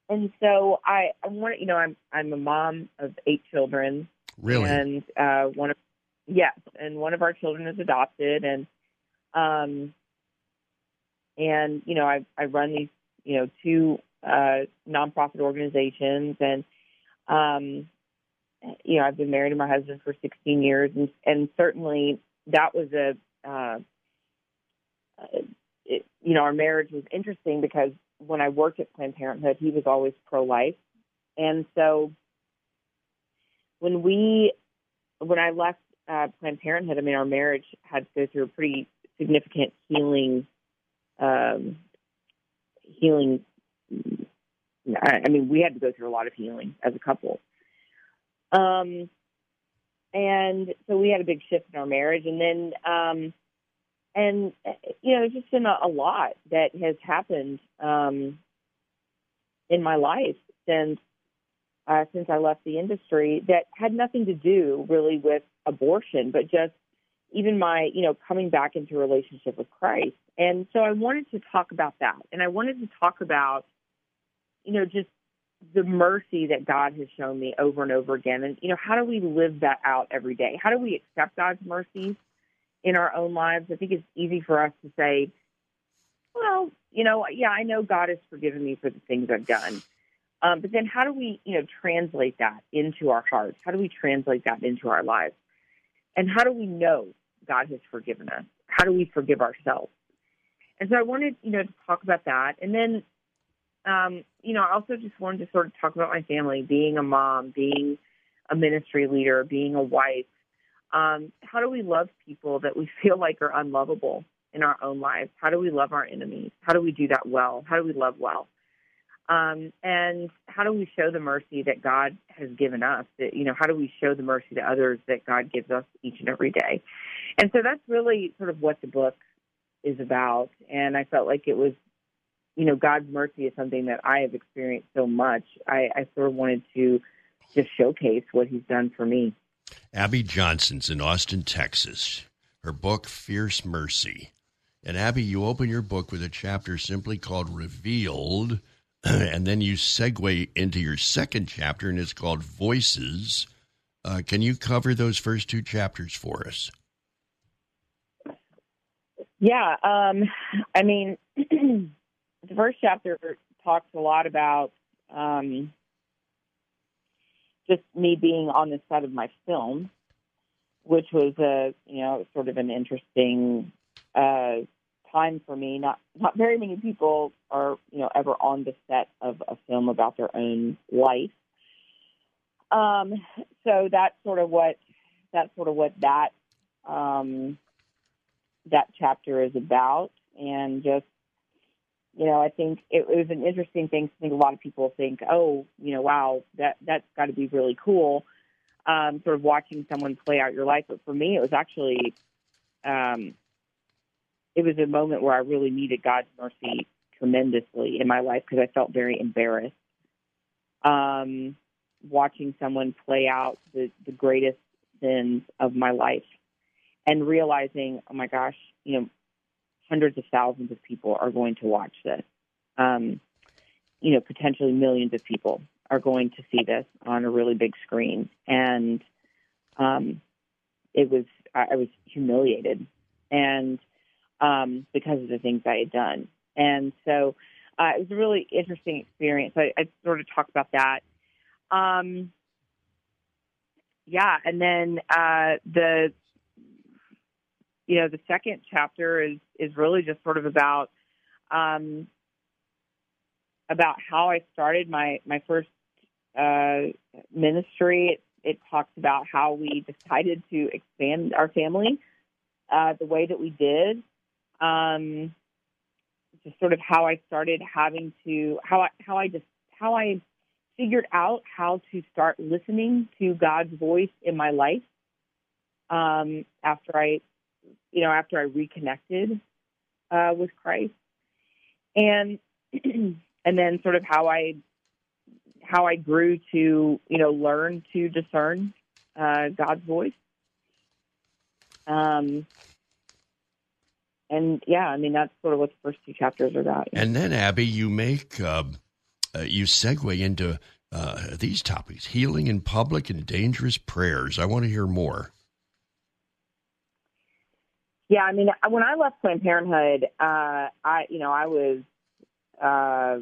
and 0.09 0.33
so 0.41 0.81
I 0.85 1.11
I 1.25 1.29
want 1.29 1.61
you 1.61 1.67
know 1.67 1.77
I'm 1.77 1.97
I'm 2.13 2.33
a 2.33 2.37
mom 2.37 2.89
of 2.99 3.19
eight 3.27 3.43
children. 3.51 4.09
Really? 4.43 4.69
And 4.69 5.03
uh, 5.17 5.45
one 5.55 5.71
of 5.71 5.77
yes, 6.27 6.59
and 6.79 6.97
one 6.97 7.15
of 7.15 7.23
our 7.23 7.33
children 7.33 7.67
is 7.67 7.79
adopted, 7.79 8.45
and 8.45 8.67
um, 9.33 9.95
and 11.39 11.83
you 11.85 11.95
know 11.95 12.07
I 12.07 12.25
I 12.39 12.47
run 12.47 12.75
these 12.75 12.89
you 13.25 13.39
know 13.39 13.51
two 13.63 13.99
uh, 14.27 14.67
nonprofit 14.89 15.41
organizations, 15.41 16.37
and 16.41 16.65
um, 17.29 17.89
you 18.85 18.99
know 18.99 19.05
I've 19.05 19.17
been 19.17 19.31
married 19.31 19.51
to 19.51 19.57
my 19.57 19.69
husband 19.69 20.01
for 20.03 20.15
16 20.21 20.63
years, 20.63 20.91
and 20.95 21.09
and 21.25 21.49
certainly 21.57 22.21
that 22.49 22.75
was 22.75 22.93
a 22.93 23.17
uh, 23.49 23.79
it, 25.85 26.07
you 26.23 26.35
know 26.35 26.41
our 26.41 26.53
marriage 26.53 26.91
was 26.91 27.05
interesting 27.13 27.61
because 27.61 27.91
when 28.19 28.41
I 28.41 28.49
worked 28.49 28.81
at 28.81 28.93
Planned 28.95 29.17
Parenthood, 29.17 29.57
he 29.61 29.71
was 29.71 29.85
always 29.87 30.15
pro 30.27 30.45
life, 30.45 30.77
and 31.37 31.67
so 31.75 32.13
when 33.79 34.03
we 34.03 34.53
when 35.19 35.39
I 35.39 35.51
left 35.51 35.81
uh, 36.09 36.29
Planned 36.41 36.61
Parenthood, 36.61 36.99
I 36.99 37.01
mean 37.01 37.15
our 37.15 37.25
marriage 37.25 37.67
had 37.83 38.07
to 38.15 38.27
go 38.27 38.33
through 38.33 38.45
a 38.45 38.49
pretty 38.49 38.89
significant 39.19 39.73
healing 39.89 40.47
um, 41.19 41.77
healing. 42.83 43.41
I, 45.03 45.23
I 45.25 45.29
mean, 45.29 45.49
we 45.49 45.61
had 45.61 45.75
to 45.75 45.81
go 45.81 45.93
through 45.93 46.09
a 46.09 46.11
lot 46.11 46.27
of 46.27 46.35
healing 46.35 46.75
as 46.83 46.95
a 46.95 46.99
couple. 46.99 47.41
Um, 48.53 49.11
and 50.15 50.75
so 50.87 50.97
we 50.97 51.11
had 51.11 51.21
a 51.21 51.25
big 51.25 51.43
shift 51.51 51.67
in 51.73 51.79
our 51.79 51.87
marriage, 51.87 52.25
and 52.27 52.41
then, 52.41 52.73
um, 52.85 53.33
and 54.15 54.53
you 55.03 55.17
know, 55.17 55.25
it's 55.25 55.35
just 55.35 55.51
been 55.51 55.67
a, 55.67 55.79
a 55.85 55.89
lot 55.89 56.37
that 56.51 56.75
has 56.81 56.97
happened 57.03 57.59
um, 57.81 58.39
in 59.69 59.83
my 59.83 59.97
life 59.97 60.37
since 60.67 60.99
uh, 61.87 62.05
since 62.13 62.29
I 62.29 62.39
left 62.39 62.65
the 62.65 62.79
industry 62.79 63.45
that 63.47 63.67
had 63.75 63.93
nothing 63.93 64.27
to 64.27 64.35
do 64.35 64.87
really 64.89 65.19
with 65.23 65.43
abortion, 65.67 66.31
but 66.31 66.43
just 66.43 66.73
even 67.37 67.59
my, 67.59 67.91
you 67.93 68.01
know, 68.01 68.17
coming 68.27 68.49
back 68.49 68.77
into 68.77 68.97
relationship 68.97 69.59
with 69.59 69.69
Christ. 69.79 70.17
And 70.39 70.67
so 70.73 70.81
I 70.81 70.93
wanted 70.93 71.31
to 71.33 71.41
talk 71.53 71.71
about 71.71 71.95
that. 72.01 72.17
And 72.33 72.43
I 72.43 72.49
wanted 72.49 72.81
to 72.81 72.89
talk 72.99 73.21
about, 73.21 73.67
you 74.65 74.73
know, 74.73 74.87
just 74.87 75.09
the 75.75 75.85
mercy 75.85 76.47
that 76.47 76.65
God 76.65 76.95
has 76.95 77.09
shown 77.17 77.39
me 77.39 77.55
over 77.59 77.83
and 77.83 77.93
over 77.93 78.15
again. 78.15 78.43
And, 78.43 78.59
you 78.63 78.71
know, 78.71 78.77
how 78.83 78.97
do 78.97 79.05
we 79.05 79.21
live 79.21 79.61
that 79.61 79.81
out 79.85 80.09
every 80.11 80.35
day? 80.35 80.59
How 80.63 80.71
do 80.71 80.79
we 80.79 80.95
accept 80.95 81.37
God's 81.37 81.61
mercies 81.65 82.17
in 82.83 82.97
our 82.97 83.15
own 83.15 83.35
lives? 83.35 83.71
I 83.71 83.77
think 83.77 83.93
it's 83.93 84.05
easy 84.15 84.41
for 84.41 84.63
us 84.63 84.73
to 84.83 84.91
say, 84.97 85.31
well, 86.35 86.71
you 86.91 87.05
know, 87.05 87.27
yeah, 87.31 87.51
I 87.51 87.65
know 87.65 87.83
God 87.83 88.09
has 88.09 88.19
forgiven 88.31 88.65
me 88.65 88.77
for 88.77 88.89
the 88.89 89.01
things 89.07 89.29
I've 89.31 89.47
done. 89.47 89.83
Um, 90.41 90.61
but 90.61 90.73
then 90.73 90.87
how 90.87 91.05
do 91.05 91.13
we, 91.13 91.41
you 91.45 91.59
know, 91.59 91.67
translate 91.83 92.39
that 92.39 92.63
into 92.73 93.11
our 93.11 93.25
hearts? 93.29 93.59
How 93.63 93.73
do 93.73 93.79
we 93.79 93.89
translate 93.89 94.45
that 94.45 94.63
into 94.63 94.89
our 94.89 95.03
lives? 95.03 95.35
And 96.17 96.31
how 96.31 96.45
do 96.45 96.53
we 96.53 96.67
know 96.67 97.09
God 97.47 97.69
has 97.71 97.81
forgiven 97.91 98.29
us? 98.29 98.45
How 98.67 98.85
do 98.85 98.93
we 98.93 99.11
forgive 99.13 99.41
ourselves? 99.41 99.91
And 100.81 100.91
so 100.91 100.97
I 100.97 101.03
wanted, 101.03 101.37
you 101.43 101.51
know, 101.51 101.63
to 101.63 101.73
talk 101.87 102.03
about 102.03 102.25
that. 102.27 102.55
And 102.61 102.75
then, 102.75 103.03
um, 103.87 104.25
you 104.43 104.53
know, 104.53 104.63
I 104.63 104.75
also 104.75 104.97
just 104.97 105.19
wanted 105.19 105.39
to 105.39 105.49
sort 105.53 105.67
of 105.67 105.73
talk 105.81 105.95
about 105.95 106.11
my 106.11 106.23
family, 106.23 106.63
being 106.63 106.99
a 106.99 107.03
mom, 107.03 107.53
being 107.55 107.99
a 108.51 108.57
ministry 108.57 109.07
leader, 109.07 109.45
being 109.45 109.75
a 109.75 109.83
wife. 109.83 110.27
Um, 110.93 111.33
how 111.43 111.61
do 111.61 111.71
we 111.71 111.83
love 111.83 112.09
people 112.27 112.61
that 112.61 112.77
we 112.77 112.89
feel 113.03 113.19
like 113.19 113.39
are 113.41 113.59
unlovable 113.59 114.25
in 114.53 114.63
our 114.63 114.77
own 114.83 115.01
lives? 115.01 115.31
How 115.41 115.51
do 115.51 115.59
we 115.59 115.71
love 115.71 115.93
our 115.93 116.05
enemies? 116.05 116.51
How 116.61 116.73
do 116.73 116.81
we 116.81 116.93
do 116.93 117.09
that 117.09 117.27
well? 117.27 117.65
How 117.67 117.77
do 117.77 117.85
we 117.85 117.93
love 117.93 118.17
well? 118.19 118.49
Um, 119.29 119.73
and 119.83 120.31
how 120.47 120.63
do 120.63 120.73
we 120.73 120.89
show 120.97 121.11
the 121.11 121.19
mercy 121.19 121.63
that 121.65 121.83
God 121.83 122.17
has 122.29 122.49
given 122.51 122.83
us? 122.83 123.07
That, 123.19 123.35
you 123.35 123.45
know, 123.45 123.55
how 123.59 123.67
do 123.67 123.75
we 123.75 123.93
show 124.01 124.15
the 124.15 124.23
mercy 124.23 124.55
to 124.55 124.61
others 124.61 125.01
that 125.09 125.27
God 125.27 125.53
gives 125.53 125.71
us 125.71 125.85
each 126.03 126.21
and 126.21 126.29
every 126.29 126.51
day? 126.51 126.83
And 127.39 127.51
so 127.53 127.61
that's 127.63 127.81
really 127.89 128.35
sort 128.39 128.51
of 128.51 128.61
what 128.61 128.81
the 128.81 128.87
book 128.87 129.17
is 129.83 129.99
about. 129.99 130.51
And 130.71 130.97
I 130.97 131.05
felt 131.05 131.27
like 131.27 131.45
it 131.47 131.57
was, 131.57 131.73
you 132.55 132.65
know, 132.65 132.77
God's 132.77 133.11
mercy 133.11 133.47
is 133.47 133.53
something 133.57 133.87
that 133.87 134.01
I 134.05 134.21
have 134.21 134.35
experienced 134.35 134.89
so 134.95 135.07
much. 135.07 135.45
I, 135.67 135.91
I 135.95 136.07
sort 136.15 136.29
of 136.29 136.35
wanted 136.35 136.63
to 136.75 137.01
just 137.55 137.69
showcase 137.77 138.25
what 138.33 138.47
He's 138.47 138.63
done 138.69 138.93
for 138.97 139.05
me. 139.05 139.35
Abby 139.93 140.23
Johnson's 140.23 140.89
in 140.89 141.01
Austin, 141.01 141.43
Texas. 141.43 142.25
Her 142.63 142.73
book, 142.73 143.07
Fierce 143.07 143.65
Mercy. 143.65 144.31
And 144.85 144.97
Abby, 144.97 145.23
you 145.23 145.45
open 145.45 145.69
your 145.69 145.83
book 145.83 146.13
with 146.13 146.23
a 146.23 146.29
chapter 146.29 146.79
simply 146.79 147.19
called 147.19 147.55
Revealed 147.55 148.61
and 149.33 149.47
then 149.47 149.61
you 149.61 149.75
segue 149.75 150.49
into 150.57 150.81
your 150.81 150.97
second 150.97 151.47
chapter, 151.47 151.89
and 151.89 151.99
it's 151.99 152.13
called 152.13 152.43
Voices. 152.43 153.47
Uh, 154.05 154.23
can 154.27 154.43
you 154.43 154.57
cover 154.57 154.95
those 154.95 155.17
first 155.17 155.49
two 155.49 155.63
chapters 155.63 156.13
for 156.13 156.47
us? 156.47 156.71
Yeah, 159.39 159.77
um, 159.83 160.25
I 160.75 160.83
mean, 160.83 161.19
the 161.37 161.89
first 162.57 162.79
chapter 162.81 163.19
talks 163.63 163.87
a 163.95 164.01
lot 164.01 164.27
about 164.27 164.73
um, 165.15 165.73
just 167.69 167.83
me 167.95 168.17
being 168.17 168.49
on 168.49 168.71
the 168.71 168.81
set 168.89 169.05
of 169.05 169.13
my 169.13 169.29
film, 169.47 169.91
which 170.83 171.07
was 171.13 171.35
a 171.39 171.75
you 171.87 172.03
know 172.03 172.27
sort 172.35 172.49
of 172.49 172.57
an 172.57 172.71
interesting 172.71 173.71
uh, 174.17 174.57
time 175.17 175.41
for 175.47 175.57
me. 175.57 175.79
Not 175.79 175.99
not 176.19 176.37
very 176.37 176.59
many 176.59 176.77
people 176.77 177.33
are 177.51 177.79
you 177.91 178.01
know 178.01 178.11
ever 178.15 178.33
on 178.33 178.65
the 178.65 178.75
set 178.89 179.09
of 179.21 179.43
a 179.49 179.57
film 179.67 179.89
about 179.89 180.17
their 180.17 180.35
own 180.35 180.77
life. 180.93 181.31
Um, 182.71 183.15
so 183.65 183.89
that's 183.91 184.15
sort 184.25 184.39
of 184.39 184.51
what 184.51 184.77
that's 185.33 185.55
sort 185.57 185.69
of 185.69 185.75
what 185.75 185.93
that 186.01 186.31
um, 186.87 187.59
that 188.71 188.89
chapter 188.99 189.43
is 189.43 189.55
about, 189.57 190.11
and 190.39 190.83
just 190.83 191.07
you 192.19 192.25
know, 192.25 192.41
I 192.41 192.49
think 192.49 192.81
it, 192.91 193.07
was 193.09 193.27
an 193.29 193.45
interesting 193.45 193.89
thing. 193.89 194.11
I 194.19 194.21
think 194.21 194.33
a 194.33 194.37
lot 194.37 194.55
of 194.55 194.61
people 194.61 194.93
think, 194.97 195.21
oh, 195.31 195.67
you 195.79 195.93
know, 195.95 196.01
wow, 196.01 196.45
that 196.57 196.77
that's 196.81 197.05
got 197.15 197.27
to 197.27 197.35
be 197.35 197.47
really 197.47 197.77
cool. 197.85 198.25
um, 198.87 199.21
sort 199.25 199.37
of 199.37 199.43
watching 199.43 199.87
someone 199.91 200.17
play 200.25 200.41
out 200.41 200.55
your 200.55 200.65
life. 200.65 200.85
But 200.89 201.05
for 201.05 201.13
me, 201.13 201.37
it 201.37 201.41
was 201.41 201.53
actually, 201.53 202.15
um, 202.85 203.35
it 204.57 204.65
was 204.65 204.79
a 204.79 204.87
moment 204.87 205.23
where 205.23 205.35
I 205.35 205.41
really 205.41 205.71
needed 205.71 206.03
God's 206.03 206.29
mercy 206.41 206.89
tremendously 207.19 207.99
in 208.01 208.09
my 208.09 208.21
life 208.21 208.43
because 208.49 208.67
I 208.67 208.73
felt 208.73 208.93
very 208.93 209.21
embarrassed. 209.21 209.75
Um, 210.83 211.57
watching 212.09 212.55
someone 212.59 212.95
play 213.05 213.29
out 213.29 213.59
the, 213.75 213.91
the 214.07 214.13
greatest 214.13 214.59
sins 215.01 215.43
of 215.61 215.75
my 215.75 215.91
life 215.91 216.25
and 217.07 217.27
realizing, 217.27 218.01
oh 218.11 218.15
my 218.15 218.27
gosh, 218.27 218.57
you 218.85 218.99
know, 219.01 219.09
hundreds 219.91 220.17
of 220.17 220.25
thousands 220.33 220.73
of 220.73 220.83
people 220.83 221.17
are 221.21 221.31
going 221.31 221.57
to 221.57 221.67
watch 221.67 221.95
this. 222.03 222.23
Um, 222.79 223.21
you 224.01 224.15
know, 224.15 224.21
potentially 224.21 224.73
millions 224.73 225.13
of 225.13 225.23
people 225.25 225.63
are 225.91 226.01
going 226.01 226.31
to 226.31 226.43
see 226.51 226.65
this 226.65 226.87
on 227.05 227.25
a 227.25 227.31
really 227.31 227.55
big 227.55 227.75
screen. 227.85 228.31
And 228.47 229.03
um, 229.77 230.21
it 230.95 231.11
was, 231.11 231.25
I 231.55 231.77
was 231.77 231.89
humiliated. 232.07 232.87
And 233.31 233.79
um, 234.41 234.87
because 234.93 235.23
of 235.23 235.29
the 235.29 235.39
things 235.39 235.63
I 235.67 235.77
had 235.77 235.91
done. 235.91 236.29
And 236.57 236.93
so 237.05 237.35
uh, 237.79 237.93
it 237.97 238.01
was 238.01 238.11
a 238.11 238.17
really 238.17 238.47
interesting 238.51 239.01
experience. 239.01 239.55
I, 239.57 239.73
I 239.77 239.89
sort 240.05 240.21
of 240.21 240.27
talked 240.35 240.51
about 240.51 240.69
that. 240.73 241.01
Um, 241.71 242.33
yeah, 244.07 244.37
and 244.45 244.61
then 244.61 245.01
uh, 245.11 245.57
the 245.71 246.13
you 247.87 248.01
know 248.01 248.09
the 248.09 248.21
second 248.27 248.63
chapter 248.71 249.21
is 249.21 249.39
is 249.59 249.77
really 249.77 250.03
just 250.03 250.23
sort 250.23 250.39
of 250.39 250.47
about 250.47 250.91
um, 251.51 252.07
about 253.69 253.97
how 254.09 254.31
I 254.31 254.43
started 254.53 254.89
my 254.89 255.21
my 255.27 255.43
first 255.47 255.69
uh, 256.39 256.93
ministry. 257.35 258.21
It, 258.45 258.49
it 258.51 258.59
talks 258.71 258.91
about 258.97 259.27
how 259.31 259.55
we 259.55 259.85
decided 259.85 260.43
to 260.51 260.71
expand 260.73 261.35
our 261.35 261.49
family 261.49 261.99
uh, 262.71 262.95
the 262.99 263.07
way 263.07 263.27
that 263.27 263.41
we 263.41 263.51
did. 263.51 264.03
Um, 264.61 265.35
just 266.45 266.59
sort 266.61 266.73
of 266.73 266.79
how 266.81 267.07
I 267.07 267.21
started 267.27 267.61
having 267.75 268.13
to 268.25 268.59
how 268.63 268.83
I 268.83 268.89
how 269.05 269.17
I 269.19 269.29
just 269.29 269.45
how 269.79 269.97
I 269.97 270.21
figured 270.77 271.07
out 271.13 271.43
how 271.57 271.81
to 271.93 272.03
start 272.13 272.39
listening 272.39 273.09
to 273.19 273.35
God's 273.35 273.75
voice 273.75 274.11
in 274.23 274.37
my 274.37 274.51
life 274.51 274.83
um, 275.91 276.45
after 276.63 276.97
I, 276.97 277.21
you 277.93 278.03
know, 278.03 278.11
after 278.11 278.39
I 278.39 278.43
reconnected 278.43 279.41
uh, 280.11 280.33
with 280.37 280.51
Christ, 280.63 280.93
and 281.95 282.39
and 282.73 283.19
then 283.45 283.81
sort 283.83 283.95
of 283.95 284.05
how 284.05 284.29
I 284.29 284.57
how 285.63 285.87
I 285.87 285.97
grew 285.97 286.39
to 286.53 287.01
you 287.09 287.19
know 287.19 287.31
learn 287.31 287.83
to 287.93 288.09
discern 288.09 288.73
uh, 289.19 289.49
God's 289.57 289.85
voice. 289.85 290.13
Um, 291.87 292.47
and 294.31 294.63
yeah, 294.67 294.89
I 294.89 294.97
mean 294.97 295.13
that's 295.13 295.33
sort 295.43 295.55
of 295.55 295.61
what 295.61 295.71
the 295.71 295.77
first 295.83 295.99
two 296.05 296.13
chapters 296.13 296.55
are 296.55 296.61
about. 296.61 296.89
And 296.93 297.15
then 297.15 297.33
Abby, 297.33 297.67
you 297.67 297.89
make 297.89 298.41
uh, 298.41 298.65
uh, 299.35 299.41
you 299.41 299.65
segue 299.65 300.19
into 300.21 300.59
uh, 300.93 301.37
these 301.39 301.63
topics: 301.63 302.07
healing 302.07 302.47
in 302.47 302.61
public 302.61 303.11
and 303.11 303.25
dangerous 303.25 303.79
prayers. 303.79 304.39
I 304.39 304.45
want 304.45 304.65
to 304.65 304.71
hear 304.71 304.87
more. 304.87 305.33
Yeah, 308.09 308.23
I 308.23 308.33
mean, 308.33 308.49
when 308.69 308.85
I 308.85 308.95
left 308.95 309.21
Planned 309.21 309.43
Parenthood, 309.43 310.05
uh, 310.21 310.69
I 310.85 311.07
you 311.09 311.19
know 311.19 311.33
I 311.33 311.47
was 311.47 311.79
uh, 312.63 313.19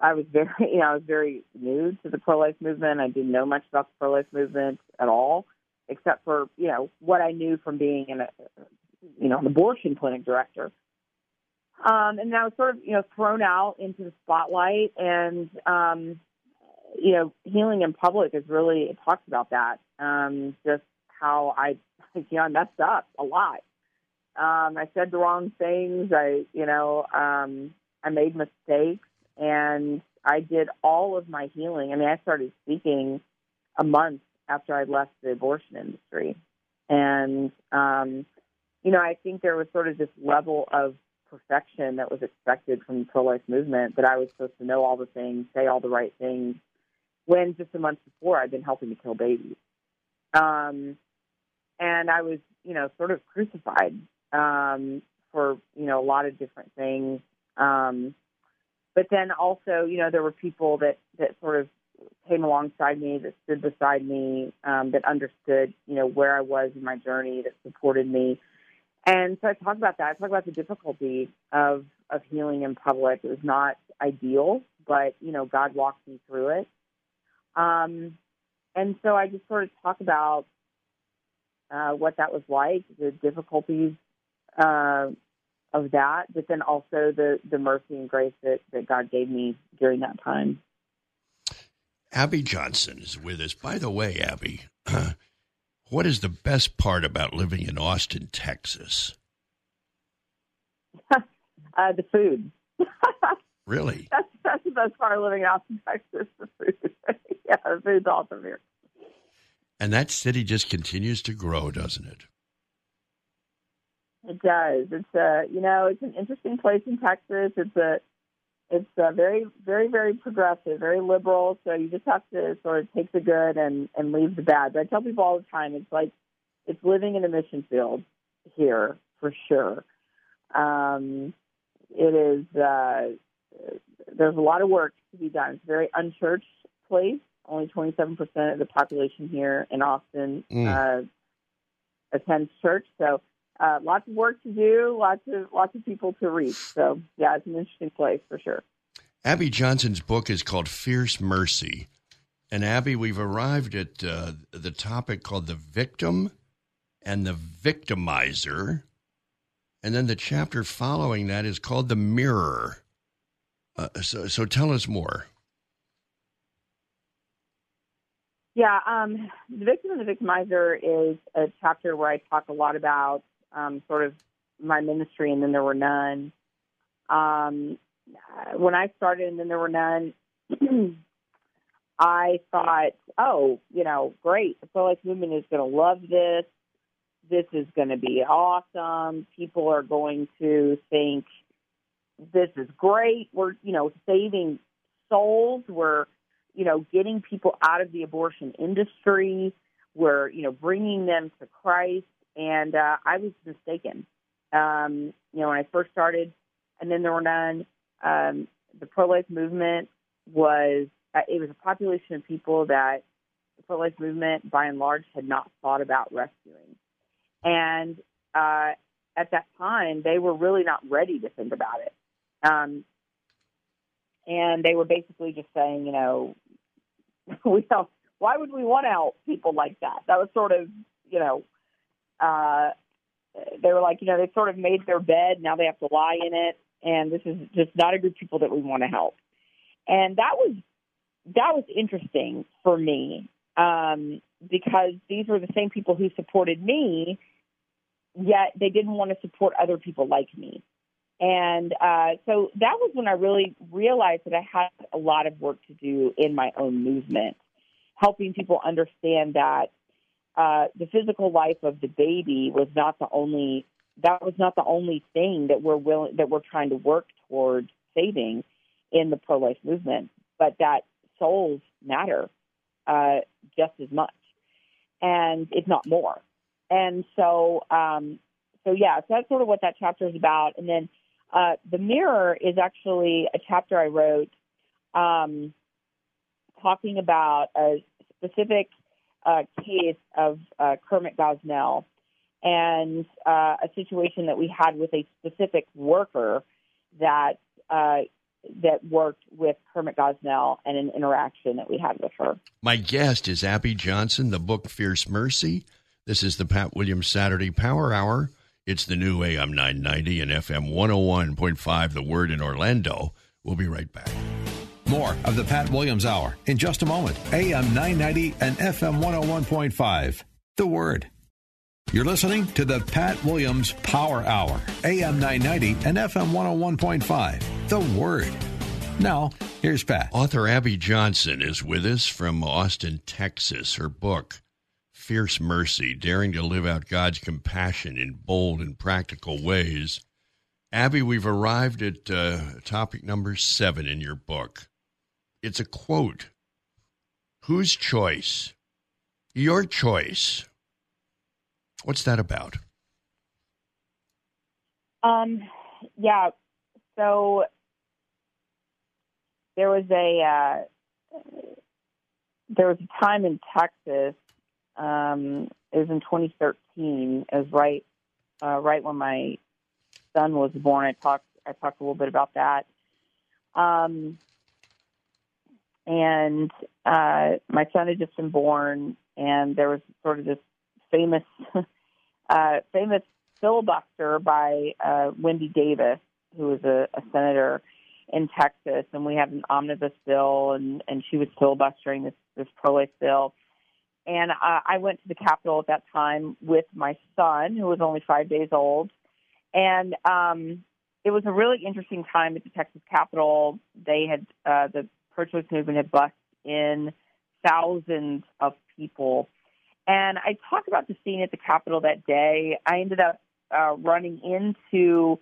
I 0.00 0.14
was 0.14 0.26
very 0.30 0.48
you 0.60 0.78
know 0.78 0.90
I 0.90 0.94
was 0.94 1.02
very 1.06 1.44
new 1.58 1.96
to 2.02 2.10
the 2.10 2.18
pro 2.18 2.38
life 2.38 2.56
movement. 2.60 3.00
I 3.00 3.08
didn't 3.08 3.32
know 3.32 3.46
much 3.46 3.64
about 3.70 3.88
the 3.88 3.98
pro 3.98 4.12
life 4.12 4.26
movement 4.32 4.80
at 4.98 5.08
all, 5.08 5.46
except 5.88 6.24
for 6.24 6.48
you 6.56 6.68
know 6.68 6.90
what 7.00 7.20
I 7.20 7.32
knew 7.32 7.58
from 7.58 7.78
being 7.78 8.06
in 8.08 8.20
a 8.20 8.28
you 9.20 9.28
know, 9.28 9.38
an 9.38 9.46
abortion 9.46 9.94
clinic 9.94 10.24
director. 10.24 10.72
Um, 11.84 12.18
and 12.18 12.34
I 12.34 12.44
was 12.44 12.52
sort 12.56 12.70
of, 12.70 12.84
you 12.84 12.92
know, 12.92 13.02
thrown 13.14 13.42
out 13.42 13.76
into 13.78 14.04
the 14.04 14.12
spotlight. 14.24 14.92
And, 14.96 15.48
um, 15.64 16.20
you 17.00 17.12
know, 17.12 17.32
healing 17.44 17.82
in 17.82 17.92
public 17.92 18.34
is 18.34 18.44
really, 18.48 18.84
it 18.84 18.98
talks 19.04 19.22
about 19.28 19.50
that. 19.50 19.78
Um, 19.98 20.56
just 20.66 20.82
how 21.20 21.54
I, 21.56 21.76
you 22.14 22.24
know, 22.32 22.42
I 22.42 22.48
messed 22.48 22.80
up 22.80 23.08
a 23.18 23.24
lot. 23.24 23.62
Um, 24.36 24.76
I 24.76 24.88
said 24.94 25.10
the 25.10 25.18
wrong 25.18 25.52
things. 25.58 26.12
I, 26.12 26.44
you 26.52 26.66
know, 26.66 27.06
um, 27.12 27.74
I 28.02 28.10
made 28.10 28.36
mistakes 28.36 29.08
and 29.36 30.00
I 30.24 30.40
did 30.40 30.68
all 30.82 31.16
of 31.16 31.28
my 31.28 31.48
healing. 31.54 31.92
I 31.92 31.96
mean, 31.96 32.08
I 32.08 32.18
started 32.22 32.52
speaking 32.64 33.20
a 33.76 33.84
month 33.84 34.20
after 34.48 34.74
I 34.74 34.84
left 34.84 35.12
the 35.22 35.32
abortion 35.32 35.76
industry. 35.76 36.36
And, 36.88 37.52
um, 37.70 38.26
you 38.82 38.92
know, 38.92 39.00
I 39.00 39.16
think 39.22 39.42
there 39.42 39.56
was 39.56 39.66
sort 39.72 39.88
of 39.88 39.98
this 39.98 40.08
level 40.22 40.68
of 40.72 40.94
perfection 41.30 41.96
that 41.96 42.10
was 42.10 42.22
expected 42.22 42.82
from 42.84 43.00
the 43.00 43.04
pro 43.04 43.22
life 43.22 43.42
movement 43.48 43.96
that 43.96 44.04
I 44.04 44.16
was 44.16 44.30
supposed 44.30 44.56
to 44.58 44.64
know 44.64 44.84
all 44.84 44.96
the 44.96 45.06
things, 45.06 45.46
say 45.54 45.66
all 45.66 45.80
the 45.80 45.88
right 45.88 46.12
things, 46.18 46.56
when 47.26 47.54
just 47.56 47.74
a 47.74 47.78
month 47.78 47.98
before 48.04 48.38
I'd 48.38 48.50
been 48.50 48.62
helping 48.62 48.88
to 48.88 48.94
kill 48.94 49.14
babies. 49.14 49.56
Um, 50.32 50.96
and 51.78 52.10
I 52.10 52.22
was, 52.22 52.38
you 52.64 52.74
know, 52.74 52.90
sort 52.96 53.10
of 53.10 53.20
crucified 53.26 53.98
um, 54.32 55.02
for, 55.32 55.58
you 55.76 55.86
know, 55.86 56.00
a 56.00 56.04
lot 56.04 56.26
of 56.26 56.38
different 56.38 56.72
things. 56.74 57.20
Um, 57.56 58.14
but 58.94 59.06
then 59.10 59.30
also, 59.30 59.84
you 59.84 59.98
know, 59.98 60.10
there 60.10 60.22
were 60.22 60.32
people 60.32 60.78
that, 60.78 60.98
that 61.18 61.36
sort 61.40 61.60
of 61.60 61.68
came 62.28 62.44
alongside 62.44 63.00
me, 63.00 63.18
that 63.18 63.34
stood 63.44 63.60
beside 63.60 64.06
me, 64.06 64.52
um, 64.64 64.92
that 64.92 65.04
understood, 65.04 65.72
you 65.86 65.94
know, 65.94 66.06
where 66.06 66.36
I 66.36 66.40
was 66.40 66.70
in 66.74 66.84
my 66.84 66.96
journey, 66.96 67.42
that 67.42 67.54
supported 67.62 68.10
me. 68.10 68.40
And 69.08 69.38
so 69.40 69.48
I 69.48 69.54
talk 69.54 69.78
about 69.78 69.96
that. 69.98 70.08
I 70.08 70.12
talk 70.12 70.28
about 70.28 70.44
the 70.44 70.52
difficulty 70.52 71.30
of 71.50 71.86
of 72.10 72.20
healing 72.30 72.62
in 72.62 72.74
public. 72.74 73.20
It 73.22 73.28
was 73.28 73.38
not 73.42 73.78
ideal, 74.02 74.60
but 74.86 75.16
you 75.20 75.32
know, 75.32 75.46
God 75.46 75.74
walked 75.74 76.06
me 76.06 76.20
through 76.28 76.60
it. 76.60 76.68
Um, 77.56 78.18
and 78.74 78.96
so 79.02 79.16
I 79.16 79.26
just 79.26 79.48
sort 79.48 79.64
of 79.64 79.70
talk 79.82 80.02
about 80.02 80.44
uh, 81.70 81.92
what 81.92 82.18
that 82.18 82.34
was 82.34 82.42
like, 82.48 82.84
the 82.98 83.10
difficulties 83.10 83.94
uh, 84.58 85.08
of 85.72 85.90
that, 85.92 86.26
but 86.34 86.46
then 86.46 86.60
also 86.60 87.10
the 87.10 87.40
the 87.48 87.58
mercy 87.58 87.96
and 87.96 88.10
grace 88.10 88.34
that 88.42 88.60
that 88.74 88.86
God 88.86 89.10
gave 89.10 89.30
me 89.30 89.56
during 89.80 90.00
that 90.00 90.22
time. 90.22 90.60
Abby 92.12 92.42
Johnson 92.42 92.98
is 92.98 93.18
with 93.18 93.40
us. 93.40 93.54
By 93.54 93.78
the 93.78 93.90
way, 93.90 94.18
Abby, 94.18 94.64
What 95.90 96.06
is 96.06 96.20
the 96.20 96.28
best 96.28 96.76
part 96.76 97.04
about 97.04 97.32
living 97.32 97.62
in 97.62 97.78
Austin, 97.78 98.28
Texas? 98.30 99.14
uh, 101.14 101.92
the 101.92 102.04
food. 102.12 102.50
really? 103.66 104.08
That's, 104.10 104.28
that's 104.44 104.64
the 104.64 104.70
best 104.70 104.98
part 104.98 105.16
of 105.16 105.24
living 105.24 105.40
in 105.40 105.46
Austin, 105.46 105.80
Texas. 105.88 106.26
The 106.38 106.48
food. 106.58 106.90
yeah, 107.48 107.56
the 107.64 107.80
food's 107.82 108.06
awesome 108.06 108.42
here. 108.42 108.60
And 109.80 109.92
that 109.92 110.10
city 110.10 110.44
just 110.44 110.68
continues 110.68 111.22
to 111.22 111.32
grow, 111.32 111.70
doesn't 111.70 112.06
it? 112.06 112.24
It 114.28 114.42
does. 114.42 114.88
It's 114.90 115.14
a 115.14 115.44
you 115.50 115.60
know 115.60 115.86
it's 115.86 116.02
an 116.02 116.14
interesting 116.18 116.58
place 116.58 116.82
in 116.86 116.98
Texas. 116.98 117.52
It's 117.56 117.76
a 117.76 118.00
it's 118.70 118.86
uh, 118.98 119.12
very, 119.12 119.46
very, 119.64 119.88
very 119.88 120.14
progressive, 120.14 120.78
very 120.78 121.00
liberal. 121.00 121.58
So 121.64 121.72
you 121.72 121.88
just 121.88 122.04
have 122.06 122.22
to 122.32 122.56
sort 122.62 122.80
of 122.80 122.92
take 122.92 123.10
the 123.12 123.20
good 123.20 123.56
and 123.56 123.88
and 123.96 124.12
leave 124.12 124.36
the 124.36 124.42
bad. 124.42 124.74
But 124.74 124.80
I 124.80 124.84
tell 124.84 125.02
people 125.02 125.24
all 125.24 125.38
the 125.38 125.46
time, 125.50 125.74
it's 125.74 125.90
like 125.90 126.12
it's 126.66 126.82
living 126.84 127.14
in 127.14 127.24
a 127.24 127.28
mission 127.28 127.64
field 127.70 128.02
here 128.56 128.98
for 129.20 129.32
sure. 129.48 129.84
Um, 130.54 131.32
it 131.90 132.14
is. 132.14 132.56
Uh, 132.56 133.10
there's 134.16 134.36
a 134.36 134.40
lot 134.40 134.62
of 134.62 134.68
work 134.68 134.94
to 135.12 135.16
be 135.16 135.28
done. 135.28 135.54
It's 135.54 135.64
a 135.64 135.66
very 135.66 135.88
unchurched 135.94 136.46
place. 136.88 137.20
Only 137.46 137.66
27% 137.68 138.18
of 138.52 138.58
the 138.58 138.66
population 138.66 139.28
here 139.28 139.66
in 139.70 139.80
Austin 139.80 140.44
mm. 140.50 140.66
uh, 140.66 141.06
attends 142.12 142.50
church. 142.60 142.86
So 142.98 143.22
uh, 143.60 143.80
lots 143.82 144.06
of 144.08 144.14
work 144.14 144.42
to 144.42 144.52
do, 144.52 144.96
lots 144.98 145.22
of 145.32 145.46
lots 145.52 145.74
of 145.74 145.84
people 145.84 146.14
to 146.20 146.30
reach. 146.30 146.56
So 146.56 147.00
yeah, 147.16 147.36
it's 147.36 147.46
an 147.46 147.56
interesting 147.56 147.90
place 147.90 148.20
for 148.28 148.38
sure. 148.38 148.62
Abby 149.24 149.50
Johnson's 149.50 150.00
book 150.00 150.30
is 150.30 150.42
called 150.42 150.68
Fierce 150.68 151.20
Mercy, 151.20 151.88
and 152.50 152.64
Abby, 152.64 152.96
we've 152.96 153.18
arrived 153.18 153.74
at 153.74 154.02
uh, 154.02 154.32
the 154.52 154.70
topic 154.70 155.22
called 155.22 155.46
the 155.46 155.54
victim 155.54 156.30
and 157.02 157.26
the 157.26 157.34
victimizer, 157.34 158.84
and 159.82 159.94
then 159.94 160.06
the 160.06 160.16
chapter 160.16 160.64
following 160.64 161.26
that 161.26 161.44
is 161.44 161.58
called 161.58 161.88
the 161.88 161.96
mirror. 161.96 162.78
Uh, 163.76 163.88
so, 164.00 164.26
so 164.26 164.44
tell 164.44 164.72
us 164.72 164.88
more. 164.88 165.26
Yeah, 168.54 168.80
um, 168.86 169.30
the 169.56 169.64
victim 169.64 169.92
and 169.92 170.00
the 170.00 170.12
victimizer 170.12 170.76
is 170.76 171.16
a 171.34 171.52
chapter 171.60 171.96
where 171.96 172.10
I 172.10 172.16
talk 172.30 172.48
a 172.48 172.52
lot 172.52 172.76
about 172.76 173.22
um, 173.52 173.82
sort 173.88 174.04
of 174.04 174.14
my 174.62 174.80
ministry, 174.80 175.32
and 175.32 175.42
then 175.42 175.52
there 175.52 175.62
were 175.62 175.74
none. 175.74 176.32
Um, 177.08 177.78
when 178.54 178.74
I 178.74 178.90
started, 178.96 179.28
and 179.28 179.38
then 179.38 179.48
there 179.48 179.58
were 179.58 179.68
none. 179.68 180.14
I 181.98 182.40
thought, 182.52 182.92
oh, 183.18 183.60
you 183.72 183.84
know, 183.84 184.14
great. 184.22 184.60
The 184.60 184.66
pro 184.66 184.86
life 184.86 184.98
movement 185.04 185.34
is 185.34 185.44
going 185.50 185.70
to 185.70 185.76
love 185.76 186.00
this. 186.02 186.44
This 187.28 187.46
is 187.52 187.66
going 187.74 187.88
to 187.88 187.96
be 187.96 188.22
awesome. 188.26 189.26
People 189.36 189.68
are 189.68 189.82
going 189.82 190.28
to 190.38 190.78
think 190.90 191.26
this 192.32 192.50
is 192.56 192.68
great. 192.76 193.28
We're, 193.32 193.54
you 193.62 193.72
know, 193.72 193.92
saving 194.06 194.60
souls. 195.08 195.64
We're, 195.68 196.06
you 196.54 196.64
know, 196.64 196.86
getting 196.92 197.20
people 197.20 197.56
out 197.62 197.80
of 197.80 197.92
the 197.92 198.02
abortion 198.02 198.52
industry. 198.58 199.52
We're, 199.94 200.28
you 200.28 200.42
know, 200.42 200.52
bringing 200.52 201.06
them 201.06 201.32
to 201.40 201.48
Christ. 201.62 202.06
And 202.38 202.74
uh, 202.74 202.96
I 203.04 203.18
was 203.18 203.32
mistaken. 203.44 204.06
Um, 204.52 205.12
you 205.32 205.40
know, 205.40 205.48
when 205.48 205.58
I 205.58 205.66
first 205.72 205.90
started, 205.90 206.32
and 206.80 206.90
then 206.90 207.02
there 207.02 207.12
were 207.12 207.20
none. 207.20 207.66
Um, 208.02 208.48
the 208.78 208.86
pro-life 208.86 209.26
movement 209.28 209.88
was 210.32 210.86
uh, 211.14 211.20
it 211.26 211.40
was 211.40 211.50
a 211.50 211.54
population 211.54 212.14
of 212.14 212.24
people 212.24 212.66
that 212.66 213.02
the 213.56 213.64
pro-life 213.64 213.94
movement, 213.98 214.48
by 214.48 214.66
and 214.66 214.78
large, 214.78 215.04
had 215.14 215.28
not 215.28 215.50
thought 215.60 215.82
about 215.82 216.12
rescuing, 216.14 216.76
and 217.42 217.98
uh, 218.34 218.70
at 219.16 219.32
that 219.32 219.46
time, 219.58 220.02
they 220.02 220.18
were 220.18 220.34
really 220.34 220.62
not 220.62 220.80
ready 220.88 221.18
to 221.18 221.28
think 221.30 221.52
about 221.52 221.80
it. 221.80 221.92
Um, 222.42 222.84
and 224.26 224.64
they 224.64 224.74
were 224.74 224.84
basically 224.84 225.32
just 225.32 225.48
saying, 225.54 225.86
you 225.86 225.92
know, 225.92 226.36
we 227.44 227.62
don't. 227.68 227.88
Why 228.18 228.36
would 228.36 228.52
we 228.52 228.64
want 228.64 228.84
to 228.84 228.90
help 228.90 229.16
people 229.26 229.52
like 229.52 229.78
that? 229.80 230.00
That 230.06 230.18
was 230.18 230.28
sort 230.34 230.52
of, 230.52 230.68
you 231.10 231.18
know, 231.18 231.44
uh, 232.20 232.70
they 233.62 233.72
were 233.72 233.80
like, 233.80 233.98
you 234.00 234.06
know, 234.06 234.16
they 234.18 234.30
sort 234.34 234.48
of 234.48 234.56
made 234.56 234.86
their 234.86 235.00
bed. 235.00 235.40
Now 235.40 235.56
they 235.56 235.66
have 235.66 235.78
to 235.78 235.88
lie 235.90 236.18
in 236.24 236.34
it, 236.34 236.58
and 236.82 237.12
this 237.12 237.22
is 237.24 237.36
just 237.54 237.70
not 237.74 237.94
a 237.94 237.98
group 237.98 238.14
of 238.14 238.18
people 238.18 238.38
that 238.40 238.50
we 238.50 238.60
want 238.60 238.82
to 238.82 238.88
help. 238.88 239.16
And 239.86 240.16
that 240.16 240.32
was 240.34 240.56
that 241.34 241.54
was 241.54 241.64
interesting 241.74 242.44
for 242.62 242.76
me 242.76 243.30
um, 243.56 244.22
because 244.48 244.92
these 245.08 245.26
were 245.26 245.38
the 245.38 245.48
same 245.54 245.70
people 245.70 245.94
who 245.94 246.10
supported 246.16 246.62
me, 246.62 247.18
yet 248.18 248.52
they 248.58 248.70
didn't 248.70 248.92
want 248.92 249.10
to 249.10 249.16
support 249.20 249.54
other 249.60 249.78
people 249.78 250.06
like 250.06 250.28
me. 250.36 250.62
And 251.20 251.74
uh, 251.80 252.12
so 252.26 252.50
that 252.56 252.74
was 252.78 252.90
when 252.94 253.08
I 253.08 253.12
really 253.12 253.56
realized 253.72 254.22
that 254.26 254.34
I 254.34 254.46
had 254.50 254.68
a 254.92 254.98
lot 254.98 255.26
of 255.26 255.40
work 255.40 255.58
to 255.66 255.74
do 255.74 256.14
in 256.16 256.34
my 256.34 256.52
own 256.56 256.84
movement, 256.84 257.36
helping 257.96 258.32
people 258.32 258.60
understand 258.64 259.34
that 259.34 259.72
uh, 260.36 260.66
the 260.78 260.86
physical 260.86 261.32
life 261.32 261.58
of 261.62 261.80
the 261.80 261.88
baby 261.88 262.50
was 262.54 262.68
not 262.74 262.98
the 262.98 263.08
only 263.10 263.66
that 264.02 264.22
was 264.22 264.34
not 264.38 264.54
the 264.54 264.64
only 264.64 265.04
thing 265.12 265.48
that 265.48 265.62
we're 265.62 265.76
willing 265.76 266.16
that 266.16 266.28
we're 266.30 266.40
trying 266.40 266.70
to 266.70 266.76
work 266.76 267.06
towards 267.28 267.70
saving 267.94 268.44
in 268.92 269.10
the 269.10 269.16
pro 269.16 269.38
life 269.38 269.58
movement, 269.64 270.10
but 270.38 270.56
that 270.58 270.82
souls 271.18 271.60
matter 271.84 272.30
uh, 272.86 273.18
just 273.56 273.72
as 273.82 273.90
much, 273.90 274.14
and 275.02 275.48
if 275.50 275.66
not 275.66 275.86
more. 275.86 276.20
And 276.70 277.04
so, 277.16 277.64
um, 277.70 278.18
so 278.64 278.72
yeah, 278.72 279.00
so 279.00 279.06
that's 279.10 279.28
sort 279.28 279.42
of 279.42 279.48
what 279.48 279.60
that 279.62 279.74
chapter 279.78 280.08
is 280.08 280.14
about. 280.14 280.54
And 280.58 280.68
then 280.68 280.88
uh, 281.32 281.54
the 281.70 281.78
mirror 281.78 282.36
is 282.40 282.56
actually 282.58 283.28
a 283.34 283.38
chapter 283.46 283.78
I 283.78 283.86
wrote 283.86 284.30
um, 284.94 285.52
talking 286.62 286.98
about 286.98 287.48
a 287.56 287.84
specific 288.16 288.68
uh, 289.24 289.42
case 289.64 289.96
of 290.16 290.38
uh, 290.58 290.76
Kermit 290.88 291.16
Gosnell 291.16 291.84
and 292.42 293.04
uh, 293.26 293.56
a 293.62 293.68
situation 293.74 294.26
that 294.26 294.38
we 294.38 294.48
had 294.48 294.78
with 294.78 294.92
a 294.94 295.06
specific 295.20 295.66
worker 295.74 296.42
that 297.00 297.34
uh, 297.70 297.98
that 298.62 298.84
worked 298.84 299.24
with 299.36 299.56
Kermit 299.74 299.96
Gosnell 299.96 300.58
and 300.64 300.76
an 300.76 300.90
interaction 300.94 301.56
that 301.56 301.68
we 301.68 301.78
had 301.78 301.98
with 302.00 302.12
her. 302.18 302.38
My 302.62 302.76
guest 302.76 303.28
is 303.28 303.42
Abby 303.42 303.74
Johnson, 303.74 304.30
the 304.30 304.38
book 304.38 304.68
Fierce 304.68 305.08
Mercy. 305.08 305.64
This 306.06 306.22
is 306.22 306.36
the 306.36 306.46
Pat 306.46 306.74
Williams 306.74 307.08
Saturday 307.08 307.50
Power 307.50 307.92
Hour. 307.92 308.30
It's 308.64 308.84
the 308.84 308.96
new 308.96 309.22
AM 309.24 309.52
990 309.52 310.20
and 310.20 310.30
FM 310.30 310.72
101.5, 310.72 311.92
The 311.92 312.02
Word 312.02 312.30
in 312.30 312.40
Orlando. 312.40 313.12
We'll 313.42 313.56
be 313.56 313.66
right 313.66 313.92
back. 313.92 314.10
More 314.88 315.16
of 315.24 315.36
the 315.36 315.44
Pat 315.44 315.70
Williams 315.70 316.06
Hour 316.06 316.36
in 316.46 316.56
just 316.56 316.82
a 316.82 316.86
moment. 316.86 317.18
AM 317.32 317.74
990 317.74 318.34
and 318.40 318.56
FM 318.56 319.02
101.5, 319.02 320.22
The 320.56 320.66
Word. 320.66 321.10
You're 321.92 322.04
listening 322.04 322.46
to 322.48 322.64
the 322.64 322.80
Pat 322.80 323.22
Williams 323.24 323.72
Power 323.82 324.22
Hour, 324.22 324.60
AM 324.84 325.18
990 325.18 325.88
and 325.88 325.96
FM 325.98 326.32
101.5, 326.32 327.68
The 327.68 327.80
Word. 327.98 328.32
Now, 329.00 329.30
here's 329.62 329.84
Pat. 329.84 330.10
Author 330.12 330.48
Abby 330.48 330.76
Johnson 330.76 331.40
is 331.40 331.62
with 331.62 331.86
us 331.86 332.06
from 332.06 332.42
Austin, 332.42 333.00
Texas. 333.06 333.76
Her 333.76 333.88
book, 333.88 334.42
Fierce 334.92 335.40
Mercy 335.40 335.94
Daring 335.94 336.32
to 336.32 336.42
Live 336.42 336.66
Out 336.66 336.88
God's 336.88 337.18
Compassion 337.18 337.96
in 337.96 338.18
Bold 338.24 338.60
and 338.60 338.78
Practical 338.78 339.42
Ways. 339.42 340.00
Abby, 340.72 341.00
we've 341.00 341.26
arrived 341.26 341.80
at 341.80 342.10
uh, 342.10 342.40
topic 342.64 343.02
number 343.02 343.36
seven 343.36 343.86
in 343.86 344.00
your 344.00 344.16
book. 344.16 344.68
It's 345.42 345.60
a 345.60 345.64
quote 345.64 346.30
Whose 347.44 347.74
choice? 347.76 348.52
Your 349.34 349.64
choice 349.64 350.44
What's 351.84 352.02
that 352.04 352.18
about? 352.18 352.56
Um, 355.02 355.42
yeah. 355.96 356.30
So 356.96 357.44
there 359.56 359.70
was 359.70 359.84
a 359.90 360.22
uh, 360.22 361.20
there 362.48 362.68
was 362.68 362.78
a 362.80 363.04
time 363.04 363.24
in 363.24 363.38
Texas. 363.56 364.14
Um, 364.76 365.48
it 365.72 365.78
was 365.78 365.90
in 365.90 366.00
2013. 366.00 367.26
It 367.30 367.36
was 367.36 367.46
right 367.52 367.84
uh, 368.42 368.58
right 368.58 368.82
when 368.82 368.96
my 368.96 369.38
son 370.16 370.34
was 370.34 370.50
born. 370.52 370.84
I 370.84 370.92
talked 370.92 371.26
I 371.46 371.52
talked 371.52 371.80
a 371.80 371.84
little 371.84 371.94
bit 371.94 372.08
about 372.08 372.34
that. 372.34 372.66
Um, 373.54 374.18
and 375.88 376.50
uh, 376.84 377.38
my 377.48 377.66
son 377.72 377.88
had 377.88 377.98
just 377.98 378.14
been 378.14 378.28
born, 378.28 378.96
and 379.16 379.56
there 379.56 379.70
was 379.70 379.80
sort 380.02 380.18
of 380.18 380.26
this 380.26 380.38
famous 380.90 381.22
uh, 382.30 382.58
famous 382.72 383.02
filibuster 383.40 384.18
by 384.18 384.74
uh, 384.84 385.12
Wendy 385.18 385.48
Davis, 385.48 385.98
who 386.36 386.48
was 386.48 386.62
a, 386.62 386.88
a 386.92 387.02
senator 387.10 387.62
in 388.12 388.28
Texas, 388.38 388.84
and 388.92 389.06
we 389.06 389.14
had 389.14 389.30
an 389.30 389.42
omnibus 389.48 389.92
bill, 390.06 390.52
and 390.52 390.84
and 390.86 391.02
she 391.10 391.16
was 391.16 391.28
filibustering 391.38 392.04
this 392.04 392.14
this 392.36 392.48
pro 392.62 392.74
life 392.74 392.90
bill. 393.00 393.32
And 394.06 394.30
uh, 394.30 394.60
I 394.66 394.78
went 394.78 395.02
to 395.02 395.08
the 395.08 395.14
Capitol 395.14 395.60
at 395.60 395.66
that 395.68 395.82
time 395.92 396.36
with 396.42 396.64
my 396.74 396.96
son, 397.16 397.56
who 397.56 397.66
was 397.66 397.80
only 397.80 398.02
five 398.06 398.28
days 398.28 398.48
old, 398.52 398.90
and 399.54 399.96
um, 400.04 400.64
it 401.02 401.12
was 401.12 401.22
a 401.24 401.32
really 401.32 401.62
interesting 401.66 402.04
time 402.12 402.36
at 402.36 402.44
the 402.44 402.50
Texas 402.50 402.82
Capitol. 402.90 403.58
They 403.86 404.06
had 404.06 404.26
uh, 404.44 404.68
the 404.70 404.88
pro-choice 405.18 405.50
movement 405.50 405.76
had 405.76 405.90
bussed 405.90 406.12
in 406.44 406.92
thousands 407.44 408.22
of 408.40 408.54
people 408.76 409.28
and 409.88 410.18
I 410.18 410.36
talked 410.50 410.68
about 410.68 410.86
the 410.86 410.96
scene 411.02 411.22
at 411.22 411.30
the 411.30 411.38
Capitol 411.38 411.80
that 411.80 412.04
day. 412.04 412.58
I 412.66 412.80
ended 412.80 413.00
up 413.00 413.18
uh, 413.50 413.74
running 413.78 414.20
into 414.22 415.18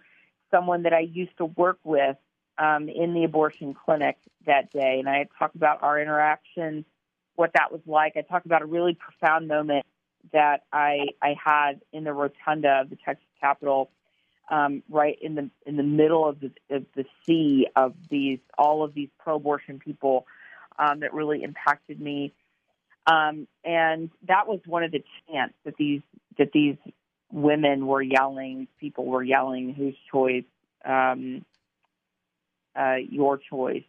someone 0.50 0.82
that 0.82 0.92
I 0.92 1.00
used 1.00 1.38
to 1.38 1.44
work 1.44 1.78
with 1.84 2.16
um, 2.58 2.88
in 2.88 3.14
the 3.14 3.22
abortion 3.22 3.74
clinic 3.74 4.16
that 4.44 4.72
day, 4.72 4.96
and 4.98 5.08
I 5.08 5.28
talked 5.38 5.54
about 5.54 5.84
our 5.84 6.00
interaction, 6.00 6.84
what 7.36 7.52
that 7.54 7.70
was 7.70 7.80
like. 7.86 8.14
I 8.16 8.22
talked 8.22 8.46
about 8.46 8.62
a 8.62 8.66
really 8.66 8.94
profound 8.94 9.46
moment 9.46 9.86
that 10.32 10.62
I 10.72 11.06
I 11.22 11.36
had 11.42 11.80
in 11.92 12.02
the 12.02 12.12
rotunda 12.12 12.80
of 12.80 12.90
the 12.90 12.96
Texas 12.96 13.28
Capitol, 13.40 13.90
um, 14.48 14.82
right 14.88 15.18
in 15.20 15.34
the 15.34 15.50
in 15.66 15.76
the 15.76 15.82
middle 15.82 16.28
of 16.28 16.40
the 16.40 16.50
of 16.70 16.84
the 16.94 17.04
sea 17.24 17.66
of 17.74 17.94
these 18.10 18.38
all 18.56 18.84
of 18.84 18.94
these 18.94 19.08
pro-abortion 19.18 19.78
people 19.78 20.26
um, 20.78 21.00
that 21.00 21.12
really 21.14 21.42
impacted 21.42 22.00
me. 22.00 22.32
Um, 23.06 23.46
and 23.64 24.10
that 24.26 24.48
was 24.48 24.60
one 24.66 24.82
of 24.82 24.90
the 24.90 25.02
chants 25.28 25.54
that 25.64 25.76
these 25.76 26.02
that 26.38 26.52
these 26.52 26.76
women 27.32 27.86
were 27.86 28.02
yelling, 28.02 28.68
people 28.80 29.06
were 29.06 29.22
yelling, 29.22 29.74
"Whose 29.74 29.96
choice? 30.10 30.44
Um, 30.84 31.44
uh, 32.78 32.96
your 33.08 33.38
choice." 33.38 33.84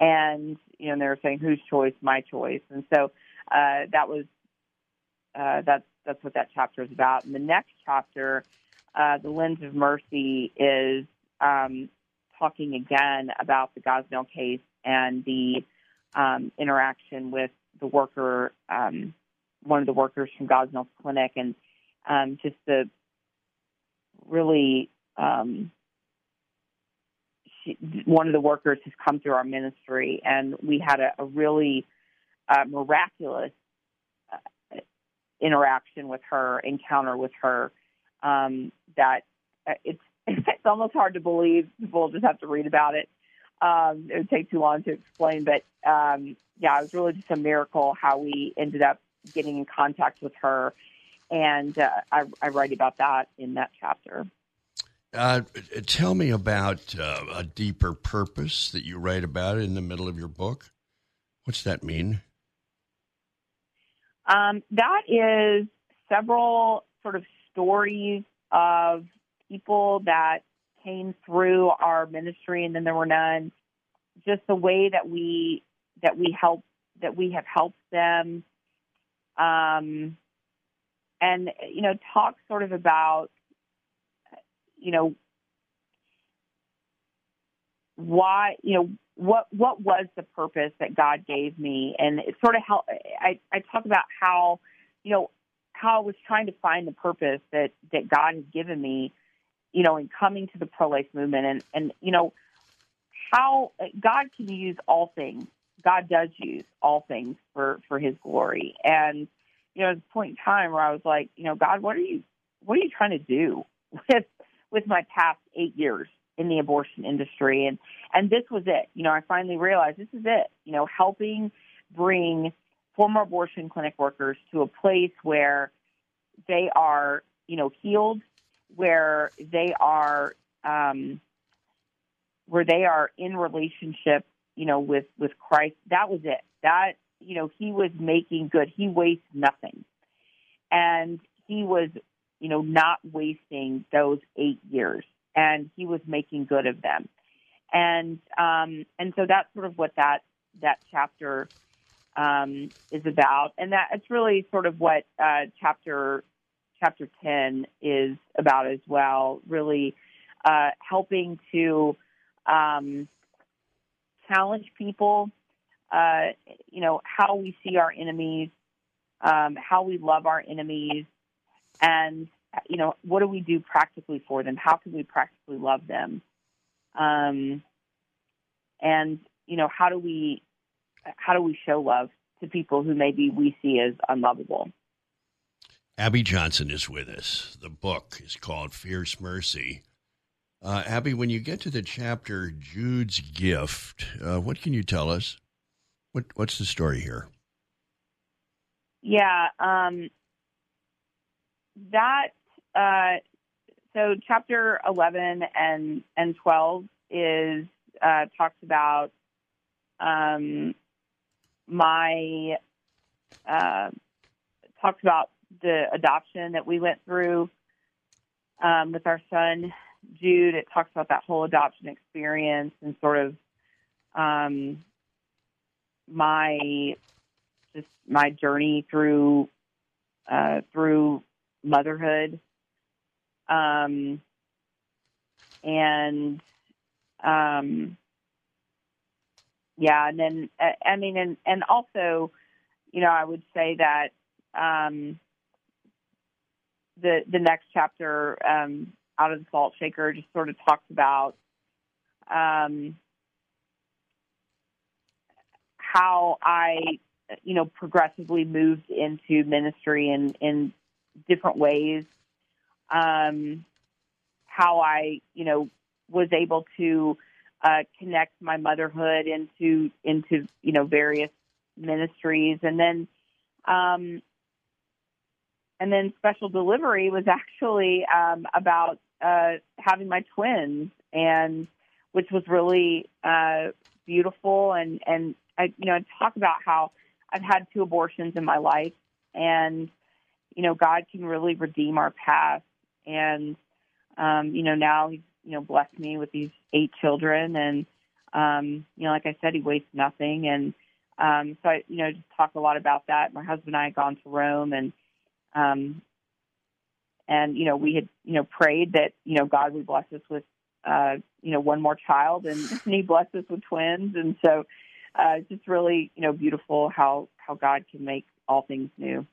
And 0.00 0.56
you 0.78 0.90
know, 0.90 0.98
they 0.98 1.06
were 1.06 1.18
saying, 1.22 1.38
"Whose 1.38 1.60
choice? 1.68 1.94
My 2.00 2.20
choice." 2.22 2.62
And 2.70 2.84
so 2.92 3.12
uh, 3.50 3.86
that 3.92 4.08
was 4.08 4.24
uh, 5.34 5.62
that's 5.62 5.84
that's 6.04 6.22
what 6.22 6.34
that 6.34 6.48
chapter 6.54 6.82
is 6.82 6.92
about. 6.92 7.24
And 7.24 7.34
the 7.34 7.38
next 7.40 7.72
chapter, 7.84 8.44
uh, 8.94 9.18
the 9.18 9.30
lens 9.30 9.58
of 9.62 9.74
mercy, 9.74 10.52
is 10.56 11.06
um, 11.40 11.88
talking 12.38 12.74
again 12.74 13.30
about 13.38 13.74
the 13.74 13.80
Gosnell 13.80 14.26
case 14.28 14.60
and 14.84 15.24
the 15.24 15.64
um, 16.14 16.52
interaction 16.58 17.30
with 17.30 17.50
the 17.80 17.86
worker, 17.86 18.52
um, 18.68 19.14
one 19.62 19.80
of 19.80 19.86
the 19.86 19.92
workers 19.92 20.30
from 20.36 20.48
Gosnell's 20.48 20.88
clinic, 21.00 21.32
and 21.36 21.54
um, 22.08 22.38
just 22.42 22.56
the 22.66 22.88
really 24.26 24.90
um, 25.16 25.70
she, 27.64 27.78
one 28.04 28.26
of 28.26 28.32
the 28.32 28.40
workers 28.40 28.78
has 28.84 28.92
come 29.04 29.20
through 29.20 29.34
our 29.34 29.44
ministry, 29.44 30.20
and 30.24 30.56
we 30.62 30.82
had 30.84 31.00
a, 31.00 31.12
a 31.18 31.24
really 31.24 31.86
uh, 32.48 32.64
miraculous 32.68 33.52
uh, 34.32 34.78
interaction 35.40 36.08
with 36.08 36.20
her, 36.30 36.60
encounter 36.60 37.16
with 37.16 37.32
her, 37.40 37.72
um, 38.22 38.72
that 38.96 39.20
uh, 39.66 39.74
it's 39.84 40.02
it's 40.26 40.66
almost 40.66 40.92
hard 40.92 41.14
to 41.14 41.20
believe. 41.20 41.68
People 41.80 42.08
just 42.08 42.24
have 42.24 42.38
to 42.40 42.46
read 42.46 42.66
about 42.66 42.94
it. 42.94 43.08
Um, 43.60 44.08
it 44.12 44.18
would 44.18 44.30
take 44.30 44.50
too 44.50 44.58
long 44.58 44.82
to 44.84 44.92
explain, 44.92 45.44
but 45.44 45.64
um, 45.88 46.36
yeah, 46.58 46.78
it 46.78 46.82
was 46.82 46.94
really 46.94 47.12
just 47.12 47.30
a 47.30 47.36
miracle 47.36 47.94
how 48.00 48.18
we 48.18 48.52
ended 48.56 48.82
up 48.82 49.00
getting 49.32 49.58
in 49.58 49.64
contact 49.64 50.20
with 50.20 50.32
her, 50.42 50.74
and 51.30 51.76
uh, 51.78 51.90
I, 52.10 52.24
I 52.40 52.48
write 52.48 52.72
about 52.72 52.98
that 52.98 53.28
in 53.38 53.54
that 53.54 53.70
chapter. 53.80 54.26
Uh, 55.14 55.42
tell 55.86 56.14
me 56.14 56.30
about 56.30 56.98
uh, 56.98 57.24
a 57.34 57.42
deeper 57.44 57.92
purpose 57.92 58.70
that 58.70 58.84
you 58.84 58.98
write 58.98 59.24
about 59.24 59.58
in 59.58 59.74
the 59.74 59.82
middle 59.82 60.08
of 60.08 60.18
your 60.18 60.28
book. 60.28 60.70
What's 61.44 61.62
that 61.64 61.82
mean? 61.82 62.22
Um, 64.26 64.62
that 64.70 65.02
is 65.08 65.66
several 66.08 66.84
sort 67.02 67.16
of 67.16 67.24
stories 67.52 68.24
of 68.50 69.04
people 69.48 70.00
that 70.04 70.40
came 70.84 71.14
through 71.24 71.68
our 71.68 72.06
ministry 72.06 72.64
and 72.64 72.74
then 72.74 72.84
there 72.84 72.94
were 72.94 73.06
none. 73.06 73.52
Just 74.26 74.42
the 74.46 74.54
way 74.54 74.88
that 74.90 75.08
we 75.08 75.62
that 76.02 76.18
we 76.18 76.36
help 76.38 76.62
that 77.00 77.16
we 77.16 77.32
have 77.32 77.44
helped 77.46 77.78
them, 77.90 78.44
um, 79.36 80.16
and 81.20 81.50
you 81.72 81.82
know, 81.82 81.94
talk 82.12 82.36
sort 82.48 82.62
of 82.62 82.72
about 82.72 83.30
you 84.78 84.92
know 84.92 85.14
why 87.96 88.56
you 88.62 88.74
know 88.74 88.90
what 89.16 89.46
what 89.50 89.80
was 89.80 90.06
the 90.16 90.22
purpose 90.22 90.72
that 90.78 90.94
God 90.94 91.24
gave 91.26 91.58
me, 91.58 91.94
and 91.98 92.18
it 92.18 92.34
sort 92.44 92.56
of 92.56 92.62
help. 92.66 92.84
I 93.20 93.40
I 93.52 93.62
talk 93.72 93.84
about 93.84 94.04
how 94.20 94.60
you 95.04 95.12
know 95.12 95.30
how 95.72 95.98
I 95.98 96.04
was 96.04 96.14
trying 96.26 96.46
to 96.46 96.52
find 96.62 96.86
the 96.86 96.92
purpose 96.92 97.40
that 97.52 97.72
that 97.92 98.08
God 98.08 98.34
has 98.34 98.44
given 98.52 98.80
me, 98.80 99.12
you 99.72 99.82
know, 99.82 99.96
in 99.96 100.08
coming 100.08 100.48
to 100.48 100.58
the 100.58 100.66
pro 100.66 100.88
life 100.88 101.06
movement, 101.12 101.46
and 101.46 101.64
and 101.74 101.92
you 102.00 102.12
know 102.12 102.32
how 103.32 103.72
God 103.98 104.26
can 104.36 104.48
use 104.52 104.76
all 104.86 105.12
things. 105.14 105.46
God 105.82 106.08
does 106.08 106.28
use 106.36 106.64
all 106.80 107.04
things 107.08 107.36
for 107.52 107.80
for 107.88 107.98
His 107.98 108.14
glory, 108.22 108.74
and 108.84 109.28
you 109.74 109.82
know, 109.82 109.90
at 109.90 109.96
a 109.96 110.02
point 110.12 110.30
in 110.30 110.36
time 110.36 110.72
where 110.72 110.82
I 110.82 110.92
was 110.92 111.00
like, 111.04 111.30
you 111.36 111.44
know, 111.44 111.54
God, 111.54 111.82
what 111.82 111.96
are 111.96 112.00
you 112.00 112.22
what 112.64 112.78
are 112.78 112.82
you 112.82 112.90
trying 112.90 113.10
to 113.10 113.18
do 113.18 113.64
with 114.08 114.24
with 114.70 114.86
my 114.86 115.04
past 115.14 115.40
eight 115.56 115.76
years 115.76 116.08
in 116.38 116.48
the 116.48 116.58
abortion 116.58 117.04
industry? 117.04 117.66
And 117.66 117.78
and 118.12 118.30
this 118.30 118.44
was 118.50 118.64
it. 118.66 118.88
You 118.94 119.04
know 119.04 119.10
i 119.10 119.20
finally 119.26 119.56
realized 119.56 119.98
this 119.98 120.12
is 120.12 120.24
it. 120.24 120.48
You 120.64 120.72
know 120.72 120.86
helping 120.86 121.50
bring 121.94 122.52
former 122.94 123.22
abortion 123.22 123.68
clinic 123.68 123.94
workers 123.98 124.36
to 124.50 124.62
a 124.62 124.66
place 124.66 125.12
where 125.22 125.72
they 126.48 126.70
are 126.74 127.22
you 127.46 127.56
know 127.56 127.70
healed 127.80 128.20
where 128.74 129.32
they 129.38 129.74
are 129.78 130.34
um 130.64 131.20
where 132.48 132.64
they 132.64 132.84
are 132.84 133.10
in 133.16 133.36
relationship 133.36 134.26
you 134.56 134.66
know 134.66 134.80
with 134.80 135.06
with 135.18 135.32
christ. 135.38 135.76
That 135.90 136.10
was 136.10 136.20
it. 136.24 136.40
That 136.62 136.92
you 137.20 137.34
know 137.34 137.50
he 137.58 137.72
was 137.72 137.90
making 137.98 138.48
good. 138.48 138.72
He 138.74 138.88
wastes 138.88 139.24
nothing. 139.34 139.84
And 140.70 141.20
he 141.46 141.64
was 141.64 141.90
you 142.42 142.48
know, 142.48 142.60
not 142.60 142.98
wasting 143.04 143.84
those 143.92 144.18
eight 144.36 144.58
years, 144.68 145.04
and 145.36 145.70
he 145.76 145.86
was 145.86 146.00
making 146.08 146.46
good 146.46 146.66
of 146.66 146.82
them, 146.82 147.08
and 147.72 148.18
um, 148.36 148.84
and 148.98 149.12
so 149.14 149.26
that's 149.28 149.46
sort 149.54 149.64
of 149.64 149.78
what 149.78 149.92
that 149.94 150.24
that 150.60 150.78
chapter 150.90 151.48
um, 152.16 152.70
is 152.90 153.02
about, 153.06 153.52
and 153.58 153.72
that 153.72 153.88
it's 153.92 154.10
really 154.10 154.46
sort 154.50 154.66
of 154.66 154.78
what 154.80 155.04
uh, 155.22 155.46
chapter 155.60 156.24
chapter 156.80 157.08
ten 157.22 157.66
is 157.80 158.16
about 158.38 158.66
as 158.66 158.80
well. 158.86 159.40
Really 159.48 159.94
uh, 160.44 160.70
helping 160.86 161.38
to 161.52 161.96
um, 162.46 163.08
challenge 164.28 164.66
people, 164.76 165.30
uh, 165.90 166.28
you 166.70 166.80
know, 166.80 167.00
how 167.04 167.36
we 167.36 167.56
see 167.64 167.76
our 167.76 167.92
enemies, 167.96 168.50
um, 169.20 169.56
how 169.56 169.82
we 169.82 169.98
love 169.98 170.26
our 170.26 170.42
enemies, 170.46 171.06
and 171.80 172.28
you 172.68 172.76
know 172.76 172.94
what 173.02 173.20
do 173.20 173.26
we 173.26 173.40
do 173.40 173.60
practically 173.60 174.22
for 174.26 174.42
them 174.42 174.56
how 174.56 174.76
can 174.76 174.92
we 174.92 175.02
practically 175.02 175.56
love 175.56 175.86
them 175.86 176.22
um, 176.98 177.62
and 178.80 179.18
you 179.46 179.56
know 179.56 179.68
how 179.68 179.88
do 179.88 179.98
we 179.98 180.42
how 181.16 181.34
do 181.34 181.42
we 181.42 181.58
show 181.66 181.80
love 181.80 182.10
to 182.40 182.48
people 182.48 182.82
who 182.82 182.94
maybe 182.94 183.30
we 183.30 183.56
see 183.62 183.80
as 183.80 183.94
unlovable? 184.08 184.70
Abby 185.98 186.22
johnson 186.22 186.70
is 186.70 186.88
with 186.88 187.08
us. 187.08 187.56
The 187.60 187.70
book 187.70 188.20
is 188.24 188.36
called 188.36 188.72
fierce 188.72 189.20
mercy. 189.20 189.82
Uh, 190.62 190.82
abby 190.86 191.14
when 191.14 191.30
you 191.30 191.40
get 191.40 191.60
to 191.60 191.70
the 191.70 191.82
chapter 191.82 192.50
jude's 192.50 193.20
gift 193.20 194.06
uh, 194.24 194.40
what 194.40 194.60
can 194.60 194.72
you 194.72 194.82
tell 194.82 195.10
us? 195.10 195.38
What, 196.12 196.24
what's 196.34 196.58
the 196.58 196.64
story 196.64 197.00
here? 197.00 197.28
Yeah 199.02 199.48
um, 199.58 200.08
that 201.90 202.28
uh, 202.74 203.16
so 203.94 204.14
chapter 204.26 204.80
11 204.86 205.42
and 205.54 206.04
and 206.16 206.34
12 206.42 206.84
is 207.10 207.66
uh, 208.00 208.26
talks 208.36 208.56
about 208.62 209.10
um, 210.00 210.74
my 211.66 212.56
uh, 213.48 213.90
talks 214.80 215.02
about 215.02 215.30
the 215.60 215.84
adoption 215.92 216.52
that 216.52 216.66
we 216.66 216.80
went 216.80 216.98
through 217.04 217.48
um, 218.62 218.92
with 218.92 219.06
our 219.06 219.20
son 219.30 219.72
Jude. 220.20 220.54
It 220.54 220.66
talks 220.72 220.90
about 220.92 221.08
that 221.08 221.22
whole 221.26 221.44
adoption 221.44 221.88
experience 221.88 222.72
and 222.82 222.94
sort 223.00 223.18
of 223.18 223.36
um, 224.14 224.84
my 226.10 226.96
just 227.74 227.88
my 228.06 228.30
journey 228.30 228.86
through 228.90 229.48
uh, 230.30 230.62
through 230.72 231.22
motherhood. 231.62 232.38
Um, 233.48 234.20
and 235.62 236.40
um, 237.22 237.96
yeah, 239.82 240.08
and 240.08 240.16
then 240.16 240.48
I 240.86 240.94
mean, 240.94 241.16
and 241.16 241.36
and 241.44 241.64
also, 241.68 242.30
you 242.92 243.00
know, 243.00 243.08
I 243.08 243.24
would 243.24 243.42
say 243.52 243.76
that 243.78 244.10
um, 244.54 245.18
the 247.00 247.24
the 247.28 247.40
next 247.40 247.64
chapter, 247.74 248.38
um, 248.46 248.92
out 249.18 249.32
of 249.32 249.40
the 249.40 249.46
salt 249.50 249.74
shaker, 249.80 250.12
just 250.12 250.32
sort 250.32 250.48
of 250.48 250.56
talks 250.64 250.84
about 250.88 251.34
um, 252.30 252.94
how 255.76 256.38
I, 256.40 257.00
you 257.42 257.54
know, 257.54 257.64
progressively 257.64 258.44
moved 258.44 258.88
into 258.88 259.42
ministry 259.44 260.10
in 260.10 260.28
in 260.40 260.72
different 261.28 261.58
ways. 261.58 262.04
Um, 262.88 263.64
how 264.46 264.78
I, 264.78 265.22
you 265.34 265.44
know, 265.44 265.70
was 266.08 266.28
able 266.30 266.66
to 266.76 267.18
uh, 267.62 267.84
connect 267.98 268.32
my 268.40 268.56
motherhood 268.56 269.26
into 269.26 269.90
into 270.04 270.46
you 270.62 270.72
know 270.72 270.84
various 270.84 271.30
ministries, 271.76 272.58
and 272.62 272.78
then 272.78 273.08
um, 273.66 274.22
and 275.80 275.92
then 275.92 276.12
special 276.18 276.48
delivery 276.48 277.10
was 277.10 277.24
actually 277.28 278.04
um, 278.14 278.46
about 278.54 278.98
uh, 279.20 279.54
having 279.78 280.08
my 280.08 280.24
twins, 280.34 280.90
and 281.12 281.66
which 282.12 282.30
was 282.30 282.42
really 282.48 283.08
uh, 283.24 283.68
beautiful. 284.06 284.72
And 284.72 285.00
and 285.06 285.34
I 285.58 285.72
you 285.76 285.86
know 285.86 285.94
I 285.94 286.04
talk 286.18 286.36
about 286.36 286.56
how 286.64 286.92
I've 287.32 287.42
had 287.42 287.66
two 287.72 287.82
abortions 287.82 288.34
in 288.36 288.44
my 288.44 288.58
life, 288.58 288.92
and 289.34 289.90
you 290.54 290.62
know, 290.62 290.74
God 290.74 291.04
can 291.10 291.24
really 291.24 291.54
redeem 291.54 291.98
our 291.98 292.10
past. 292.10 292.64
And, 293.06 293.56
um, 294.16 294.54
you 294.54 294.62
know, 294.62 294.74
now 294.74 295.08
he's, 295.10 295.20
you 295.44 295.52
know, 295.52 295.60
blessed 295.60 295.98
me 295.98 296.18
with 296.18 296.32
these 296.32 296.50
eight 296.72 296.92
children. 297.00 297.56
And, 297.56 297.86
um, 298.32 298.86
you 298.96 299.04
know, 299.04 299.10
like 299.10 299.26
I 299.26 299.36
said, 299.40 299.54
he 299.54 299.60
wastes 299.60 299.88
nothing. 299.92 300.48
And 300.48 300.74
um, 301.18 301.56
so 301.62 301.68
I, 301.68 301.84
you 301.88 301.98
know, 301.98 302.12
just 302.12 302.24
talk 302.36 302.52
a 302.54 302.60
lot 302.60 302.76
about 302.76 303.06
that. 303.08 303.32
My 303.32 303.44
husband 303.44 303.74
and 303.74 303.76
I 303.76 303.84
had 303.84 303.94
gone 303.94 304.16
to 304.16 304.28
Rome 304.28 304.72
and, 304.72 304.92
um, 305.54 306.02
and, 307.28 307.56
you 307.56 307.64
know, 307.64 307.76
we 307.76 307.94
had, 307.94 308.08
you 308.24 308.34
know, 308.34 308.44
prayed 308.44 308.92
that, 308.92 309.12
you 309.24 309.36
know, 309.36 309.46
God 309.46 309.74
would 309.74 309.86
bless 309.86 310.04
us 310.12 310.20
with, 310.28 310.44
uh, 310.84 311.16
you 311.40 311.52
know, 311.52 311.60
one 311.60 311.80
more 311.80 311.96
child 311.96 312.46
and, 312.46 312.58
and 312.70 312.80
he 312.84 313.02
blessed 313.02 313.34
us 313.34 313.44
with 313.48 313.62
twins. 313.62 314.16
And 314.16 314.36
so, 314.44 314.64
uh, 315.14 315.34
it's 315.38 315.48
just 315.48 315.68
really, 315.68 316.10
you 316.16 316.22
know, 316.22 316.32
beautiful 316.32 316.88
how, 316.88 317.28
how 317.36 317.54
God 317.54 317.84
can 317.90 318.04
make 318.04 318.26
all 318.48 318.62
things 318.62 318.90
new. 318.96 319.26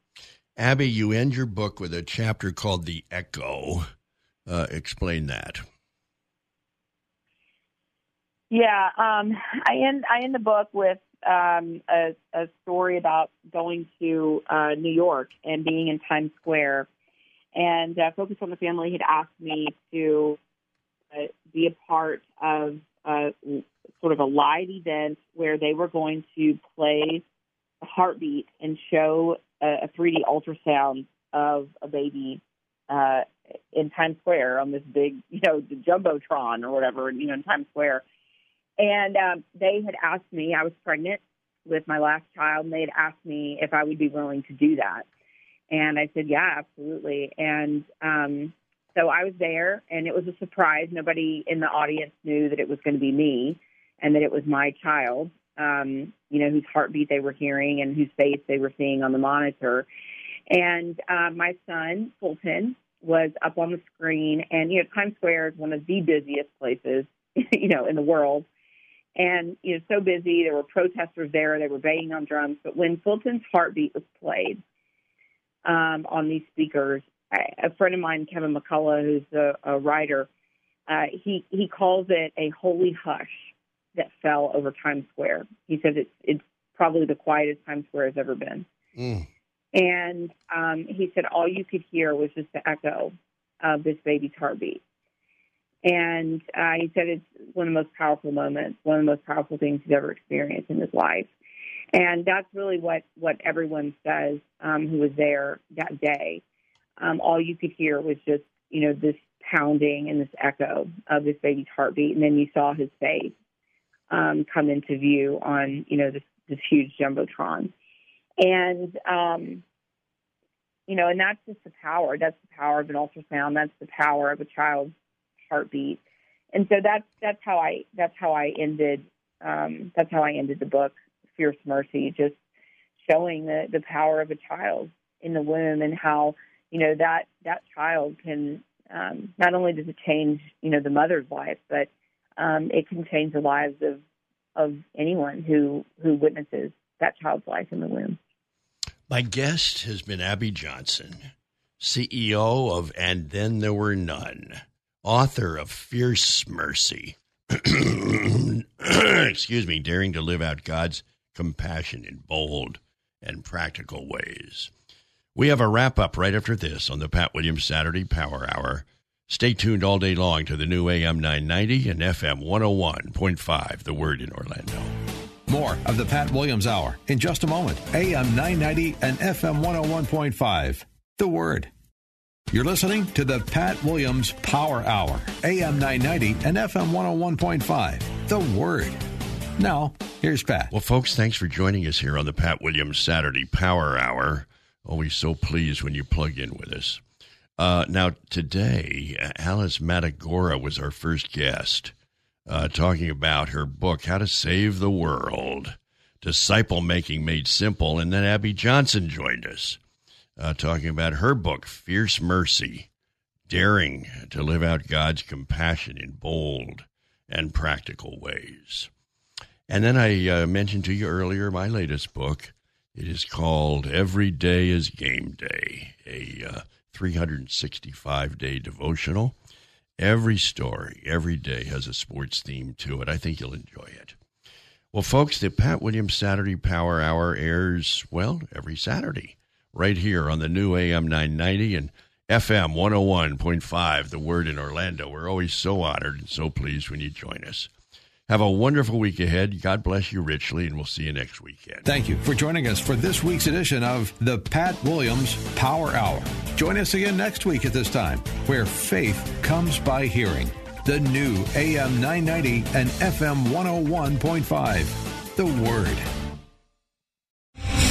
Abby, 0.57 0.89
you 0.89 1.13
end 1.13 1.35
your 1.35 1.45
book 1.45 1.79
with 1.79 1.93
a 1.93 2.01
chapter 2.01 2.51
called 2.51 2.85
The 2.85 3.05
Echo. 3.09 3.85
Uh, 4.45 4.67
explain 4.69 5.27
that. 5.27 5.59
Yeah, 8.49 8.89
um, 8.97 9.37
I 9.63 9.75
end 9.87 10.05
I 10.09 10.23
end 10.23 10.33
the 10.33 10.39
book 10.39 10.69
with 10.73 10.97
um, 11.25 11.81
a, 11.89 12.15
a 12.33 12.47
story 12.63 12.97
about 12.97 13.29
going 13.51 13.87
to 13.99 14.41
uh, 14.49 14.71
New 14.77 14.91
York 14.91 15.29
and 15.43 15.63
being 15.63 15.87
in 15.87 15.99
Times 15.99 16.31
Square. 16.41 16.87
And 17.53 17.97
uh, 17.97 18.11
Focus 18.15 18.37
on 18.41 18.49
the 18.49 18.55
Family 18.55 18.91
had 18.91 19.01
asked 19.07 19.39
me 19.39 19.67
to 19.91 20.37
uh, 21.13 21.27
be 21.53 21.67
a 21.67 21.75
part 21.87 22.21
of 22.41 22.77
uh, 23.05 23.29
sort 24.01 24.13
of 24.13 24.19
a 24.19 24.25
live 24.25 24.69
event 24.69 25.17
where 25.33 25.57
they 25.57 25.73
were 25.73 25.87
going 25.87 26.23
to 26.35 26.57
play 26.75 27.23
a 27.81 27.85
heartbeat 27.85 28.47
and 28.59 28.77
show 28.91 29.37
a, 29.61 29.83
a 29.83 29.87
3D 29.89 30.23
ultrasound 30.27 31.05
of 31.33 31.69
a 31.81 31.87
baby 31.87 32.41
uh, 32.89 33.21
in 33.73 33.89
Times 33.89 34.17
Square 34.21 34.59
on 34.59 34.71
this 34.71 34.83
big, 34.91 35.17
you 35.29 35.39
know, 35.45 35.59
the 35.59 35.75
jumbotron 35.75 36.63
or 36.63 36.71
whatever, 36.71 37.09
you 37.11 37.27
know, 37.27 37.33
in 37.33 37.43
Times 37.43 37.65
Square. 37.71 38.03
And 38.79 39.17
um, 39.17 39.43
they 39.53 39.81
had 39.85 39.95
asked 40.01 40.31
me, 40.31 40.55
I 40.55 40.63
was 40.63 40.71
pregnant 40.85 41.19
with 41.65 41.85
my 41.85 41.99
last 41.99 42.23
child, 42.33 42.65
and 42.65 42.73
they 42.73 42.81
had 42.81 42.91
asked 42.97 43.23
me 43.25 43.59
if 43.61 43.73
I 43.73 43.83
would 43.83 43.99
be 43.99 44.07
willing 44.07 44.43
to 44.43 44.53
do 44.53 44.77
that. 44.77 45.03
And 45.69 45.99
I 45.99 46.09
said, 46.13 46.29
yeah, 46.29 46.55
absolutely. 46.57 47.31
And 47.37 47.83
um, 48.01 48.53
so 48.97 49.09
I 49.09 49.25
was 49.25 49.33
there, 49.37 49.83
and 49.91 50.07
it 50.07 50.15
was 50.15 50.25
a 50.27 50.37
surprise. 50.39 50.87
Nobody 50.91 51.43
in 51.45 51.59
the 51.59 51.67
audience 51.67 52.13
knew 52.23 52.49
that 52.49 52.59
it 52.59 52.69
was 52.69 52.79
going 52.83 52.95
to 52.95 52.99
be 52.99 53.11
me 53.11 53.59
and 54.01 54.15
that 54.15 54.23
it 54.23 54.31
was 54.31 54.43
my 54.45 54.73
child, 54.81 55.29
um, 55.57 56.13
you 56.29 56.39
know, 56.39 56.49
whose 56.49 56.63
heartbeat 56.71 57.09
they 57.09 57.19
were 57.19 57.33
hearing 57.33 57.81
and 57.81 57.95
whose 57.95 58.09
face 58.15 58.39
they 58.47 58.57
were 58.57 58.73
seeing 58.77 59.03
on 59.03 59.11
the 59.11 59.17
monitor. 59.17 59.85
And 60.49 60.99
uh, 61.09 61.29
my 61.35 61.55
son, 61.67 62.13
Fulton, 62.21 62.77
was 63.01 63.31
up 63.41 63.57
on 63.57 63.71
the 63.71 63.81
screen. 63.93 64.45
And, 64.51 64.71
you 64.71 64.81
know, 64.81 64.89
Times 64.95 65.15
Square 65.17 65.49
is 65.49 65.57
one 65.57 65.73
of 65.73 65.85
the 65.85 66.01
busiest 66.01 66.49
places, 66.59 67.05
you 67.35 67.67
know, 67.67 67.85
in 67.85 67.95
the 67.95 68.01
world. 68.01 68.45
And, 69.15 69.57
you 69.63 69.75
know, 69.75 69.81
so 69.89 69.99
busy. 69.99 70.43
There 70.43 70.55
were 70.55 70.63
protesters 70.63 71.31
there. 71.31 71.59
They 71.59 71.67
were 71.67 71.79
banging 71.79 72.13
on 72.13 72.25
drums. 72.25 72.57
But 72.63 72.77
when 72.77 72.97
Fulton's 72.97 73.41
heartbeat 73.51 73.93
was 73.93 74.03
played 74.21 74.61
um, 75.65 76.05
on 76.09 76.29
these 76.29 76.43
speakers, 76.51 77.01
a 77.31 77.69
friend 77.75 77.93
of 77.93 77.99
mine, 77.99 78.27
Kevin 78.31 78.55
McCullough, 78.55 79.03
who's 79.03 79.37
a, 79.37 79.53
a 79.63 79.79
writer, 79.79 80.29
uh, 80.87 81.05
he, 81.11 81.45
he 81.49 81.67
calls 81.67 82.07
it 82.09 82.33
a 82.37 82.49
holy 82.49 82.91
hush 83.03 83.29
that 83.95 84.09
fell 84.21 84.51
over 84.53 84.73
Times 84.83 85.05
Square. 85.11 85.47
He 85.67 85.79
says 85.81 85.93
it's, 85.95 86.09
it's 86.23 86.41
probably 86.75 87.05
the 87.05 87.15
quietest 87.15 87.65
Times 87.65 87.85
Square 87.89 88.05
has 88.05 88.17
ever 88.17 88.35
been. 88.35 88.65
Mm. 88.97 89.27
And 89.73 90.31
um, 90.55 90.85
he 90.87 91.11
said 91.13 91.25
all 91.25 91.47
you 91.47 91.65
could 91.65 91.83
hear 91.91 92.15
was 92.15 92.29
just 92.35 92.51
the 92.53 92.67
echo 92.67 93.11
of 93.61 93.83
this 93.83 93.97
baby's 94.03 94.31
heartbeat. 94.39 94.81
And 95.83 96.41
uh, 96.57 96.73
he 96.79 96.91
said 96.93 97.07
it's 97.07 97.25
one 97.53 97.67
of 97.67 97.73
the 97.73 97.79
most 97.83 97.93
powerful 97.97 98.31
moments, 98.31 98.79
one 98.83 98.99
of 98.99 99.05
the 99.05 99.11
most 99.11 99.25
powerful 99.25 99.57
things 99.57 99.81
he's 99.83 99.95
ever 99.95 100.11
experienced 100.11 100.69
in 100.69 100.81
his 100.81 100.93
life. 100.93 101.27
And 101.93 102.25
that's 102.25 102.47
really 102.53 102.79
what, 102.79 103.03
what 103.15 103.37
everyone 103.43 103.95
says 104.05 104.39
um, 104.61 104.87
who 104.87 104.97
was 104.97 105.11
there 105.17 105.59
that 105.77 105.99
day. 106.01 106.43
Um, 106.97 107.21
all 107.21 107.39
you 107.39 107.55
could 107.55 107.71
hear 107.77 107.99
was 108.01 108.17
just, 108.27 108.43
you 108.69 108.81
know, 108.81 108.93
this 108.93 109.15
pounding 109.41 110.09
and 110.09 110.21
this 110.21 110.29
echo 110.37 110.89
of 111.07 111.23
this 111.23 111.37
baby's 111.41 111.65
heartbeat. 111.73 112.13
And 112.13 112.23
then 112.23 112.37
you 112.37 112.49
saw 112.53 112.73
his 112.73 112.89
face 112.99 113.31
um, 114.11 114.45
come 114.53 114.69
into 114.69 114.97
view 114.97 115.39
on, 115.41 115.85
you 115.87 115.97
know, 115.97 116.11
this, 116.11 116.23
this 116.47 116.59
huge 116.69 116.91
jumbotron. 116.99 117.71
And, 118.37 118.97
um, 119.09 119.63
you 120.87 120.95
know, 120.95 121.07
and 121.07 121.19
that's 121.19 121.39
just 121.45 121.63
the 121.63 121.71
power. 121.81 122.17
That's 122.17 122.37
the 122.41 122.55
power 122.55 122.81
of 122.81 122.89
an 122.89 122.95
ultrasound. 122.95 123.55
That's 123.55 123.71
the 123.79 123.87
power 123.87 124.31
of 124.31 124.41
a 124.41 124.45
child's 124.45 124.93
heartbeat. 125.49 125.99
And 126.53 126.67
so 126.69 126.75
that's 126.83 127.05
that's 127.21 127.39
how 127.41 127.59
I 127.59 127.85
that's 127.95 128.15
how 128.19 128.33
I 128.33 128.53
ended 128.57 129.05
um, 129.41 129.91
that's 129.95 130.11
how 130.11 130.23
I 130.23 130.33
ended 130.33 130.59
the 130.59 130.65
book, 130.65 130.93
Fierce 131.37 131.57
Mercy, 131.65 132.13
just 132.15 132.35
showing 133.09 133.45
the 133.45 133.67
the 133.71 133.81
power 133.81 134.21
of 134.21 134.31
a 134.31 134.35
child 134.35 134.89
in 135.21 135.33
the 135.33 135.41
womb 135.41 135.81
and 135.81 135.93
how 135.93 136.35
you 136.71 136.79
know 136.79 136.95
that 136.95 137.27
that 137.45 137.61
child 137.75 138.17
can 138.23 138.63
um, 138.89 139.33
not 139.37 139.53
only 139.53 139.73
does 139.73 139.87
it 139.87 139.97
change 140.05 140.41
you 140.61 140.69
know 140.69 140.79
the 140.79 140.89
mother's 140.89 141.29
life, 141.29 141.59
but 141.69 141.89
um, 142.37 142.71
it 142.71 142.87
can 142.87 143.05
change 143.05 143.33
the 143.33 143.41
lives 143.41 143.81
of 143.81 143.99
of 144.55 144.75
anyone 144.97 145.43
who 145.43 145.85
who 146.01 146.15
witnesses 146.15 146.71
that 146.99 147.17
child's 147.17 147.47
life 147.47 147.67
in 147.71 147.79
the 147.79 147.87
womb. 147.87 148.17
My 149.09 149.21
guest 149.21 149.83
has 149.83 150.01
been 150.01 150.21
Abby 150.21 150.51
Johnson, 150.51 151.17
CEO 151.81 152.77
of 152.77 152.91
And 152.95 153.29
Then 153.31 153.59
There 153.59 153.73
Were 153.73 153.95
None, 153.95 154.61
author 155.09 155.57
of 155.57 155.71
Fierce 155.71 156.47
Mercy. 156.47 157.17
Excuse 157.49 159.65
me, 159.65 159.79
daring 159.79 160.13
to 160.13 160.21
live 160.21 160.39
out 160.39 160.63
God's 160.63 161.01
compassion 161.33 162.05
in 162.05 162.17
bold 162.27 162.77
and 163.19 163.43
practical 163.43 164.07
ways. 164.07 164.69
We 165.33 165.47
have 165.47 165.61
a 165.61 165.67
wrap 165.67 165.97
up 165.97 166.15
right 166.15 166.35
after 166.35 166.55
this 166.55 166.91
on 166.91 166.99
the 166.99 167.09
Pat 167.09 167.33
Williams 167.33 167.65
Saturday 167.65 168.05
Power 168.05 168.47
Hour. 168.55 168.85
Stay 169.25 169.55
tuned 169.55 169.83
all 169.83 169.97
day 169.97 170.13
long 170.13 170.45
to 170.45 170.55
the 170.55 170.67
new 170.67 170.89
AM 170.89 171.19
990 171.19 171.89
and 171.89 172.01
FM 172.01 172.43
101.5, 172.43 173.79
the 173.79 173.95
word 173.95 174.21
in 174.21 174.31
Orlando. 174.33 174.79
More 175.47 175.75
of 175.87 175.97
the 175.97 176.05
Pat 176.05 176.31
Williams 176.31 176.67
Hour 176.67 176.99
in 177.07 177.17
just 177.17 177.43
a 177.43 177.47
moment. 177.47 177.81
AM 177.95 178.35
990 178.35 178.95
and 179.01 179.17
FM 179.17 179.63
101.5. 179.63 180.85
The 181.17 181.27
Word. 181.27 181.71
You're 182.51 182.65
listening 182.65 183.05
to 183.11 183.23
the 183.23 183.39
Pat 183.41 183.81
Williams 183.83 184.31
Power 184.41 184.81
Hour, 184.81 185.21
AM 185.43 185.77
990 185.77 186.47
and 186.47 186.57
FM 186.57 186.89
101.5. 186.89 188.27
The 188.27 188.39
Word. 188.57 188.91
Now, 189.59 189.93
here's 190.19 190.41
Pat. 190.41 190.69
Well, 190.71 190.81
folks, 190.81 191.15
thanks 191.15 191.37
for 191.37 191.47
joining 191.47 191.85
us 191.85 191.99
here 191.99 192.17
on 192.17 192.25
the 192.25 192.33
Pat 192.33 192.59
Williams 192.59 192.97
Saturday 192.97 193.45
Power 193.45 193.99
Hour. 193.99 194.47
Always 194.83 195.13
so 195.13 195.35
pleased 195.35 195.83
when 195.83 195.93
you 195.93 196.03
plug 196.03 196.39
in 196.39 196.55
with 196.57 196.73
us. 196.73 196.99
Uh, 197.59 197.85
now, 197.87 198.13
today, 198.31 199.15
Alice 199.37 199.77
Matagora 199.77 200.59
was 200.59 200.79
our 200.79 200.89
first 200.91 201.31
guest 201.31 201.91
uh, 202.47 202.67
talking 202.67 203.11
about 203.11 203.49
her 203.49 203.67
book, 203.67 204.05
How 204.05 204.17
to 204.17 204.27
Save 204.27 204.79
the 204.79 204.89
World 204.89 205.77
Disciple 206.19 206.81
Making 206.81 207.23
Made 207.23 207.47
Simple. 207.47 207.99
And 207.99 208.11
then 208.11 208.23
Abby 208.23 208.53
Johnson 208.53 209.07
joined 209.07 209.45
us, 209.45 209.77
uh, 210.39 210.53
talking 210.53 210.89
about 210.89 211.13
her 211.13 211.35
book, 211.35 211.65
Fierce 211.65 212.19
Mercy 212.19 212.89
Daring 213.47 214.07
to 214.29 214.41
Live 214.41 214.63
Out 214.63 214.87
God's 214.87 215.21
Compassion 215.21 215.97
in 215.97 216.11
Bold 216.11 216.85
and 217.27 217.53
Practical 217.53 218.19
Ways. 218.19 218.89
And 219.67 219.83
then 219.83 219.97
I 219.97 220.27
uh, 220.27 220.47
mentioned 220.47 220.85
to 220.85 220.93
you 220.93 221.07
earlier 221.07 221.51
my 221.51 221.67
latest 221.67 222.13
book. 222.13 222.53
It 222.95 223.07
is 223.07 223.25
called 223.25 223.85
Every 223.85 224.31
Day 224.31 224.69
is 224.69 224.89
Game 224.89 225.37
Day, 225.37 225.95
a 226.07 226.43
uh, 226.47 226.61
365 226.93 228.37
day 228.37 228.57
devotional 228.57 229.35
Every 229.99 230.37
story, 230.37 231.03
every 231.05 231.35
day 231.35 231.65
has 231.65 231.85
a 231.85 231.93
sports 231.93 232.41
theme 232.41 232.73
to 232.77 233.01
it. 233.01 233.09
I 233.09 233.17
think 233.17 233.41
you'll 233.41 233.53
enjoy 233.53 233.83
it. 233.83 234.13
Well, 234.93 235.03
folks, 235.03 235.41
the 235.41 235.49
Pat 235.49 235.81
Williams 235.81 236.13
Saturday 236.13 236.55
Power 236.55 237.01
Hour 237.01 237.35
airs, 237.35 238.05
well, 238.09 238.41
every 238.55 238.77
Saturday, 238.77 239.35
right 239.79 239.97
here 239.97 240.29
on 240.29 240.39
the 240.39 240.49
new 240.49 240.75
AM 240.75 241.07
990 241.07 241.75
and 241.75 241.89
FM 242.29 242.75
101.5, 242.75 244.09
The 244.09 244.19
Word 244.19 244.49
in 244.49 244.59
Orlando. 244.59 245.07
We're 245.07 245.29
always 245.29 245.53
so 245.53 245.81
honored 245.83 246.19
and 246.19 246.27
so 246.27 246.49
pleased 246.49 246.89
when 246.89 246.99
you 246.99 247.09
join 247.09 247.45
us. 247.47 247.69
Have 248.27 248.41
a 248.41 248.51
wonderful 248.51 248.99
week 248.99 249.21
ahead. 249.21 249.61
God 249.61 249.81
bless 249.81 250.11
you 250.11 250.21
richly, 250.21 250.67
and 250.67 250.75
we'll 250.75 250.83
see 250.83 251.03
you 251.03 251.13
next 251.13 251.39
weekend. 251.39 251.85
Thank 251.85 252.09
you 252.09 252.17
for 252.17 252.33
joining 252.33 252.67
us 252.67 252.77
for 252.77 252.97
this 252.97 253.23
week's 253.23 253.47
edition 253.47 253.81
of 253.81 254.13
the 254.19 254.37
Pat 254.37 254.75
Williams 254.83 255.37
Power 255.55 255.91
Hour. 255.91 256.21
Join 256.57 256.77
us 256.77 256.93
again 256.93 257.15
next 257.15 257.45
week 257.45 257.65
at 257.65 257.71
this 257.71 257.89
time, 257.89 258.19
where 258.47 258.65
faith 258.65 259.33
comes 259.41 259.79
by 259.79 260.07
hearing. 260.07 260.51
The 260.85 260.99
new 260.99 261.45
AM 261.55 262.01
990 262.01 262.77
and 262.77 262.89
FM 262.89 263.45
101.5. 263.45 265.35
The 265.37 265.45
Word. 265.45 266.28